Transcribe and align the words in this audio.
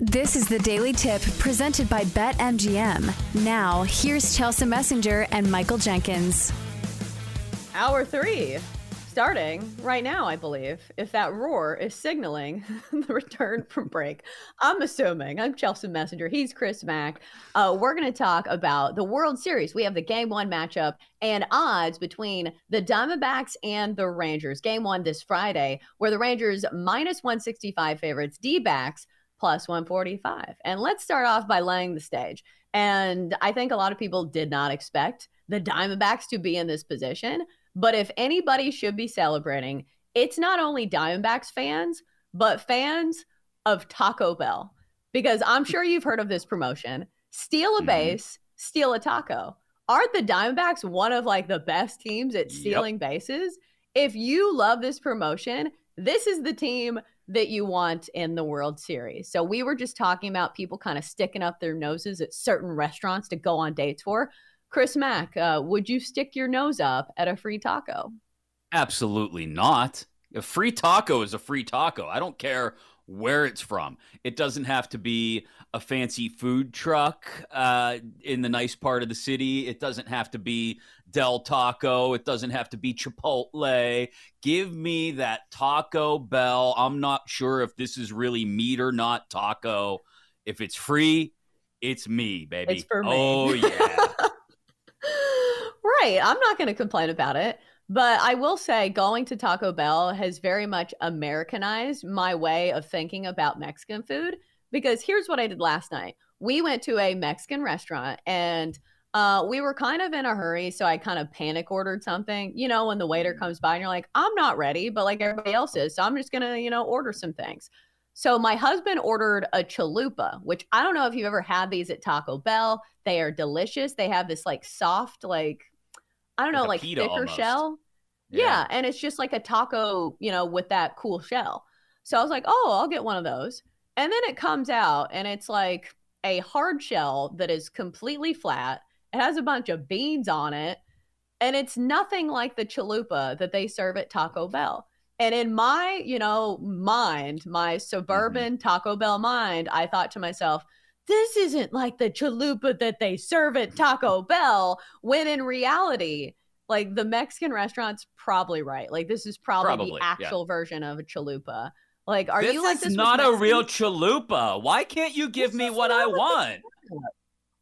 This 0.00 0.34
is 0.34 0.48
the 0.48 0.58
Daily 0.58 0.92
Tip 0.92 1.22
presented 1.38 1.88
by 1.88 2.02
BetMGM. 2.02 3.44
Now, 3.44 3.84
here's 3.84 4.36
Chelsea 4.36 4.64
Messenger 4.64 5.28
and 5.30 5.48
Michael 5.48 5.78
Jenkins. 5.78 6.52
Hour 7.76 8.04
three, 8.04 8.58
starting 9.06 9.72
right 9.82 10.02
now, 10.02 10.26
I 10.26 10.34
believe. 10.34 10.80
If 10.96 11.12
that 11.12 11.32
roar 11.32 11.76
is 11.76 11.94
signaling 11.94 12.64
the 12.92 13.14
return 13.14 13.66
from 13.68 13.86
break, 13.86 14.24
I'm 14.60 14.82
assuming. 14.82 15.38
I'm 15.38 15.54
Chelsea 15.54 15.86
Messenger. 15.86 16.26
He's 16.26 16.52
Chris 16.52 16.82
Mack. 16.82 17.20
Uh, 17.54 17.76
we're 17.78 17.94
going 17.94 18.12
to 18.12 18.18
talk 18.18 18.48
about 18.48 18.96
the 18.96 19.04
World 19.04 19.38
Series. 19.38 19.76
We 19.76 19.84
have 19.84 19.94
the 19.94 20.02
game 20.02 20.28
one 20.28 20.50
matchup 20.50 20.94
and 21.22 21.46
odds 21.52 21.98
between 21.98 22.52
the 22.68 22.82
Diamondbacks 22.82 23.54
and 23.62 23.94
the 23.94 24.08
Rangers. 24.08 24.60
Game 24.60 24.82
one 24.82 25.04
this 25.04 25.22
Friday, 25.22 25.78
where 25.98 26.10
the 26.10 26.18
Rangers 26.18 26.64
minus 26.72 27.22
165 27.22 28.00
favorites, 28.00 28.38
D 28.38 28.58
backs 28.58 29.06
plus 29.44 29.68
145. 29.68 30.56
And 30.64 30.80
let's 30.80 31.04
start 31.04 31.26
off 31.26 31.46
by 31.46 31.60
laying 31.60 31.92
the 31.92 32.00
stage. 32.00 32.42
And 32.72 33.36
I 33.42 33.52
think 33.52 33.72
a 33.72 33.76
lot 33.76 33.92
of 33.92 33.98
people 33.98 34.24
did 34.24 34.48
not 34.48 34.70
expect 34.70 35.28
the 35.50 35.60
Diamondbacks 35.60 36.28
to 36.30 36.38
be 36.38 36.56
in 36.56 36.66
this 36.66 36.82
position. 36.82 37.44
But 37.76 37.94
if 37.94 38.10
anybody 38.16 38.70
should 38.70 38.96
be 38.96 39.06
celebrating, 39.06 39.84
it's 40.14 40.38
not 40.38 40.60
only 40.60 40.88
Diamondbacks 40.88 41.50
fans, 41.50 42.02
but 42.32 42.62
fans 42.62 43.26
of 43.66 43.86
Taco 43.86 44.34
Bell. 44.34 44.72
Because 45.12 45.42
I'm 45.44 45.66
sure 45.66 45.84
you've 45.84 46.04
heard 46.04 46.20
of 46.20 46.30
this 46.30 46.46
promotion 46.46 47.04
steal 47.28 47.76
a 47.76 47.80
mm-hmm. 47.80 47.86
base, 47.86 48.38
steal 48.56 48.94
a 48.94 48.98
taco. 48.98 49.58
Aren't 49.90 50.14
the 50.14 50.22
Diamondbacks 50.22 50.84
one 50.84 51.12
of 51.12 51.26
like 51.26 51.48
the 51.48 51.58
best 51.58 52.00
teams 52.00 52.34
at 52.34 52.50
stealing 52.50 52.94
yep. 52.94 53.10
bases? 53.10 53.58
If 53.94 54.14
you 54.14 54.56
love 54.56 54.80
this 54.80 54.98
promotion, 54.98 55.70
this 55.98 56.26
is 56.26 56.42
the 56.42 56.54
team 56.54 56.98
that 57.28 57.48
you 57.48 57.64
want 57.64 58.08
in 58.10 58.34
the 58.34 58.44
World 58.44 58.78
Series. 58.78 59.30
So 59.30 59.42
we 59.42 59.62
were 59.62 59.74
just 59.74 59.96
talking 59.96 60.30
about 60.30 60.54
people 60.54 60.76
kind 60.76 60.98
of 60.98 61.04
sticking 61.04 61.42
up 61.42 61.60
their 61.60 61.74
noses 61.74 62.20
at 62.20 62.34
certain 62.34 62.70
restaurants 62.70 63.28
to 63.28 63.36
go 63.36 63.56
on 63.56 63.74
dates 63.74 64.02
for. 64.02 64.30
Chris 64.70 64.96
Mack, 64.96 65.36
uh, 65.36 65.62
would 65.64 65.88
you 65.88 66.00
stick 66.00 66.34
your 66.34 66.48
nose 66.48 66.80
up 66.80 67.12
at 67.16 67.28
a 67.28 67.36
free 67.36 67.58
taco? 67.58 68.12
Absolutely 68.72 69.46
not. 69.46 70.04
A 70.34 70.42
free 70.42 70.72
taco 70.72 71.22
is 71.22 71.32
a 71.32 71.38
free 71.38 71.62
taco. 71.64 72.08
I 72.08 72.18
don't 72.18 72.36
care 72.38 72.74
where 73.06 73.46
it's 73.46 73.60
from. 73.60 73.96
It 74.24 74.36
doesn't 74.36 74.64
have 74.64 74.88
to 74.90 74.98
be 74.98 75.46
a 75.74 75.80
fancy 75.80 76.28
food 76.28 76.72
truck 76.72 77.26
uh, 77.50 77.98
in 78.22 78.42
the 78.42 78.48
nice 78.48 78.76
part 78.76 79.02
of 79.02 79.08
the 79.08 79.14
city. 79.14 79.66
It 79.66 79.80
doesn't 79.80 80.06
have 80.06 80.30
to 80.30 80.38
be 80.38 80.80
Del 81.10 81.40
Taco. 81.40 82.14
It 82.14 82.24
doesn't 82.24 82.50
have 82.50 82.70
to 82.70 82.76
be 82.76 82.94
Chipotle. 82.94 84.08
Give 84.40 84.72
me 84.72 85.10
that 85.12 85.50
Taco 85.50 86.20
Bell. 86.20 86.74
I'm 86.78 87.00
not 87.00 87.22
sure 87.28 87.60
if 87.60 87.74
this 87.74 87.98
is 87.98 88.12
really 88.12 88.44
meat 88.44 88.78
or 88.78 88.92
not 88.92 89.28
taco. 89.28 90.02
If 90.46 90.60
it's 90.60 90.76
free, 90.76 91.34
it's 91.80 92.08
me, 92.08 92.46
baby. 92.46 92.74
It's 92.74 92.84
for 92.84 93.02
me. 93.02 93.10
Oh, 93.12 93.52
yeah. 93.52 93.68
right. 95.84 96.20
I'm 96.22 96.38
not 96.38 96.56
going 96.56 96.68
to 96.68 96.74
complain 96.74 97.10
about 97.10 97.34
it. 97.34 97.58
But 97.88 98.20
I 98.20 98.34
will 98.34 98.56
say, 98.56 98.90
going 98.90 99.24
to 99.26 99.36
Taco 99.36 99.72
Bell 99.72 100.10
has 100.14 100.38
very 100.38 100.66
much 100.66 100.94
Americanized 101.00 102.06
my 102.06 102.36
way 102.36 102.72
of 102.72 102.86
thinking 102.86 103.26
about 103.26 103.58
Mexican 103.58 104.04
food. 104.04 104.36
Because 104.70 105.02
here's 105.02 105.28
what 105.28 105.38
I 105.38 105.46
did 105.46 105.60
last 105.60 105.92
night 105.92 106.16
we 106.40 106.60
went 106.60 106.82
to 106.82 106.98
a 106.98 107.14
Mexican 107.14 107.62
restaurant 107.62 108.20
and 108.26 108.78
uh, 109.14 109.46
we 109.48 109.60
were 109.60 109.72
kind 109.72 110.02
of 110.02 110.12
in 110.12 110.26
a 110.26 110.34
hurry. 110.34 110.70
So 110.70 110.84
I 110.84 110.98
kind 110.98 111.18
of 111.18 111.30
panic 111.30 111.70
ordered 111.70 112.02
something, 112.02 112.52
you 112.56 112.66
know, 112.66 112.88
when 112.88 112.98
the 112.98 113.06
waiter 113.06 113.32
mm. 113.32 113.38
comes 113.38 113.60
by 113.60 113.74
and 113.76 113.80
you're 113.80 113.88
like, 113.88 114.08
I'm 114.14 114.34
not 114.34 114.58
ready, 114.58 114.90
but 114.90 115.04
like 115.04 115.20
everybody 115.20 115.52
else 115.52 115.76
is. 115.76 115.94
So 115.94 116.02
I'm 116.02 116.16
just 116.16 116.32
going 116.32 116.42
to, 116.42 116.60
you 116.60 116.68
know, 116.68 116.84
order 116.84 117.12
some 117.12 117.32
things. 117.32 117.70
So 118.12 118.38
my 118.38 118.56
husband 118.56 119.00
ordered 119.00 119.46
a 119.52 119.62
chalupa, 119.62 120.40
which 120.42 120.66
I 120.72 120.82
don't 120.82 120.94
know 120.94 121.06
if 121.06 121.14
you've 121.14 121.26
ever 121.26 121.40
had 121.40 121.70
these 121.70 121.90
at 121.90 122.02
Taco 122.02 122.38
Bell. 122.38 122.82
They 123.04 123.20
are 123.20 123.30
delicious. 123.30 123.94
They 123.94 124.08
have 124.08 124.28
this 124.28 124.44
like 124.44 124.64
soft, 124.64 125.24
like 125.24 125.62
I 126.36 126.44
don't 126.44 126.52
know, 126.52 126.64
like, 126.64 126.80
thicker 126.80 127.02
almost. 127.02 127.36
shell. 127.36 127.78
Yeah. 128.30 128.42
yeah. 128.42 128.66
And 128.70 128.84
it's 128.84 129.00
just 129.00 129.18
like 129.18 129.32
a 129.32 129.40
taco, 129.40 130.16
you 130.18 130.32
know, 130.32 130.44
with 130.44 130.68
that 130.70 130.96
cool 130.96 131.20
shell. 131.20 131.64
So 132.02 132.18
I 132.18 132.22
was 132.22 132.30
like, 132.30 132.44
oh, 132.46 132.70
I'll 132.72 132.88
get 132.88 133.04
one 133.04 133.16
of 133.16 133.24
those. 133.24 133.62
And 133.96 134.12
then 134.12 134.20
it 134.24 134.36
comes 134.36 134.70
out 134.70 135.10
and 135.12 135.26
it's 135.28 135.48
like 135.48 135.94
a 136.24 136.38
hard 136.40 136.82
shell 136.82 137.34
that 137.36 137.50
is 137.50 137.68
completely 137.68 138.34
flat. 138.34 138.82
It 139.12 139.20
has 139.20 139.36
a 139.36 139.42
bunch 139.42 139.68
of 139.68 139.88
beans 139.88 140.28
on 140.28 140.52
it. 140.54 140.78
And 141.40 141.54
it's 141.54 141.76
nothing 141.76 142.28
like 142.28 142.56
the 142.56 142.64
chalupa 142.64 143.38
that 143.38 143.52
they 143.52 143.68
serve 143.68 143.96
at 143.96 144.10
Taco 144.10 144.48
Bell. 144.48 144.86
And 145.18 145.34
in 145.34 145.54
my, 145.54 146.02
you 146.04 146.18
know, 146.18 146.58
mind, 146.58 147.46
my 147.46 147.78
suburban 147.78 148.54
mm-hmm. 148.54 148.68
Taco 148.68 148.96
Bell 148.96 149.18
mind, 149.18 149.68
I 149.70 149.86
thought 149.86 150.10
to 150.12 150.18
myself, 150.18 150.64
this 151.06 151.36
isn't 151.36 151.72
like 151.72 151.98
the 151.98 152.10
chalupa 152.10 152.78
that 152.78 152.98
they 152.98 153.16
serve 153.16 153.56
at 153.56 153.76
Taco 153.76 154.22
Bell, 154.22 154.80
when 155.02 155.28
in 155.28 155.42
reality, 155.42 156.34
like 156.68 156.94
the 156.94 157.04
Mexican 157.04 157.52
restaurant's 157.52 158.06
probably 158.16 158.62
right. 158.62 158.90
Like 158.90 159.06
this 159.06 159.26
is 159.26 159.36
probably, 159.36 159.76
probably 159.76 159.90
the 159.92 160.04
actual 160.04 160.46
yeah. 160.48 160.54
version 160.54 160.82
of 160.82 160.98
a 160.98 161.02
chalupa. 161.02 161.70
Like, 162.06 162.28
are 162.30 162.42
this 162.42 162.52
you 162.52 162.62
like 162.62 162.80
this? 162.80 162.90
Is 162.90 162.96
not 162.96 163.24
a 163.24 163.36
real 163.36 163.62
chalupa. 163.62 164.62
Why 164.62 164.84
can't 164.84 165.16
you 165.16 165.28
give 165.30 165.52
this 165.52 165.58
me 165.58 165.70
what 165.70 165.90
I 165.90 166.06
want? 166.06 166.60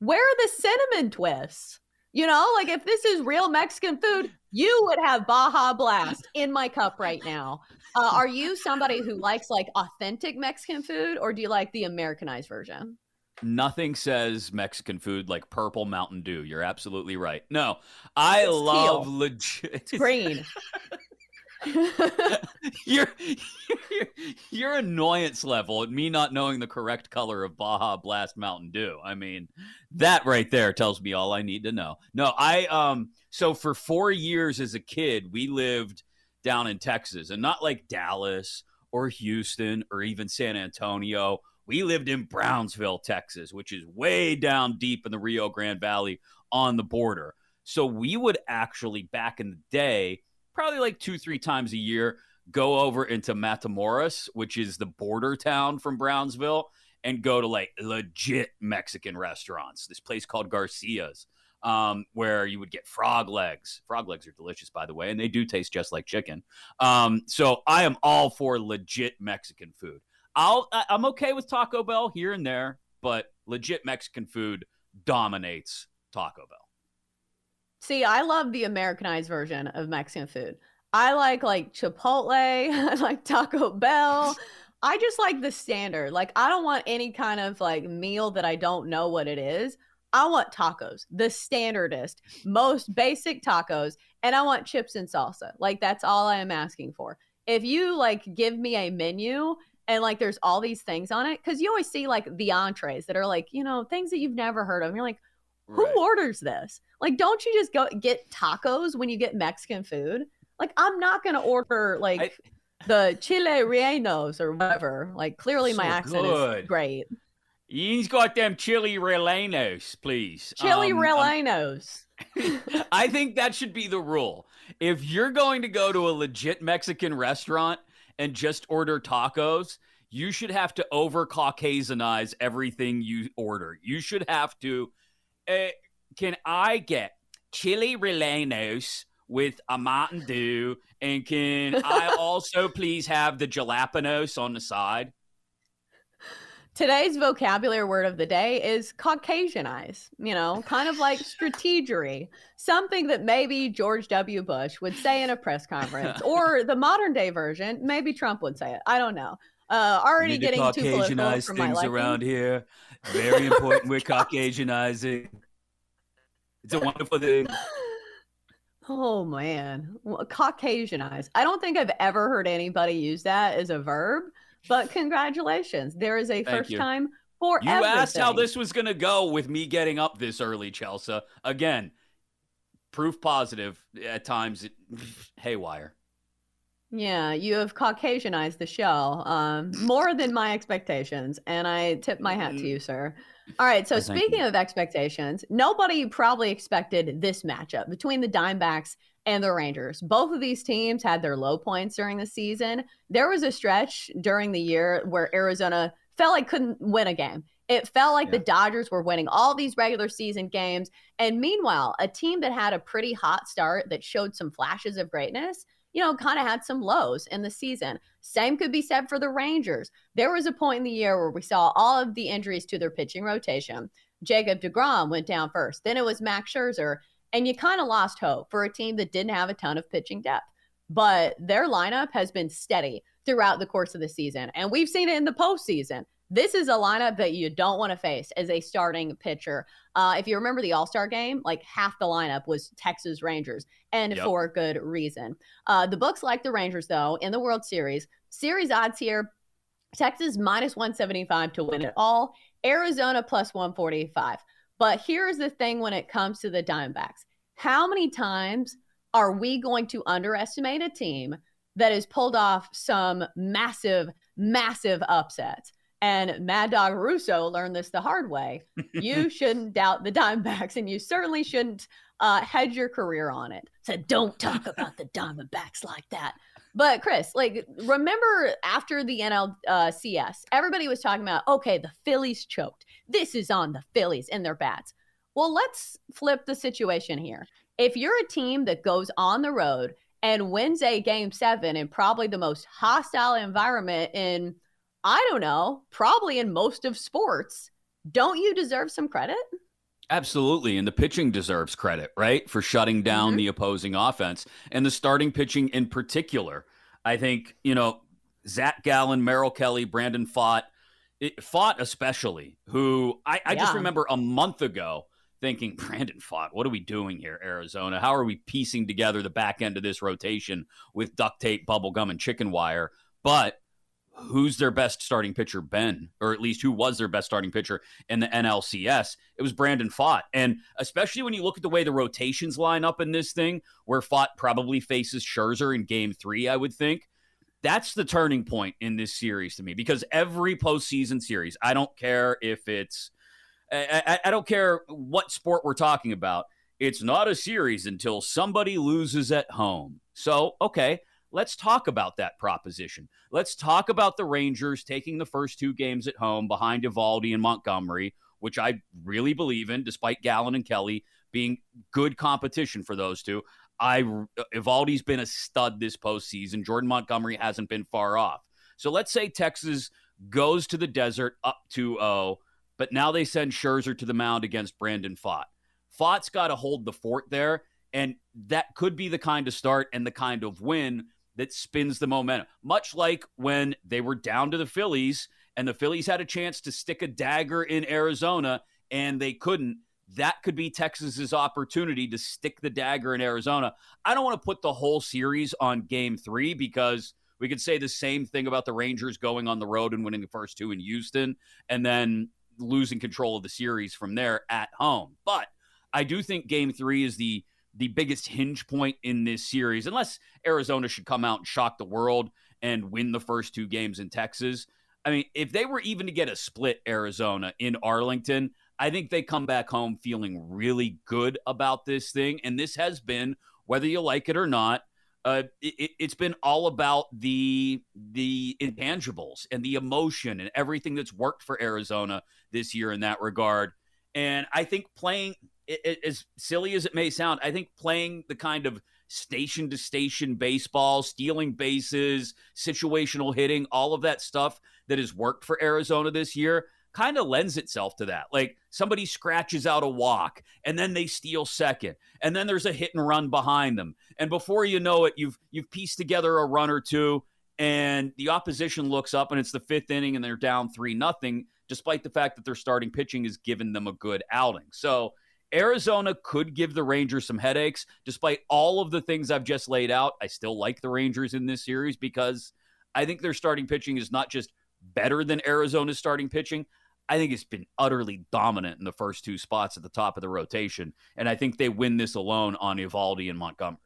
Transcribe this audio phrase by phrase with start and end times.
[0.01, 1.79] Where are the cinnamon twists?
[2.13, 6.53] You know, like if this is real Mexican food, you would have Baja Blast in
[6.53, 7.61] my cup right now.
[7.95, 11.85] Uh, are you somebody who likes like authentic Mexican food, or do you like the
[11.85, 12.99] Americanized version?
[13.43, 16.43] Nothing says Mexican food like purple Mountain Dew.
[16.43, 17.43] You're absolutely right.
[17.49, 17.79] No,
[18.15, 20.45] I it's love legit green.
[22.87, 23.07] your, your
[24.51, 28.99] your annoyance level at me not knowing the correct color of Baja Blast Mountain Dew.
[29.05, 29.49] I mean,
[29.93, 31.97] that right there tells me all I need to know.
[32.15, 36.03] No, I um so for 4 years as a kid, we lived
[36.45, 42.09] down in Texas and not like Dallas or Houston or even San Antonio we lived
[42.09, 46.83] in Brownsville, Texas, which is way down deep in the Rio Grande Valley on the
[46.83, 47.35] border.
[47.65, 50.23] So we would actually, back in the day,
[50.55, 52.19] probably like two, three times a year,
[52.51, 56.71] go over into Matamoros, which is the border town from Brownsville,
[57.05, 59.87] and go to like legit Mexican restaurants.
[59.87, 61.27] This place called Garcia's,
[61.63, 63.83] um, where you would get frog legs.
[63.87, 66.43] Frog legs are delicious, by the way, and they do taste just like chicken.
[66.81, 70.01] Um, so I am all for legit Mexican food.
[70.35, 74.65] I'll I'm okay with Taco Bell here and there, but legit Mexican food
[75.05, 76.69] dominates Taco Bell.
[77.83, 80.57] See, I love the Americanized version of Mexican food.
[80.93, 84.37] I like like Chipotle, I like Taco Bell.
[84.85, 86.13] I just like the standard.
[86.13, 89.37] Like I don't want any kind of like meal that I don't know what it
[89.37, 89.77] is.
[90.13, 95.51] I want tacos, the standardest, most basic tacos, and I want chips and salsa.
[95.59, 97.19] Like that's all I am asking for.
[97.49, 99.57] If you like give me a menu
[99.89, 103.07] and like there's all these things on it because you always see like the entrees
[103.07, 105.19] that are like you know things that you've never heard of and you're like
[105.67, 105.97] who right.
[105.97, 110.23] orders this like don't you just go get tacos when you get mexican food
[110.59, 112.31] like i'm not gonna order like I,
[112.87, 116.61] the chile rellenos or whatever like clearly so my accent good.
[116.61, 117.07] is great
[117.69, 120.53] He's got them chili rellenos, please.
[120.59, 122.05] Chili um, um rellenos.
[122.37, 122.61] Um,
[122.93, 124.47] I think that should be the rule.
[124.79, 127.81] If you're going to go to a legit Mexican restaurant,
[128.19, 129.79] and just order tacos,
[130.11, 133.79] you should have to over Caucasianize everything you order.
[133.83, 134.93] You should have to.
[135.49, 135.69] Uh,
[136.17, 137.13] can I get
[137.53, 140.77] chili rellenos with a Mountain Dew?
[141.01, 145.13] And can I also please have the jalapenos on the side?
[146.75, 153.09] Today's vocabulary word of the day is Caucasianize, you know, kind of like strategery, something
[153.09, 154.43] that maybe George W.
[154.43, 158.57] Bush would say in a press conference, or the modern day version, maybe Trump would
[158.57, 158.81] say it.
[158.87, 159.37] I don't know.
[159.69, 162.67] Uh, already getting too political for my things around here.
[163.07, 163.91] Very important.
[163.91, 165.29] We're Caucasianizing.
[166.65, 167.47] It's a wonderful thing.
[168.89, 171.31] Oh man, well, Caucasianize.
[171.37, 174.25] I don't think I've ever heard anybody use that as a verb
[174.69, 175.95] but congratulations.
[175.95, 176.79] There is a Thank first you.
[176.79, 177.99] time for You everything.
[177.99, 181.21] asked how this was going to go with me getting up this early, Chelsea.
[181.45, 181.91] Again,
[182.93, 184.73] proof positive at times it,
[185.37, 185.95] haywire.
[186.95, 188.85] Yeah, you have Caucasianized the show
[189.25, 192.67] um, more than my expectations, and I tip my hat to mm-hmm.
[192.67, 193.15] you, sir.
[193.59, 198.97] All right, so speaking of expectations, nobody probably expected this matchup between the Dimebacks
[199.27, 200.01] and the Rangers.
[200.01, 202.85] Both of these teams had their low points during the season.
[203.11, 207.45] There was a stretch during the year where Arizona felt like couldn't win a game.
[207.69, 208.33] It felt like yeah.
[208.33, 210.91] the Dodgers were winning all these regular season games.
[211.19, 215.11] And meanwhile, a team that had a pretty hot start that showed some flashes of
[215.11, 217.99] greatness, you know, kind of had some lows in the season.
[218.21, 219.91] Same could be said for the Rangers.
[220.15, 222.79] There was a point in the year where we saw all of the injuries to
[222.79, 223.91] their pitching rotation.
[224.23, 225.85] Jacob DeGrom went down first.
[225.85, 226.99] Then it was Max Scherzer.
[227.33, 229.91] And you kind of lost hope for a team that didn't have a ton of
[229.91, 230.45] pitching depth.
[230.91, 234.51] But their lineup has been steady throughout the course of the season.
[234.55, 236.05] And we've seen it in the postseason.
[236.35, 239.67] This is a lineup that you don't want to face as a starting pitcher.
[239.95, 243.67] Uh, if you remember the All Star game, like half the lineup was Texas Rangers,
[243.93, 244.25] and yep.
[244.25, 245.37] for good reason.
[245.67, 248.09] Uh, the books like the Rangers, though, in the World Series.
[248.31, 249.31] Series odds here
[249.95, 252.35] Texas minus 175 to win it all,
[252.65, 254.39] Arizona plus 145.
[254.79, 258.79] But here's the thing when it comes to the Diamondbacks how many times
[259.13, 261.37] are we going to underestimate a team
[261.77, 264.09] that has pulled off some massive,
[264.39, 265.73] massive upsets?
[266.03, 268.63] And Mad Dog Russo learned this the hard way.
[268.93, 271.87] you shouldn't doubt the Diamondbacks, and you certainly shouldn't
[272.19, 273.69] uh, hedge your career on it.
[273.83, 276.35] So don't talk about the Diamondbacks like that.
[276.75, 282.47] But Chris, like, remember after the NLCS, uh, everybody was talking about, okay, the Phillies
[282.47, 282.85] choked.
[283.09, 284.95] This is on the Phillies and their bats.
[285.37, 287.47] Well, let's flip the situation here.
[287.79, 291.89] If you're a team that goes on the road and wins a game seven in
[291.89, 294.57] probably the most hostile environment in,
[295.05, 297.71] I don't know, probably in most of sports,
[298.11, 299.37] don't you deserve some credit?
[300.11, 300.77] Absolutely.
[300.77, 302.49] And the pitching deserves credit, right?
[302.49, 303.39] For shutting down mm-hmm.
[303.39, 306.67] the opposing offense and the starting pitching in particular.
[307.05, 308.03] I think, you know,
[308.47, 310.63] Zach Gallen, Merrill Kelly, Brandon Pfaadt,
[311.21, 313.61] it, Pfaadt especially, who I, I yeah.
[313.61, 315.07] just remember a month ago
[315.41, 317.99] thinking, Brandon Pfaadt, what are we doing here, Arizona?
[317.99, 321.93] How are we piecing together the back end of this rotation with duct tape, bubble
[321.93, 322.91] gum, and chicken wire?
[323.23, 323.62] But
[324.15, 327.81] who's their best starting pitcher been, or at least who was their best starting pitcher
[328.09, 329.17] in the NLCS?
[329.37, 330.23] It was Brandon Pfaadt.
[330.33, 333.63] And especially when you look at the way the rotations line up in this thing,
[333.85, 337.09] where Pfaadt probably faces Scherzer in game three, I would think.
[337.63, 341.97] That's the turning point in this series to me because every postseason series, I don't
[341.97, 343.13] care if it's,
[343.71, 346.47] I, I, I don't care what sport we're talking about.
[346.81, 350.01] It's not a series until somebody loses at home.
[350.15, 350.99] So, okay,
[351.33, 353.09] let's talk about that proposition.
[353.31, 357.43] Let's talk about the Rangers taking the first two games at home behind Eovaldi and
[357.43, 361.59] Montgomery, which I really believe in, despite Gallen and Kelly being
[361.93, 363.43] good competition for those two.
[363.81, 364.03] I
[364.55, 366.65] Eovaldi's been a stud this postseason.
[366.65, 368.43] Jordan Montgomery hasn't been far off.
[368.77, 369.91] So let's say Texas
[370.29, 372.37] goes to the desert up 2-0,
[372.79, 375.45] but now they send Scherzer to the mound against Brandon Pfaadt.
[375.99, 378.17] Pfaadt's got to hold the fort there, and
[378.49, 382.07] that could be the kind of start and the kind of win that spins the
[382.07, 382.47] momentum.
[382.63, 386.61] Much like when they were down to the Phillies and the Phillies had a chance
[386.63, 389.79] to stick a dagger in Arizona and they couldn't.
[390.17, 393.75] That could be Texas's opportunity to stick the dagger in Arizona.
[394.05, 397.79] I don't want to put the whole series on game three because we could say
[397.79, 400.71] the same thing about the Rangers going on the road and winning the first two
[400.71, 401.37] in Houston
[401.69, 405.17] and then losing control of the series from there at home.
[405.25, 405.49] But
[405.93, 410.19] I do think game three is the the biggest hinge point in this series, unless
[410.47, 414.11] Arizona should come out and shock the world and win the first two games in
[414.11, 414.67] Texas.
[415.05, 419.11] I mean, if they were even to get a split Arizona in Arlington, I think
[419.11, 422.41] they come back home feeling really good about this thing.
[422.45, 423.37] And this has been,
[423.67, 424.83] whether you like it or not,
[425.25, 431.13] uh, it, has been all about the the intangibles and the emotion and everything that's
[431.13, 433.73] worked for Arizona this year in that regard.
[434.15, 438.25] And I think playing, it, it, as silly as it may sound, I think playing
[438.29, 444.61] the kind of station to station baseball, stealing bases, situational hitting, all of that stuff
[444.89, 448.25] that has worked for Arizona this year kind of lends itself to that.
[448.33, 452.73] Like somebody scratches out a walk and then they steal second and then there's a
[452.73, 453.95] hit and run behind them.
[454.19, 457.23] And before you know it, you've you've pieced together a run or two
[457.59, 461.47] and the opposition looks up and it's the fifth inning and they're down three nothing,
[461.69, 464.67] despite the fact that their starting pitching has given them a good outing.
[464.71, 465.13] So
[465.55, 467.87] Arizona could give the Rangers some headaches.
[468.05, 471.47] Despite all of the things I've just laid out, I still like the Rangers in
[471.47, 472.53] this series because
[472.95, 474.53] I think their starting pitching is not just
[474.95, 476.67] better than Arizona's starting pitching.
[477.09, 480.23] I think it's been utterly dominant in the first two spots at the top of
[480.23, 480.95] the rotation.
[481.17, 483.79] And I think they win this alone on Eovaldi and Montgomery.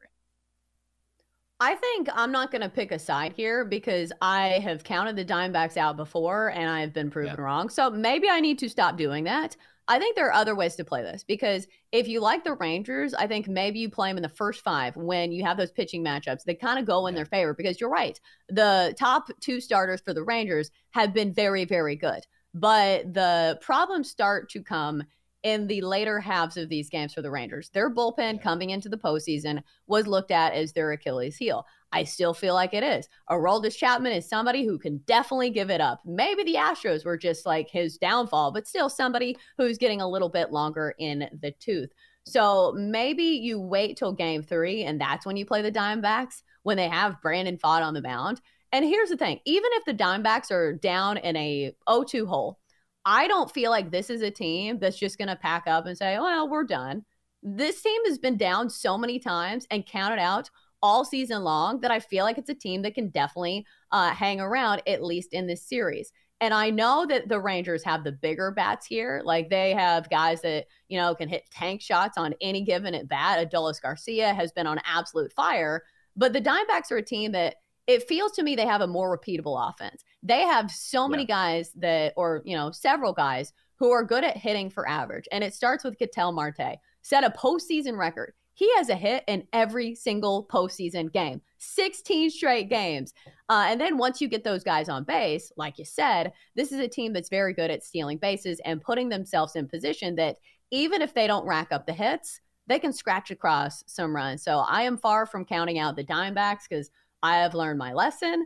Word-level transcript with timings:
I 1.59 1.73
think 1.73 2.07
I'm 2.13 2.31
not 2.31 2.51
going 2.51 2.61
to 2.61 2.69
pick 2.69 2.91
a 2.91 2.99
side 2.99 3.33
here 3.33 3.65
because 3.65 4.11
I 4.21 4.59
have 4.59 4.83
counted 4.83 5.15
the 5.15 5.25
Diamondbacks 5.25 5.75
out 5.75 5.97
before 5.97 6.49
and 6.49 6.69
I 6.69 6.81
have 6.81 6.93
been 6.93 7.09
proven 7.09 7.35
yeah. 7.35 7.43
wrong. 7.43 7.69
So 7.69 7.89
maybe 7.89 8.29
I 8.29 8.39
need 8.39 8.59
to 8.59 8.69
stop 8.69 8.95
doing 8.95 9.23
that. 9.23 9.57
I 9.89 9.99
think 9.99 10.15
there 10.15 10.27
are 10.27 10.33
other 10.33 10.55
ways 10.55 10.75
to 10.75 10.83
play 10.83 11.01
this 11.01 11.23
because 11.23 11.67
if 11.91 12.07
you 12.07 12.19
like 12.19 12.43
the 12.43 12.53
Rangers, 12.55 13.13
I 13.13 13.25
think 13.25 13.47
maybe 13.47 13.79
you 13.79 13.89
play 13.89 14.09
them 14.09 14.17
in 14.17 14.23
the 14.23 14.29
first 14.29 14.61
five 14.61 14.95
when 14.97 15.31
you 15.31 15.43
have 15.45 15.55
those 15.55 15.71
pitching 15.71 16.03
matchups. 16.03 16.43
They 16.43 16.55
kind 16.55 16.77
of 16.77 16.85
go 16.85 17.07
in 17.07 17.13
yeah. 17.13 17.19
their 17.19 17.25
favor 17.25 17.53
because 17.53 17.79
you're 17.79 17.89
right. 17.89 18.19
The 18.49 18.93
top 18.99 19.29
two 19.39 19.61
starters 19.61 20.01
for 20.01 20.13
the 20.13 20.23
Rangers 20.23 20.71
have 20.91 21.13
been 21.13 21.33
very, 21.33 21.63
very 21.63 21.95
good. 21.95 22.25
But 22.53 23.13
the 23.13 23.59
problems 23.61 24.09
start 24.09 24.49
to 24.51 24.63
come 24.63 25.03
in 25.43 25.67
the 25.67 25.81
later 25.81 26.19
halves 26.19 26.57
of 26.57 26.67
these 26.67 26.89
games 26.89 27.13
for 27.13 27.21
the 27.21 27.31
Rangers. 27.31 27.69
Their 27.69 27.93
bullpen 27.93 28.41
coming 28.41 28.71
into 28.71 28.89
the 28.89 28.97
postseason 28.97 29.63
was 29.85 30.07
looked 30.07 30.31
at 30.31 30.53
as 30.53 30.73
their 30.73 30.91
Achilles 30.91 31.37
heel. 31.37 31.65
I 31.91 32.03
still 32.03 32.33
feel 32.33 32.53
like 32.53 32.73
it 32.73 32.83
is. 32.83 33.07
Aroldis 33.29 33.77
Chapman 33.77 34.11
is 34.11 34.27
somebody 34.27 34.65
who 34.65 34.77
can 34.77 34.97
definitely 35.07 35.49
give 35.49 35.69
it 35.69 35.81
up. 35.81 36.01
Maybe 36.05 36.43
the 36.43 36.55
Astros 36.55 37.05
were 37.05 37.17
just 37.17 37.45
like 37.45 37.69
his 37.69 37.97
downfall, 37.97 38.51
but 38.51 38.67
still 38.67 38.89
somebody 38.89 39.37
who's 39.57 39.77
getting 39.77 40.01
a 40.01 40.09
little 40.09 40.29
bit 40.29 40.51
longer 40.51 40.93
in 40.99 41.29
the 41.41 41.51
tooth. 41.59 41.89
So 42.25 42.73
maybe 42.77 43.23
you 43.23 43.59
wait 43.59 43.95
till 43.95 44.11
game 44.11 44.43
three, 44.43 44.83
and 44.83 44.99
that's 44.99 45.25
when 45.25 45.37
you 45.37 45.45
play 45.45 45.61
the 45.61 45.71
Diamondbacks 45.71 46.43
when 46.63 46.75
they 46.75 46.89
have 46.89 47.21
Brandon 47.21 47.57
Pfaadt 47.57 47.81
on 47.81 47.93
the 47.93 48.01
mound. 48.01 48.41
And 48.73 48.83
here's 48.83 49.09
the 49.09 49.17
thing 49.17 49.39
even 49.45 49.69
if 49.73 49.85
the 49.85 49.93
Dimebacks 49.93 50.51
are 50.51 50.73
down 50.73 51.17
in 51.17 51.35
a 51.37 51.73
0 51.89 52.03
2 52.03 52.25
hole, 52.25 52.59
I 53.05 53.27
don't 53.29 53.49
feel 53.49 53.71
like 53.71 53.89
this 53.89 54.09
is 54.09 54.21
a 54.21 54.29
team 54.29 54.79
that's 54.79 54.97
just 54.99 55.17
going 55.17 55.29
to 55.29 55.37
pack 55.37 55.63
up 55.67 55.85
and 55.85 55.97
say, 55.97 56.19
well, 56.19 56.49
we're 56.49 56.65
done. 56.65 57.05
This 57.41 57.81
team 57.81 58.01
has 58.05 58.17
been 58.17 58.35
down 58.35 58.69
so 58.69 58.97
many 58.97 59.19
times 59.19 59.65
and 59.71 59.85
counted 59.85 60.19
out 60.19 60.49
all 60.81 61.03
season 61.05 61.43
long 61.43 61.79
that 61.81 61.91
I 61.91 61.99
feel 61.99 62.23
like 62.23 62.37
it's 62.37 62.49
a 62.49 62.55
team 62.55 62.81
that 62.83 62.95
can 62.95 63.09
definitely 63.09 63.65
uh, 63.91 64.11
hang 64.11 64.39
around, 64.39 64.81
at 64.87 65.03
least 65.03 65.33
in 65.33 65.47
this 65.47 65.63
series. 65.63 66.11
And 66.39 66.53
I 66.53 66.69
know 66.69 67.05
that 67.07 67.29
the 67.29 67.39
Rangers 67.39 67.83
have 67.83 68.03
the 68.03 68.11
bigger 68.11 68.51
bats 68.51 68.85
here. 68.85 69.21
Like 69.25 69.49
they 69.49 69.73
have 69.73 70.09
guys 70.09 70.41
that, 70.41 70.65
you 70.87 70.99
know, 70.99 71.15
can 71.15 71.29
hit 71.29 71.49
tank 71.51 71.81
shots 71.81 72.17
on 72.17 72.35
any 72.41 72.61
given 72.61 72.93
at 72.93 73.07
bat. 73.07 73.49
Adolis 73.49 73.81
Garcia 73.81 74.33
has 74.33 74.51
been 74.51 74.67
on 74.67 74.79
absolute 74.85 75.33
fire. 75.33 75.83
But 76.15 76.33
the 76.33 76.41
Dimebacks 76.41 76.91
are 76.91 76.97
a 76.97 77.03
team 77.03 77.31
that 77.31 77.55
it 77.87 78.07
feels 78.07 78.33
to 78.33 78.43
me 78.43 78.55
they 78.55 78.67
have 78.67 78.81
a 78.81 78.87
more 78.87 79.17
repeatable 79.17 79.69
offense. 79.69 80.03
They 80.21 80.41
have 80.41 80.69
so 80.69 81.07
many 81.07 81.23
yeah. 81.23 81.27
guys 81.27 81.71
that, 81.77 82.13
or, 82.17 82.41
you 82.45 82.55
know, 82.55 82.69
several 82.69 83.13
guys 83.13 83.53
who 83.77 83.91
are 83.91 84.03
good 84.03 84.23
at 84.23 84.37
hitting 84.37 84.69
for 84.69 84.87
average. 84.87 85.27
And 85.31 85.43
it 85.43 85.53
starts 85.55 85.83
with 85.83 85.97
Ketel 85.97 86.33
Marte, 86.33 86.77
set 87.01 87.23
a 87.23 87.29
postseason 87.31 87.97
record. 87.97 88.33
He 88.57 88.67
has 88.77 88.89
a 88.89 88.95
hit 88.95 89.23
in 89.27 89.47
every 89.53 89.93
single 89.93 90.43
postseason 90.51 91.13
game, 91.13 91.41
16 91.59 92.31
straight 92.31 92.69
games. 92.69 93.13
Uh, 93.49 93.65
and 93.67 93.79
then 93.79 93.99
once 93.99 94.19
you 94.19 94.27
get 94.27 94.43
those 94.43 94.63
guys 94.63 94.89
on 94.89 95.03
base, 95.03 95.51
like 95.57 95.77
you 95.77 95.85
said, 95.85 96.33
this 96.55 96.71
is 96.71 96.79
a 96.79 96.87
team 96.87 97.13
that's 97.13 97.29
very 97.29 97.53
good 97.53 97.69
at 97.69 97.83
stealing 97.83 98.17
bases 98.17 98.59
and 98.65 98.81
putting 98.81 99.09
themselves 99.09 99.55
in 99.55 99.67
position 99.67 100.15
that 100.15 100.37
even 100.71 101.03
if 101.03 101.13
they 101.13 101.27
don't 101.27 101.45
rack 101.45 101.67
up 101.71 101.85
the 101.85 101.93
hits, 101.93 102.41
they 102.65 102.79
can 102.79 102.91
scratch 102.91 103.29
across 103.29 103.83
some 103.85 104.15
runs. 104.15 104.41
So 104.41 104.57
I 104.57 104.81
am 104.81 104.97
far 104.97 105.27
from 105.27 105.45
counting 105.45 105.77
out 105.77 105.95
the 105.95 106.03
Dimebacks 106.03 106.63
because 106.67 106.89
I 107.21 107.37
have 107.37 107.53
learned 107.53 107.77
my 107.77 107.93
lesson. 107.93 108.43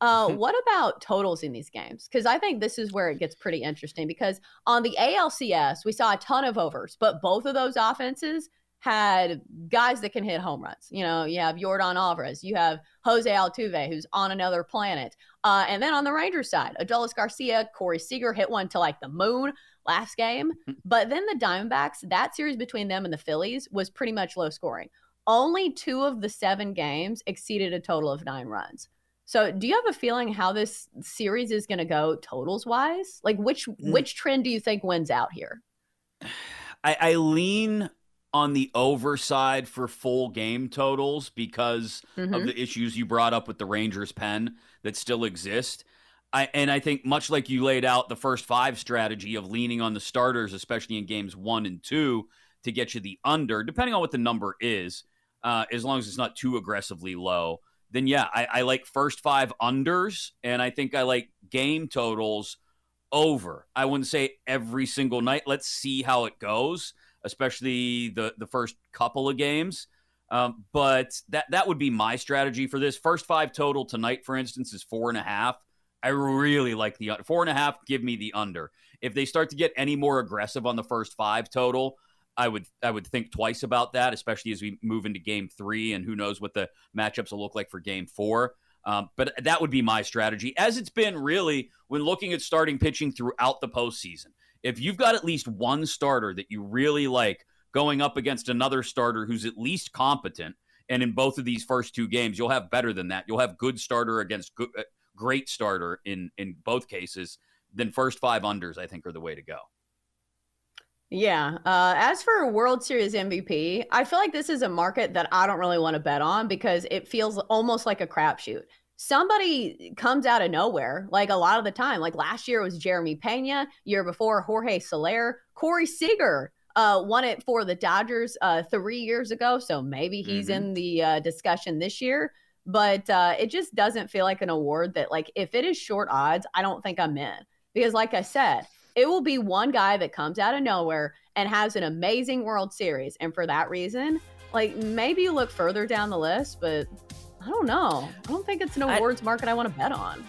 Uh, 0.00 0.28
what 0.36 0.54
about 0.62 1.02
totals 1.02 1.42
in 1.42 1.52
these 1.52 1.68
games? 1.68 2.08
Because 2.10 2.24
I 2.24 2.38
think 2.38 2.62
this 2.62 2.78
is 2.78 2.92
where 2.92 3.10
it 3.10 3.18
gets 3.18 3.34
pretty 3.34 3.62
interesting. 3.62 4.06
Because 4.06 4.40
on 4.66 4.82
the 4.82 4.96
ALCS, 4.98 5.84
we 5.84 5.92
saw 5.92 6.14
a 6.14 6.16
ton 6.16 6.44
of 6.44 6.56
overs, 6.56 6.96
but 6.98 7.20
both 7.20 7.44
of 7.44 7.52
those 7.52 7.76
offenses 7.76 8.48
had 8.80 9.40
guys 9.68 10.00
that 10.00 10.12
can 10.12 10.24
hit 10.24 10.40
home 10.40 10.62
runs. 10.62 10.88
You 10.90 11.04
know, 11.04 11.24
you 11.24 11.38
have 11.40 11.56
Yordan 11.56 11.96
Alvarez, 11.96 12.42
you 12.42 12.56
have 12.56 12.80
Jose 13.04 13.30
Altuve, 13.30 13.88
who's 13.88 14.06
on 14.12 14.32
another 14.32 14.64
planet. 14.64 15.16
Uh, 15.44 15.64
and 15.68 15.82
then 15.82 15.94
on 15.94 16.04
the 16.04 16.12
Rangers 16.12 16.50
side, 16.50 16.76
Adolis 16.80 17.14
Garcia, 17.14 17.68
Corey 17.74 17.98
Seager 17.98 18.32
hit 18.32 18.50
one 18.50 18.68
to 18.70 18.78
like 18.78 18.98
the 19.00 19.08
moon 19.08 19.52
last 19.86 20.16
game. 20.16 20.52
Hmm. 20.66 20.72
But 20.84 21.10
then 21.10 21.24
the 21.26 21.38
Diamondbacks, 21.38 22.08
that 22.08 22.34
series 22.34 22.56
between 22.56 22.88
them 22.88 23.04
and 23.04 23.12
the 23.12 23.18
Phillies 23.18 23.68
was 23.70 23.90
pretty 23.90 24.12
much 24.12 24.36
low 24.36 24.50
scoring 24.50 24.88
only 25.26 25.72
two 25.72 26.02
of 26.02 26.20
the 26.20 26.28
seven 26.28 26.74
games 26.74 27.22
exceeded 27.26 27.72
a 27.72 27.80
total 27.80 28.10
of 28.10 28.24
nine 28.24 28.46
runs. 28.46 28.88
So, 29.24 29.52
do 29.52 29.68
you 29.68 29.74
have 29.74 29.94
a 29.94 29.98
feeling 29.98 30.32
how 30.32 30.52
this 30.52 30.88
series 31.02 31.52
is 31.52 31.66
going 31.66 31.78
to 31.78 31.84
go 31.84 32.16
totals 32.16 32.66
wise? 32.66 33.20
Like, 33.22 33.36
which 33.36 33.66
mm. 33.66 33.92
which 33.92 34.16
trend 34.16 34.44
do 34.44 34.50
you 34.50 34.58
think 34.58 34.82
wins 34.82 35.10
out 35.10 35.32
here? 35.32 35.62
I, 36.82 36.96
I 37.00 37.14
lean 37.14 37.90
on 38.32 38.52
the 38.52 38.70
over 38.74 39.16
side 39.16 39.66
for 39.66 39.88
full 39.88 40.28
game 40.28 40.68
totals 40.68 41.30
because 41.30 42.02
mm-hmm. 42.16 42.32
of 42.32 42.44
the 42.44 42.60
issues 42.60 42.96
you 42.96 43.04
brought 43.04 43.34
up 43.34 43.48
with 43.48 43.58
the 43.58 43.66
Rangers 43.66 44.12
pen 44.12 44.54
that 44.82 44.96
still 44.96 45.24
exist. 45.24 45.84
I, 46.32 46.48
and 46.54 46.70
I 46.70 46.78
think 46.78 47.04
much 47.04 47.28
like 47.28 47.50
you 47.50 47.64
laid 47.64 47.84
out 47.84 48.08
the 48.08 48.16
first 48.16 48.44
five 48.44 48.78
strategy 48.78 49.34
of 49.34 49.50
leaning 49.50 49.80
on 49.80 49.94
the 49.94 50.00
starters, 50.00 50.52
especially 50.52 50.96
in 50.96 51.06
games 51.06 51.36
one 51.36 51.66
and 51.66 51.82
two, 51.82 52.28
to 52.62 52.70
get 52.70 52.94
you 52.94 53.00
the 53.00 53.18
under, 53.24 53.64
depending 53.64 53.94
on 53.94 54.00
what 54.00 54.12
the 54.12 54.18
number 54.18 54.54
is 54.60 55.04
uh, 55.42 55.64
as 55.72 55.84
long 55.84 55.98
as 55.98 56.06
it's 56.06 56.18
not 56.18 56.36
too 56.36 56.56
aggressively 56.56 57.14
low. 57.14 57.58
Then 57.90 58.06
yeah, 58.06 58.28
I, 58.32 58.46
I 58.52 58.62
like 58.62 58.86
first 58.86 59.20
five 59.20 59.52
unders, 59.60 60.30
and 60.44 60.62
I 60.62 60.70
think 60.70 60.94
I 60.94 61.02
like 61.02 61.30
game 61.50 61.88
totals 61.88 62.58
over. 63.10 63.66
I 63.74 63.86
wouldn't 63.86 64.06
say 64.06 64.34
every 64.46 64.86
single 64.86 65.22
night. 65.22 65.42
Let's 65.46 65.66
see 65.66 66.02
how 66.02 66.26
it 66.26 66.38
goes, 66.38 66.94
especially 67.24 68.10
the 68.10 68.34
the 68.38 68.46
first 68.46 68.76
couple 68.92 69.28
of 69.28 69.36
games. 69.36 69.86
Um, 70.30 70.64
but 70.72 71.12
that 71.30 71.46
that 71.50 71.66
would 71.66 71.78
be 71.78 71.90
my 71.90 72.16
strategy 72.16 72.66
for 72.66 72.78
this. 72.78 72.96
First 72.96 73.26
five 73.26 73.52
total 73.52 73.84
tonight, 73.84 74.24
for 74.24 74.36
instance, 74.36 74.72
is 74.72 74.82
four 74.82 75.08
and 75.08 75.18
a 75.18 75.22
half. 75.22 75.56
I 76.02 76.08
really 76.08 76.74
like 76.74 76.98
the 76.98 77.12
four 77.26 77.42
and 77.42 77.50
a 77.50 77.54
half. 77.54 77.84
Give 77.86 78.02
me 78.02 78.16
the 78.16 78.32
under. 78.34 78.70
If 79.02 79.14
they 79.14 79.24
start 79.24 79.50
to 79.50 79.56
get 79.56 79.72
any 79.76 79.96
more 79.96 80.18
aggressive 80.18 80.66
on 80.66 80.76
the 80.76 80.84
first 80.84 81.14
five 81.16 81.50
total, 81.50 81.96
I 82.36 82.48
would 82.48 82.66
I 82.82 82.90
would 82.90 83.06
think 83.06 83.32
twice 83.32 83.62
about 83.62 83.92
that, 83.94 84.14
especially 84.14 84.52
as 84.52 84.62
we 84.62 84.78
move 84.82 85.04
into 85.04 85.18
Game 85.18 85.48
Three, 85.48 85.92
and 85.92 86.04
who 86.04 86.16
knows 86.16 86.40
what 86.40 86.54
the 86.54 86.68
matchups 86.96 87.32
will 87.32 87.40
look 87.40 87.54
like 87.54 87.70
for 87.70 87.80
Game 87.80 88.06
Four. 88.06 88.54
Um, 88.84 89.10
but 89.16 89.32
that 89.42 89.60
would 89.60 89.70
be 89.70 89.82
my 89.82 90.02
strategy, 90.02 90.56
as 90.56 90.78
it's 90.78 90.88
been 90.88 91.18
really 91.18 91.70
when 91.88 92.02
looking 92.02 92.32
at 92.32 92.40
starting 92.40 92.78
pitching 92.78 93.12
throughout 93.12 93.60
the 93.60 93.68
postseason. 93.68 94.28
If 94.62 94.80
you've 94.80 94.96
got 94.96 95.14
at 95.14 95.24
least 95.24 95.48
one 95.48 95.86
starter 95.86 96.34
that 96.34 96.50
you 96.50 96.62
really 96.62 97.06
like 97.06 97.46
going 97.72 98.02
up 98.02 98.16
against 98.16 98.48
another 98.48 98.82
starter 98.82 99.26
who's 99.26 99.44
at 99.44 99.56
least 99.56 99.92
competent, 99.92 100.56
and 100.88 101.02
in 101.02 101.12
both 101.12 101.38
of 101.38 101.44
these 101.44 101.64
first 101.64 101.94
two 101.94 102.08
games, 102.08 102.36
you'll 102.36 102.48
have 102.48 102.70
better 102.70 102.92
than 102.92 103.08
that. 103.08 103.24
You'll 103.28 103.38
have 103.38 103.56
good 103.56 103.78
starter 103.78 104.20
against 104.20 104.54
good, 104.54 104.68
uh, 104.76 104.82
great 105.16 105.48
starter 105.48 106.00
in 106.04 106.30
in 106.36 106.56
both 106.64 106.88
cases. 106.88 107.38
Then 107.72 107.92
first 107.92 108.18
five 108.18 108.42
unders, 108.42 108.76
I 108.76 108.86
think, 108.86 109.06
are 109.06 109.12
the 109.12 109.20
way 109.20 109.34
to 109.34 109.42
go. 109.42 109.58
Yeah. 111.10 111.58
Uh, 111.64 111.94
as 111.96 112.22
for 112.22 112.50
World 112.50 112.84
Series 112.84 113.14
MVP, 113.14 113.84
I 113.90 114.04
feel 114.04 114.18
like 114.20 114.32
this 114.32 114.48
is 114.48 114.62
a 114.62 114.68
market 114.68 115.12
that 115.14 115.28
I 115.32 115.46
don't 115.46 115.58
really 115.58 115.78
want 115.78 115.94
to 115.94 116.00
bet 116.00 116.22
on 116.22 116.46
because 116.46 116.86
it 116.88 117.08
feels 117.08 117.36
almost 117.38 117.84
like 117.84 118.00
a 118.00 118.06
crapshoot. 118.06 118.62
Somebody 119.10 119.94
comes 119.96 120.26
out 120.26 120.42
of 120.42 120.50
nowhere, 120.50 121.08
like 121.10 121.30
a 121.30 121.34
lot 121.34 121.58
of 121.58 121.64
the 121.64 121.70
time. 121.70 122.00
Like 122.00 122.14
last 122.14 122.46
year 122.46 122.60
was 122.60 122.76
Jeremy 122.76 123.16
Pena, 123.16 123.66
year 123.84 124.04
before 124.04 124.42
Jorge 124.42 124.78
Soler, 124.78 125.40
Corey 125.54 125.86
Seager 125.86 126.52
uh, 126.76 127.02
won 127.06 127.24
it 127.24 127.42
for 127.42 127.64
the 127.64 127.74
Dodgers 127.74 128.36
uh, 128.42 128.62
three 128.70 128.98
years 128.98 129.30
ago. 129.30 129.58
So 129.58 129.80
maybe 129.80 130.20
he's 130.20 130.48
Mhm. 130.48 130.54
in 130.54 130.74
the 130.74 131.02
uh, 131.02 131.20
discussion 131.20 131.78
this 131.78 132.02
year. 132.02 132.34
But 132.66 133.08
uh, 133.08 133.36
it 133.38 133.46
just 133.46 133.74
doesn't 133.74 134.10
feel 134.10 134.26
like 134.26 134.42
an 134.42 134.50
award 134.50 134.92
that, 134.94 135.10
like, 135.10 135.32
if 135.34 135.54
it 135.54 135.64
is 135.64 135.78
short 135.78 136.08
odds, 136.10 136.46
I 136.52 136.60
don't 136.60 136.82
think 136.82 137.00
I'm 137.00 137.16
in. 137.16 137.38
Because, 137.72 137.94
like 137.94 138.12
I 138.12 138.20
said, 138.20 138.66
it 138.96 139.08
will 139.08 139.22
be 139.22 139.38
one 139.38 139.70
guy 139.70 139.96
that 139.96 140.12
comes 140.12 140.38
out 140.38 140.54
of 140.54 140.62
nowhere 140.62 141.14
and 141.36 141.48
has 141.48 141.74
an 141.74 141.84
amazing 141.84 142.44
World 142.44 142.70
Series. 142.74 143.16
And 143.18 143.34
for 143.34 143.46
that 143.46 143.70
reason, 143.70 144.20
like, 144.52 144.76
maybe 144.76 145.22
you 145.22 145.32
look 145.32 145.50
further 145.50 145.86
down 145.86 146.10
the 146.10 146.18
list, 146.18 146.60
but 146.60 146.86
I 147.42 147.48
don't 147.48 147.66
know. 147.66 148.08
I 148.26 148.28
don't 148.28 148.44
think 148.44 148.62
it's 148.62 148.76
an 148.76 148.82
I- 148.82 148.96
awards 148.96 149.22
market 149.22 149.48
I 149.48 149.54
want 149.54 149.68
to 149.68 149.78
bet 149.78 149.92
on. 149.92 150.24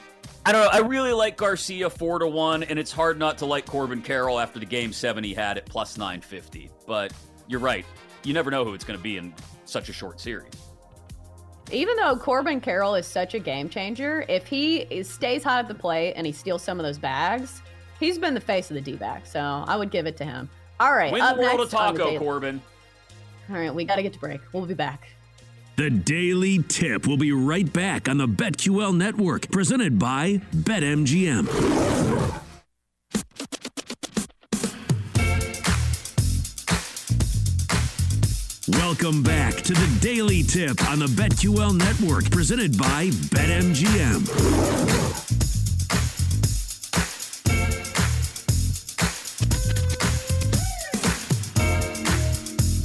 I 0.46 0.52
don't 0.52 0.62
know. 0.64 0.70
I 0.72 0.80
really 0.80 1.14
like 1.14 1.38
Garcia 1.38 1.88
four 1.90 2.18
to 2.18 2.28
one, 2.28 2.64
and 2.64 2.80
it's 2.80 2.92
hard 2.92 3.20
not 3.20 3.38
to 3.40 3.46
like 3.46 3.68
Corbin 3.68 4.02
Carroll 4.02 4.40
after 4.40 4.60
the 4.60 4.66
game 4.66 4.92
seven 4.92 5.24
he 5.24 5.36
had 5.36 5.58
at 5.58 5.68
plus 5.68 6.00
nine 6.00 6.20
fifty. 6.20 6.72
But 6.88 7.14
you're 7.48 7.60
right. 7.60 7.86
You 8.24 8.34
never 8.34 8.50
know 8.50 8.66
who 8.66 8.74
it's 8.74 8.84
going 8.84 8.98
to 8.98 9.04
be 9.04 9.18
in 9.18 9.34
such 9.66 9.90
a 9.90 9.94
short 9.94 10.20
series. 10.20 10.52
Even 11.72 11.96
though 11.96 12.16
Corbin 12.16 12.60
Carroll 12.60 12.96
is 12.96 13.06
such 13.06 13.34
a 13.36 13.40
game 13.40 13.70
changer, 13.70 14.26
if 14.28 14.48
he 14.48 15.04
stays 15.04 15.44
hot 15.44 15.60
at 15.60 15.68
the 15.68 15.76
plate 15.76 16.14
and 16.16 16.26
he 16.26 16.34
steals 16.34 16.64
some 16.64 16.80
of 16.80 16.86
those 16.86 16.98
bags, 16.98 17.62
he's 18.00 18.18
been 18.18 18.34
the 18.34 18.42
face 18.42 18.70
of 18.72 18.74
the 18.74 18.82
D 18.82 18.96
back. 18.96 19.28
So 19.28 19.40
I 19.40 19.76
would 19.78 19.92
give 19.92 20.08
it 20.08 20.18
to 20.18 20.26
him. 20.26 20.50
All 20.80 20.94
right. 20.94 21.14
Win 21.14 21.22
up 21.22 21.36
the 21.36 21.42
world 21.44 21.60
next 21.60 21.74
of 21.74 21.80
taco, 21.80 22.18
Corbin. 22.18 22.62
All 23.50 23.58
right, 23.58 23.74
we 23.74 23.86
got 23.86 23.98
to 23.98 24.04
get 24.04 24.14
to 24.14 24.20
break. 24.20 24.42
We'll 24.54 24.66
be 24.66 24.74
back. 24.74 25.08
The 25.82 25.90
Daily 25.90 26.62
Tip 26.68 27.08
will 27.08 27.18
be 27.18 27.32
right 27.32 27.74
back 27.74 28.08
on 28.08 28.20
the 28.20 28.28
BetQL 28.28 28.96
network, 28.96 29.50
presented 29.50 29.98
by 29.98 30.40
BetMGM. 30.56 31.48
Welcome 38.68 39.24
back 39.24 39.56
to 39.56 39.74
the 39.74 39.98
Daily 40.00 40.44
Tip 40.44 40.88
on 40.88 41.00
the 41.00 41.08
BetQL 41.08 41.76
network, 41.76 42.30
presented 42.30 42.78
by 42.78 43.08
BetMGM. 43.32 44.22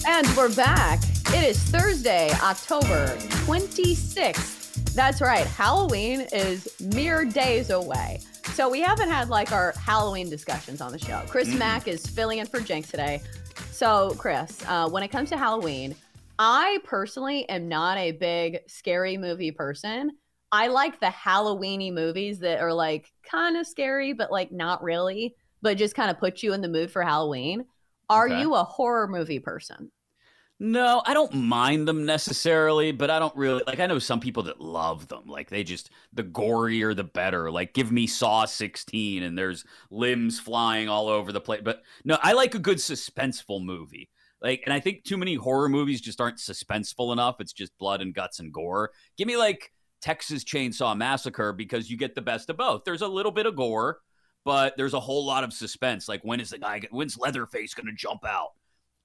And 0.09 0.27
we're 0.35 0.55
back. 0.55 1.03
It 1.35 1.45
is 1.45 1.59
Thursday, 1.59 2.31
October 2.43 3.07
26th. 3.47 4.95
That's 4.95 5.21
right. 5.21 5.47
Halloween 5.47 6.21
is 6.33 6.69
mere 6.81 7.25
days 7.25 7.71
away. 7.71 8.21
So 8.55 8.71
we 8.71 8.81
haven't 8.81 9.11
had 9.11 9.29
like 9.29 9.53
our 9.53 9.73
Halloween 9.73 10.31
discussions 10.31 10.81
on 10.81 10.93
the 10.93 10.99
show. 10.99 11.21
Chris 11.29 11.53
Mack 11.55 11.89
is 11.89 12.07
filling 12.07 12.39
in 12.39 12.47
for 12.47 12.61
Jinx 12.61 12.91
today. 12.91 13.21
So, 13.71 14.15
Chris, 14.17 14.65
uh, 14.67 14.89
when 14.89 15.03
it 15.03 15.09
comes 15.09 15.29
to 15.31 15.37
Halloween, 15.37 15.95
I 16.39 16.79
personally 16.85 17.47
am 17.49 17.69
not 17.69 17.99
a 17.99 18.13
big 18.13 18.61
scary 18.69 19.17
movie 19.19 19.51
person. 19.51 20.13
I 20.53 20.69
like 20.69 21.01
the 21.01 21.07
Halloweeny 21.07 21.93
movies 21.93 22.39
that 22.39 22.61
are 22.61 22.73
like 22.73 23.13
kind 23.31 23.57
of 23.57 23.67
scary, 23.67 24.13
but 24.15 24.31
like 24.31 24.53
not 24.53 24.83
really, 24.83 25.35
but 25.61 25.77
just 25.77 25.95
kind 25.95 26.11
of 26.11 26.19
put 26.19 26.43
you 26.43 26.53
in 26.55 26.63
the 26.63 26.69
mood 26.69 26.91
for 26.91 27.03
Halloween. 27.03 27.67
Are 28.09 28.27
Okay. 28.29 28.41
you 28.41 28.55
a 28.55 28.63
horror 28.65 29.09
movie 29.09 29.41
person? 29.41 29.91
No, 30.59 31.03
I 31.05 31.13
don't 31.13 31.35
mind 31.35 31.87
them 31.87 32.07
necessarily, 32.07 32.91
but 32.91 33.11
I 33.11 33.19
don't 33.19 33.37
really 33.37 33.63
like. 33.67 33.79
I 33.79 33.87
know 33.87 33.99
some 33.99 34.21
people 34.21 34.45
that 34.45 34.59
love 34.59 35.07
them. 35.09 35.25
Like 35.27 35.51
they 35.51 35.63
just 35.63 35.91
the 36.15 36.23
gorier 36.23 36.97
the 36.97 37.05
better. 37.05 37.51
Like 37.51 37.75
give 37.75 37.93
me 37.93 38.07
Saw 38.07 38.47
16 38.47 39.23
and 39.23 39.37
there's 39.37 39.65
limbs 39.91 40.41
flying 40.41 40.89
all 40.89 41.09
over 41.09 41.31
the 41.31 41.43
place. 41.43 41.61
But 41.63 41.83
no, 42.05 42.17
I 42.23 42.33
like 42.33 42.55
a 42.55 42.59
good 42.59 42.79
suspenseful 42.79 43.63
movie. 43.63 44.09
Like, 44.41 44.63
and 44.65 44.73
I 44.73 44.81
think 44.81 45.05
too 45.05 45.17
many 45.19 45.35
horror 45.35 45.69
movies 45.69 46.01
just 46.01 46.21
aren't 46.21 46.39
suspenseful 46.39 47.13
enough. 47.13 47.41
It's 47.41 47.53
just 47.53 47.77
blood 47.79 48.01
and 48.01 48.15
guts 48.15 48.39
and 48.39 48.53
gore. 48.53 48.93
Give 49.19 49.27
me 49.27 49.37
like 49.37 49.73
Texas 50.01 50.43
Chainsaw 50.43 50.97
Massacre 50.97 51.53
because 51.53 51.91
you 51.91 51.99
get 51.99 52.15
the 52.15 52.23
best 52.23 52.49
of 52.49 52.57
both. 52.57 52.85
There's 52.85 53.03
a 53.03 53.09
little 53.09 53.33
bit 53.33 53.47
of 53.47 53.57
gore, 53.57 54.01
but 54.45 54.75
there's 54.77 54.95
a 54.95 55.01
whole 55.01 55.27
lot 55.27 55.45
of 55.45 55.53
suspense. 55.53 56.09
Like 56.09 56.23
when 56.23 56.41
is 56.41 56.51
the 56.51 56.59
guy? 56.59 56.81
When's 56.91 57.19
Leatherface 57.19 57.75
going 57.75 57.87
to 57.87 57.93
jump 57.93 58.25
out? 58.25 58.51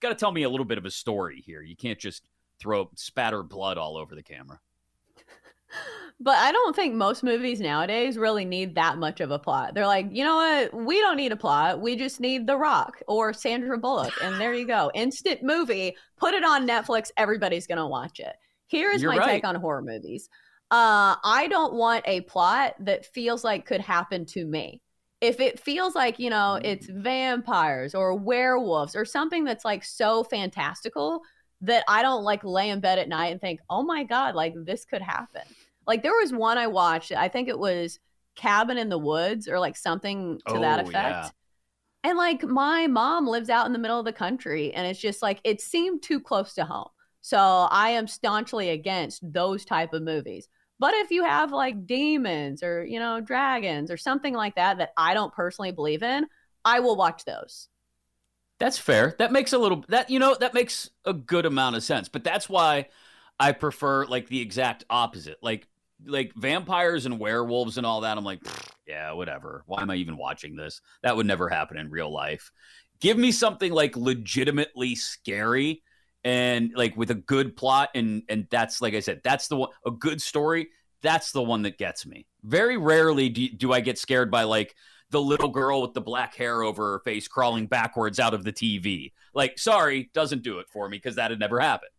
Got 0.02 0.10
to 0.10 0.16
tell 0.16 0.32
me 0.32 0.44
a 0.44 0.50
little 0.50 0.66
bit 0.66 0.78
of 0.78 0.86
a 0.86 0.92
story 0.92 1.42
here. 1.46 1.62
You 1.62 1.76
can't 1.76 2.00
just 2.00 2.28
throw 2.60 2.90
spatter 2.96 3.44
blood 3.44 3.78
all 3.78 3.98
over 3.98 4.16
the 4.16 4.24
camera. 4.24 4.60
But 6.24 6.36
I 6.36 6.52
don't 6.52 6.76
think 6.76 6.94
most 6.94 7.24
movies 7.24 7.60
nowadays 7.60 8.16
really 8.16 8.46
need 8.46 8.76
that 8.76 9.00
much 9.00 9.22
of 9.22 9.32
a 9.32 9.40
plot. 9.40 9.74
They're 9.74 9.88
like, 9.88 10.06
you 10.12 10.24
know 10.24 10.36
what? 10.36 10.72
We 10.72 11.00
don't 11.00 11.18
need 11.18 11.32
a 11.32 11.36
plot. 11.36 11.82
We 11.82 11.96
just 11.96 12.20
need 12.20 12.46
The 12.46 12.58
Rock 12.58 13.02
or 13.08 13.34
Sandra 13.34 13.76
Bullock. 13.76 14.14
And 14.22 14.40
there 14.40 14.54
you 14.54 14.68
go. 14.68 14.92
Instant 14.96 15.42
movie. 15.42 15.96
Put 16.18 16.36
it 16.36 16.44
on 16.44 16.68
Netflix. 16.68 17.10
Everybody's 17.18 17.66
going 17.66 17.80
to 17.80 17.88
watch 17.88 18.20
it. 18.20 18.36
Here's 18.68 19.02
You're 19.02 19.16
my 19.16 19.26
take 19.26 19.44
on 19.44 19.56
horror 19.56 19.82
movies. 19.82 20.30
Uh, 20.70 21.16
I 21.24 21.48
don't 21.50 21.74
want 21.74 22.04
a 22.08 22.22
plot 22.22 22.76
that 22.82 23.08
feels 23.08 23.44
like 23.44 23.66
could 23.66 23.82
happen 23.82 24.26
to 24.28 24.46
me. 24.46 24.80
If 25.22 25.40
it 25.40 25.60
feels 25.60 25.96
like, 25.96 26.20
you 26.20 26.30
know, 26.30 26.60
it's 26.64 26.88
mm. 26.88 27.02
vampires 27.02 27.94
or 27.96 28.16
werewolves 28.16 28.96
or 28.96 29.06
something 29.06 29.44
that's 29.44 29.64
like 29.64 29.84
so 29.84 30.24
fantastical 30.24 31.22
that 31.62 31.84
I 31.88 32.02
don't 32.02 32.24
like 32.24 32.44
lay 32.44 32.70
in 32.70 32.80
bed 32.80 33.00
at 33.00 33.08
night 33.08 33.32
and 33.32 33.40
think, 33.40 33.60
oh 33.70 33.84
my 33.84 34.04
God, 34.04 34.36
like 34.36 34.54
this 34.66 34.84
could 34.84 35.02
happen. 35.02 35.44
Like 35.86 36.02
there 36.04 36.14
was 36.14 36.34
one 36.34 36.58
I 36.58 36.68
watched, 36.68 37.12
I 37.12 37.28
think 37.28 37.48
it 37.48 37.60
was 37.60 38.00
Cabin 38.36 38.78
in 38.78 38.90
the 38.90 38.98
Woods 38.98 39.48
or 39.48 39.60
like 39.60 39.78
something 39.78 40.40
to 40.48 40.60
that 40.60 40.80
Oh, 40.80 40.84
effect. 40.84 40.96
yeah. 40.96 41.30
And 42.04 42.18
like 42.18 42.44
my 42.44 42.88
mom 42.88 43.28
lives 43.28 43.50
out 43.50 43.68
in 43.68 43.74
the 43.74 43.80
middle 43.80 44.00
of 44.00 44.06
the 44.06 44.14
country 44.14 44.74
and 44.74 44.88
it's 44.88 45.00
just 45.00 45.22
like 45.22 45.40
it 45.44 45.62
seemed 45.62 46.02
too 46.02 46.20
close 46.20 46.56
to 46.56 46.66
home. 46.66 46.90
So 47.22 47.38
I 47.38 47.92
am 47.92 48.08
staunchly 48.08 48.70
against 48.70 49.22
those 49.32 49.64
type 49.66 49.94
of 49.94 50.02
movies. 50.02 50.48
But 50.82 50.96
if 50.96 51.12
you 51.12 51.24
have 51.24 51.52
like 51.52 51.86
demons 51.86 52.64
or, 52.64 52.84
you 52.84 53.00
know, 53.00 53.22
dragons 53.22 53.92
or 53.92 53.98
something 53.98 54.34
like 54.34 54.56
that 54.56 54.80
that 54.80 54.94
I 54.98 55.14
don't 55.14 55.32
personally 55.32 55.72
believe 55.72 56.02
in, 56.02 56.26
I 56.66 56.80
will 56.80 56.96
watch 56.96 57.24
those. 57.24 57.68
That's 58.58 58.80
fair. 58.80 59.16
That 59.20 59.32
makes 59.32 59.54
a 59.54 59.60
little 59.60 59.86
that 59.90 60.10
you 60.10 60.18
know 60.18 60.36
that 60.40 60.56
makes 60.56 60.90
a 61.06 61.14
good 61.14 61.46
amount 61.46 61.76
of 61.76 61.84
sense. 61.84 62.10
But 62.10 62.24
that's 62.24 62.50
why 62.50 62.88
I 63.40 63.52
prefer 63.52 64.08
like 64.08 64.28
the 64.28 64.42
exact 64.42 64.84
opposite. 64.90 65.38
Like 65.44 65.68
like 66.04 66.34
vampires 66.36 67.06
and 67.06 67.20
werewolves 67.20 67.78
and 67.78 67.86
all 67.86 68.02
that. 68.02 68.18
I'm 68.18 68.26
like, 68.26 68.42
yeah, 68.88 69.12
whatever. 69.12 69.64
Why 69.68 69.84
am 69.84 69.92
I 69.92 69.98
even 69.98 70.18
watching 70.18 70.56
this? 70.56 70.82
That 71.04 71.16
would 71.16 71.28
never 71.28 71.48
happen 71.48 71.78
in 71.78 71.92
real 71.92 72.12
life. 72.12 72.52
Give 73.00 73.20
me 73.20 73.32
something 73.32 73.72
like 73.72 73.96
legitimately 73.96 74.96
scary 74.96 75.84
and 76.24 76.72
like 76.76 76.96
with 76.98 77.12
a 77.12 77.16
good 77.16 77.56
plot 77.56 77.90
and 77.96 78.24
and 78.30 78.48
that's 78.50 78.82
like 78.82 78.94
I 78.94 79.00
said, 79.00 79.22
that's 79.24 79.48
the 79.48 79.58
one 79.58 79.70
a 79.86 79.92
good 79.92 80.22
story. 80.22 80.70
That's 81.02 81.32
the 81.32 81.42
one 81.42 81.64
that 81.64 81.78
gets 81.78 82.06
me. 82.06 82.28
Very 82.44 82.78
rarely 82.78 83.30
do, 83.30 83.50
do 83.50 83.74
I 83.74 83.80
get 83.80 83.98
scared 83.98 84.30
by 84.30 84.44
like 84.44 84.76
the 85.10 85.22
little 85.22 85.50
girl 85.50 85.82
with 85.82 85.94
the 85.94 86.02
black 86.02 86.36
hair 86.36 86.62
over 86.64 86.94
her 86.94 87.00
face 87.00 87.28
crawling 87.28 87.68
backwards 87.68 88.20
out 88.20 88.34
of 88.34 88.44
the 88.44 88.54
TV. 88.54 89.12
Like, 89.34 89.58
sorry, 89.60 90.10
doesn't 90.14 90.44
do 90.44 90.60
it 90.60 90.70
for 90.70 90.88
me 90.88 90.98
because 90.98 91.16
that 91.16 91.32
had 91.32 91.40
never 91.40 91.60
happened. 91.60 91.90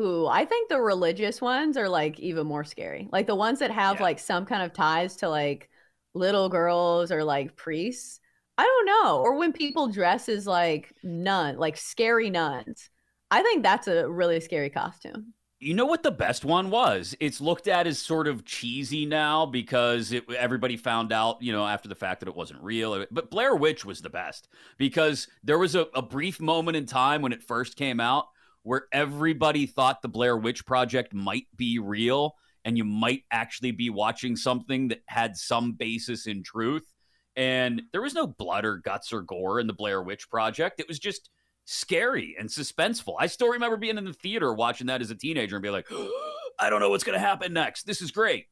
Ooh, 0.00 0.26
I 0.26 0.44
think 0.44 0.68
the 0.68 0.80
religious 0.80 1.40
ones 1.40 1.76
are 1.76 1.88
like 1.88 2.18
even 2.18 2.46
more 2.46 2.64
scary. 2.64 3.08
Like 3.12 3.26
the 3.26 3.34
ones 3.36 3.60
that 3.60 3.70
have 3.70 3.98
Yeah. 3.98 4.02
like 4.02 4.18
some 4.18 4.44
kind 4.44 4.62
of 4.62 4.72
ties 4.72 5.16
to 5.16 5.28
like 5.28 5.70
little 6.14 6.48
girls 6.48 7.12
or 7.12 7.22
like 7.22 7.56
priests. 7.56 8.18
I 8.58 8.64
don't 8.64 8.86
know. 8.86 9.18
Or 9.20 9.36
when 9.36 9.52
people 9.52 9.88
dress 9.88 10.28
as 10.28 10.46
like 10.46 10.92
nun, 11.04 11.58
like 11.58 11.76
scary 11.76 12.30
nuns. 12.30 12.90
I 13.34 13.42
think 13.42 13.64
that's 13.64 13.88
a 13.88 14.08
really 14.08 14.38
scary 14.38 14.70
costume. 14.70 15.32
You 15.58 15.74
know 15.74 15.86
what 15.86 16.04
the 16.04 16.12
best 16.12 16.44
one 16.44 16.70
was? 16.70 17.16
It's 17.18 17.40
looked 17.40 17.66
at 17.66 17.84
as 17.88 17.98
sort 17.98 18.28
of 18.28 18.44
cheesy 18.44 19.06
now 19.06 19.44
because 19.44 20.12
it, 20.12 20.30
everybody 20.30 20.76
found 20.76 21.12
out, 21.12 21.42
you 21.42 21.50
know, 21.50 21.66
after 21.66 21.88
the 21.88 21.96
fact 21.96 22.20
that 22.20 22.28
it 22.28 22.36
wasn't 22.36 22.62
real. 22.62 23.04
But 23.10 23.32
Blair 23.32 23.56
Witch 23.56 23.84
was 23.84 24.00
the 24.00 24.08
best 24.08 24.46
because 24.78 25.26
there 25.42 25.58
was 25.58 25.74
a, 25.74 25.88
a 25.96 26.02
brief 26.02 26.40
moment 26.40 26.76
in 26.76 26.86
time 26.86 27.22
when 27.22 27.32
it 27.32 27.42
first 27.42 27.74
came 27.74 27.98
out 27.98 28.26
where 28.62 28.86
everybody 28.92 29.66
thought 29.66 30.00
the 30.00 30.08
Blair 30.08 30.36
Witch 30.36 30.64
Project 30.64 31.12
might 31.12 31.48
be 31.56 31.80
real 31.80 32.36
and 32.64 32.78
you 32.78 32.84
might 32.84 33.24
actually 33.32 33.72
be 33.72 33.90
watching 33.90 34.36
something 34.36 34.86
that 34.88 35.02
had 35.08 35.36
some 35.36 35.72
basis 35.72 36.28
in 36.28 36.44
truth. 36.44 36.86
And 37.34 37.82
there 37.90 38.02
was 38.02 38.14
no 38.14 38.28
blood 38.28 38.64
or 38.64 38.76
guts 38.76 39.12
or 39.12 39.22
gore 39.22 39.58
in 39.58 39.66
the 39.66 39.72
Blair 39.72 40.00
Witch 40.04 40.30
Project. 40.30 40.78
It 40.78 40.86
was 40.86 41.00
just 41.00 41.30
scary 41.64 42.36
and 42.38 42.48
suspenseful. 42.48 43.14
I 43.18 43.26
still 43.26 43.48
remember 43.48 43.76
being 43.76 43.98
in 43.98 44.04
the 44.04 44.12
theater 44.12 44.52
watching 44.52 44.86
that 44.88 45.00
as 45.00 45.10
a 45.10 45.14
teenager 45.14 45.56
and 45.56 45.62
be 45.62 45.70
like, 45.70 45.86
I 46.58 46.70
don't 46.70 46.80
know 46.80 46.90
what's 46.90 47.04
going 47.04 47.18
to 47.18 47.24
happen 47.26 47.52
next. 47.52 47.84
This 47.84 48.00
is 48.02 48.10
great. 48.10 48.46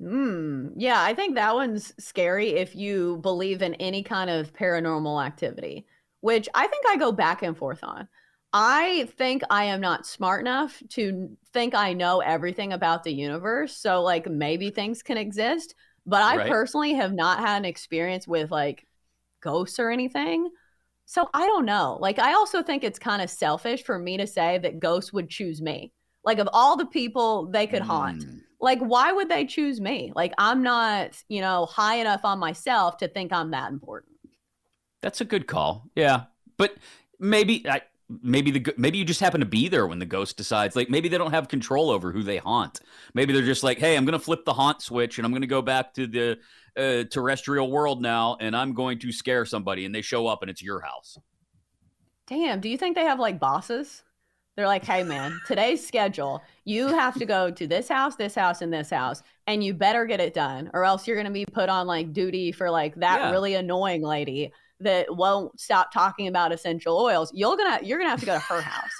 Mm, 0.00 0.72
yeah, 0.76 1.00
I 1.02 1.14
think 1.14 1.34
that 1.36 1.54
one's 1.54 1.92
scary 2.04 2.50
if 2.50 2.74
you 2.74 3.18
believe 3.18 3.62
in 3.62 3.74
any 3.74 4.02
kind 4.02 4.28
of 4.28 4.52
paranormal 4.52 5.24
activity, 5.24 5.86
which 6.20 6.48
I 6.54 6.66
think 6.66 6.84
I 6.88 6.96
go 6.96 7.12
back 7.12 7.42
and 7.42 7.56
forth 7.56 7.84
on. 7.84 8.08
I 8.52 9.08
think 9.16 9.42
I 9.50 9.64
am 9.64 9.80
not 9.80 10.06
smart 10.06 10.40
enough 10.40 10.80
to 10.90 11.36
think 11.52 11.74
I 11.74 11.92
know 11.92 12.20
everything 12.20 12.72
about 12.72 13.02
the 13.04 13.12
universe. 13.12 13.76
So, 13.76 14.02
like, 14.02 14.28
maybe 14.28 14.70
things 14.70 15.02
can 15.02 15.16
exist, 15.16 15.74
but 16.06 16.22
I 16.22 16.38
Right. 16.38 16.48
personally 16.48 16.94
have 16.94 17.12
not 17.12 17.40
had 17.40 17.58
an 17.58 17.64
experience 17.64 18.28
with 18.28 18.50
like 18.50 18.86
ghosts 19.42 19.78
or 19.80 19.90
anything. 19.90 20.50
So 21.06 21.28
I 21.34 21.46
don't 21.46 21.66
know. 21.66 21.98
Like, 22.00 22.18
I 22.18 22.32
also 22.32 22.62
think 22.62 22.82
it's 22.82 22.98
kind 22.98 23.20
of 23.22 23.28
selfish 23.30 23.84
for 23.84 23.98
me 23.98 24.16
to 24.16 24.26
say 24.26 24.58
that 24.58 24.80
ghosts 24.80 25.12
would 25.12 25.28
choose 25.28 25.60
me. 25.60 25.92
Like, 26.24 26.38
of 26.38 26.48
all 26.52 26.76
the 26.76 26.86
people 26.86 27.46
they 27.50 27.66
could 27.66 27.82
haunt, 27.82 28.24
Mm. 28.24 28.40
like, 28.60 28.78
why 28.80 29.12
would 29.12 29.28
they 29.28 29.44
choose 29.44 29.80
me? 29.80 30.12
Like, 30.16 30.32
I'm 30.38 30.62
not, 30.62 31.22
you 31.28 31.42
know, 31.42 31.66
high 31.66 31.96
enough 31.96 32.24
on 32.24 32.38
myself 32.38 32.96
to 32.98 33.08
think 33.08 33.32
I'm 33.32 33.50
that 33.50 33.70
important. 33.70 34.12
That's 35.02 35.20
a 35.20 35.24
good 35.26 35.46
call. 35.46 35.90
Yeah, 35.94 36.24
but 36.56 36.74
maybe 37.20 37.68
I, 37.68 37.82
maybe 38.22 38.50
the 38.50 38.74
maybe 38.76 38.98
you 38.98 39.04
just 39.04 39.20
happen 39.20 39.40
to 39.40 39.46
be 39.46 39.68
there 39.68 39.86
when 39.86 39.98
the 39.98 40.06
ghost 40.06 40.36
decides. 40.36 40.76
Like 40.76 40.90
maybe 40.90 41.08
they 41.08 41.18
don't 41.18 41.32
have 41.32 41.48
control 41.48 41.90
over 41.90 42.12
who 42.12 42.22
they 42.22 42.38
haunt. 42.38 42.80
Maybe 43.14 43.32
they're 43.32 43.42
just 43.42 43.62
like, 43.62 43.78
hey, 43.78 43.96
I'm 43.96 44.04
gonna 44.04 44.18
flip 44.18 44.44
the 44.44 44.52
haunt 44.54 44.82
switch 44.82 45.18
and 45.18 45.26
I'm 45.26 45.32
gonna 45.32 45.46
go 45.46 45.62
back 45.62 45.94
to 45.94 46.06
the 46.06 46.38
uh, 46.76 47.04
terrestrial 47.04 47.70
world 47.70 48.02
now, 48.02 48.36
and 48.40 48.56
I'm 48.56 48.74
going 48.74 48.98
to 49.00 49.12
scare 49.12 49.44
somebody, 49.44 49.84
and 49.84 49.94
they 49.94 50.02
show 50.02 50.26
up 50.26 50.42
and 50.42 50.50
it's 50.50 50.62
your 50.62 50.80
house. 50.80 51.16
Damn, 52.26 52.60
do 52.60 52.68
you 52.68 52.78
think 52.78 52.96
they 52.96 53.04
have 53.04 53.20
like 53.20 53.38
bosses? 53.38 54.02
They're 54.56 54.66
like, 54.66 54.84
hey, 54.84 55.02
man, 55.02 55.40
today's 55.46 55.86
schedule, 55.86 56.42
you 56.64 56.88
have 56.88 57.14
to 57.16 57.26
go 57.26 57.50
to 57.50 57.66
this 57.66 57.88
house, 57.88 58.16
this 58.16 58.34
house, 58.34 58.62
and 58.62 58.72
this 58.72 58.90
house, 58.90 59.22
and 59.46 59.62
you 59.62 59.74
better 59.74 60.04
get 60.04 60.20
it 60.20 60.32
done, 60.32 60.70
or 60.74 60.84
else 60.84 61.06
you're 61.06 61.16
going 61.16 61.26
to 61.26 61.32
be 61.32 61.44
put 61.44 61.68
on 61.68 61.86
like 61.86 62.12
duty 62.12 62.52
for 62.52 62.70
like 62.70 62.94
that 62.96 63.20
Yeah. 63.20 63.30
really 63.30 63.54
annoying 63.54 64.02
lady 64.02 64.52
that 64.80 65.14
won't 65.14 65.58
stop 65.60 65.92
talking 65.92 66.26
about 66.28 66.52
essential 66.52 66.96
oils. 66.98 67.30
You're 67.34 67.56
gonna 67.56 67.80
you're 67.82 67.98
gonna 67.98 68.10
have 68.10 68.20
to 68.20 68.26
go 68.26 68.34
to 68.34 68.38
her 68.40 68.60
house. 68.74 68.90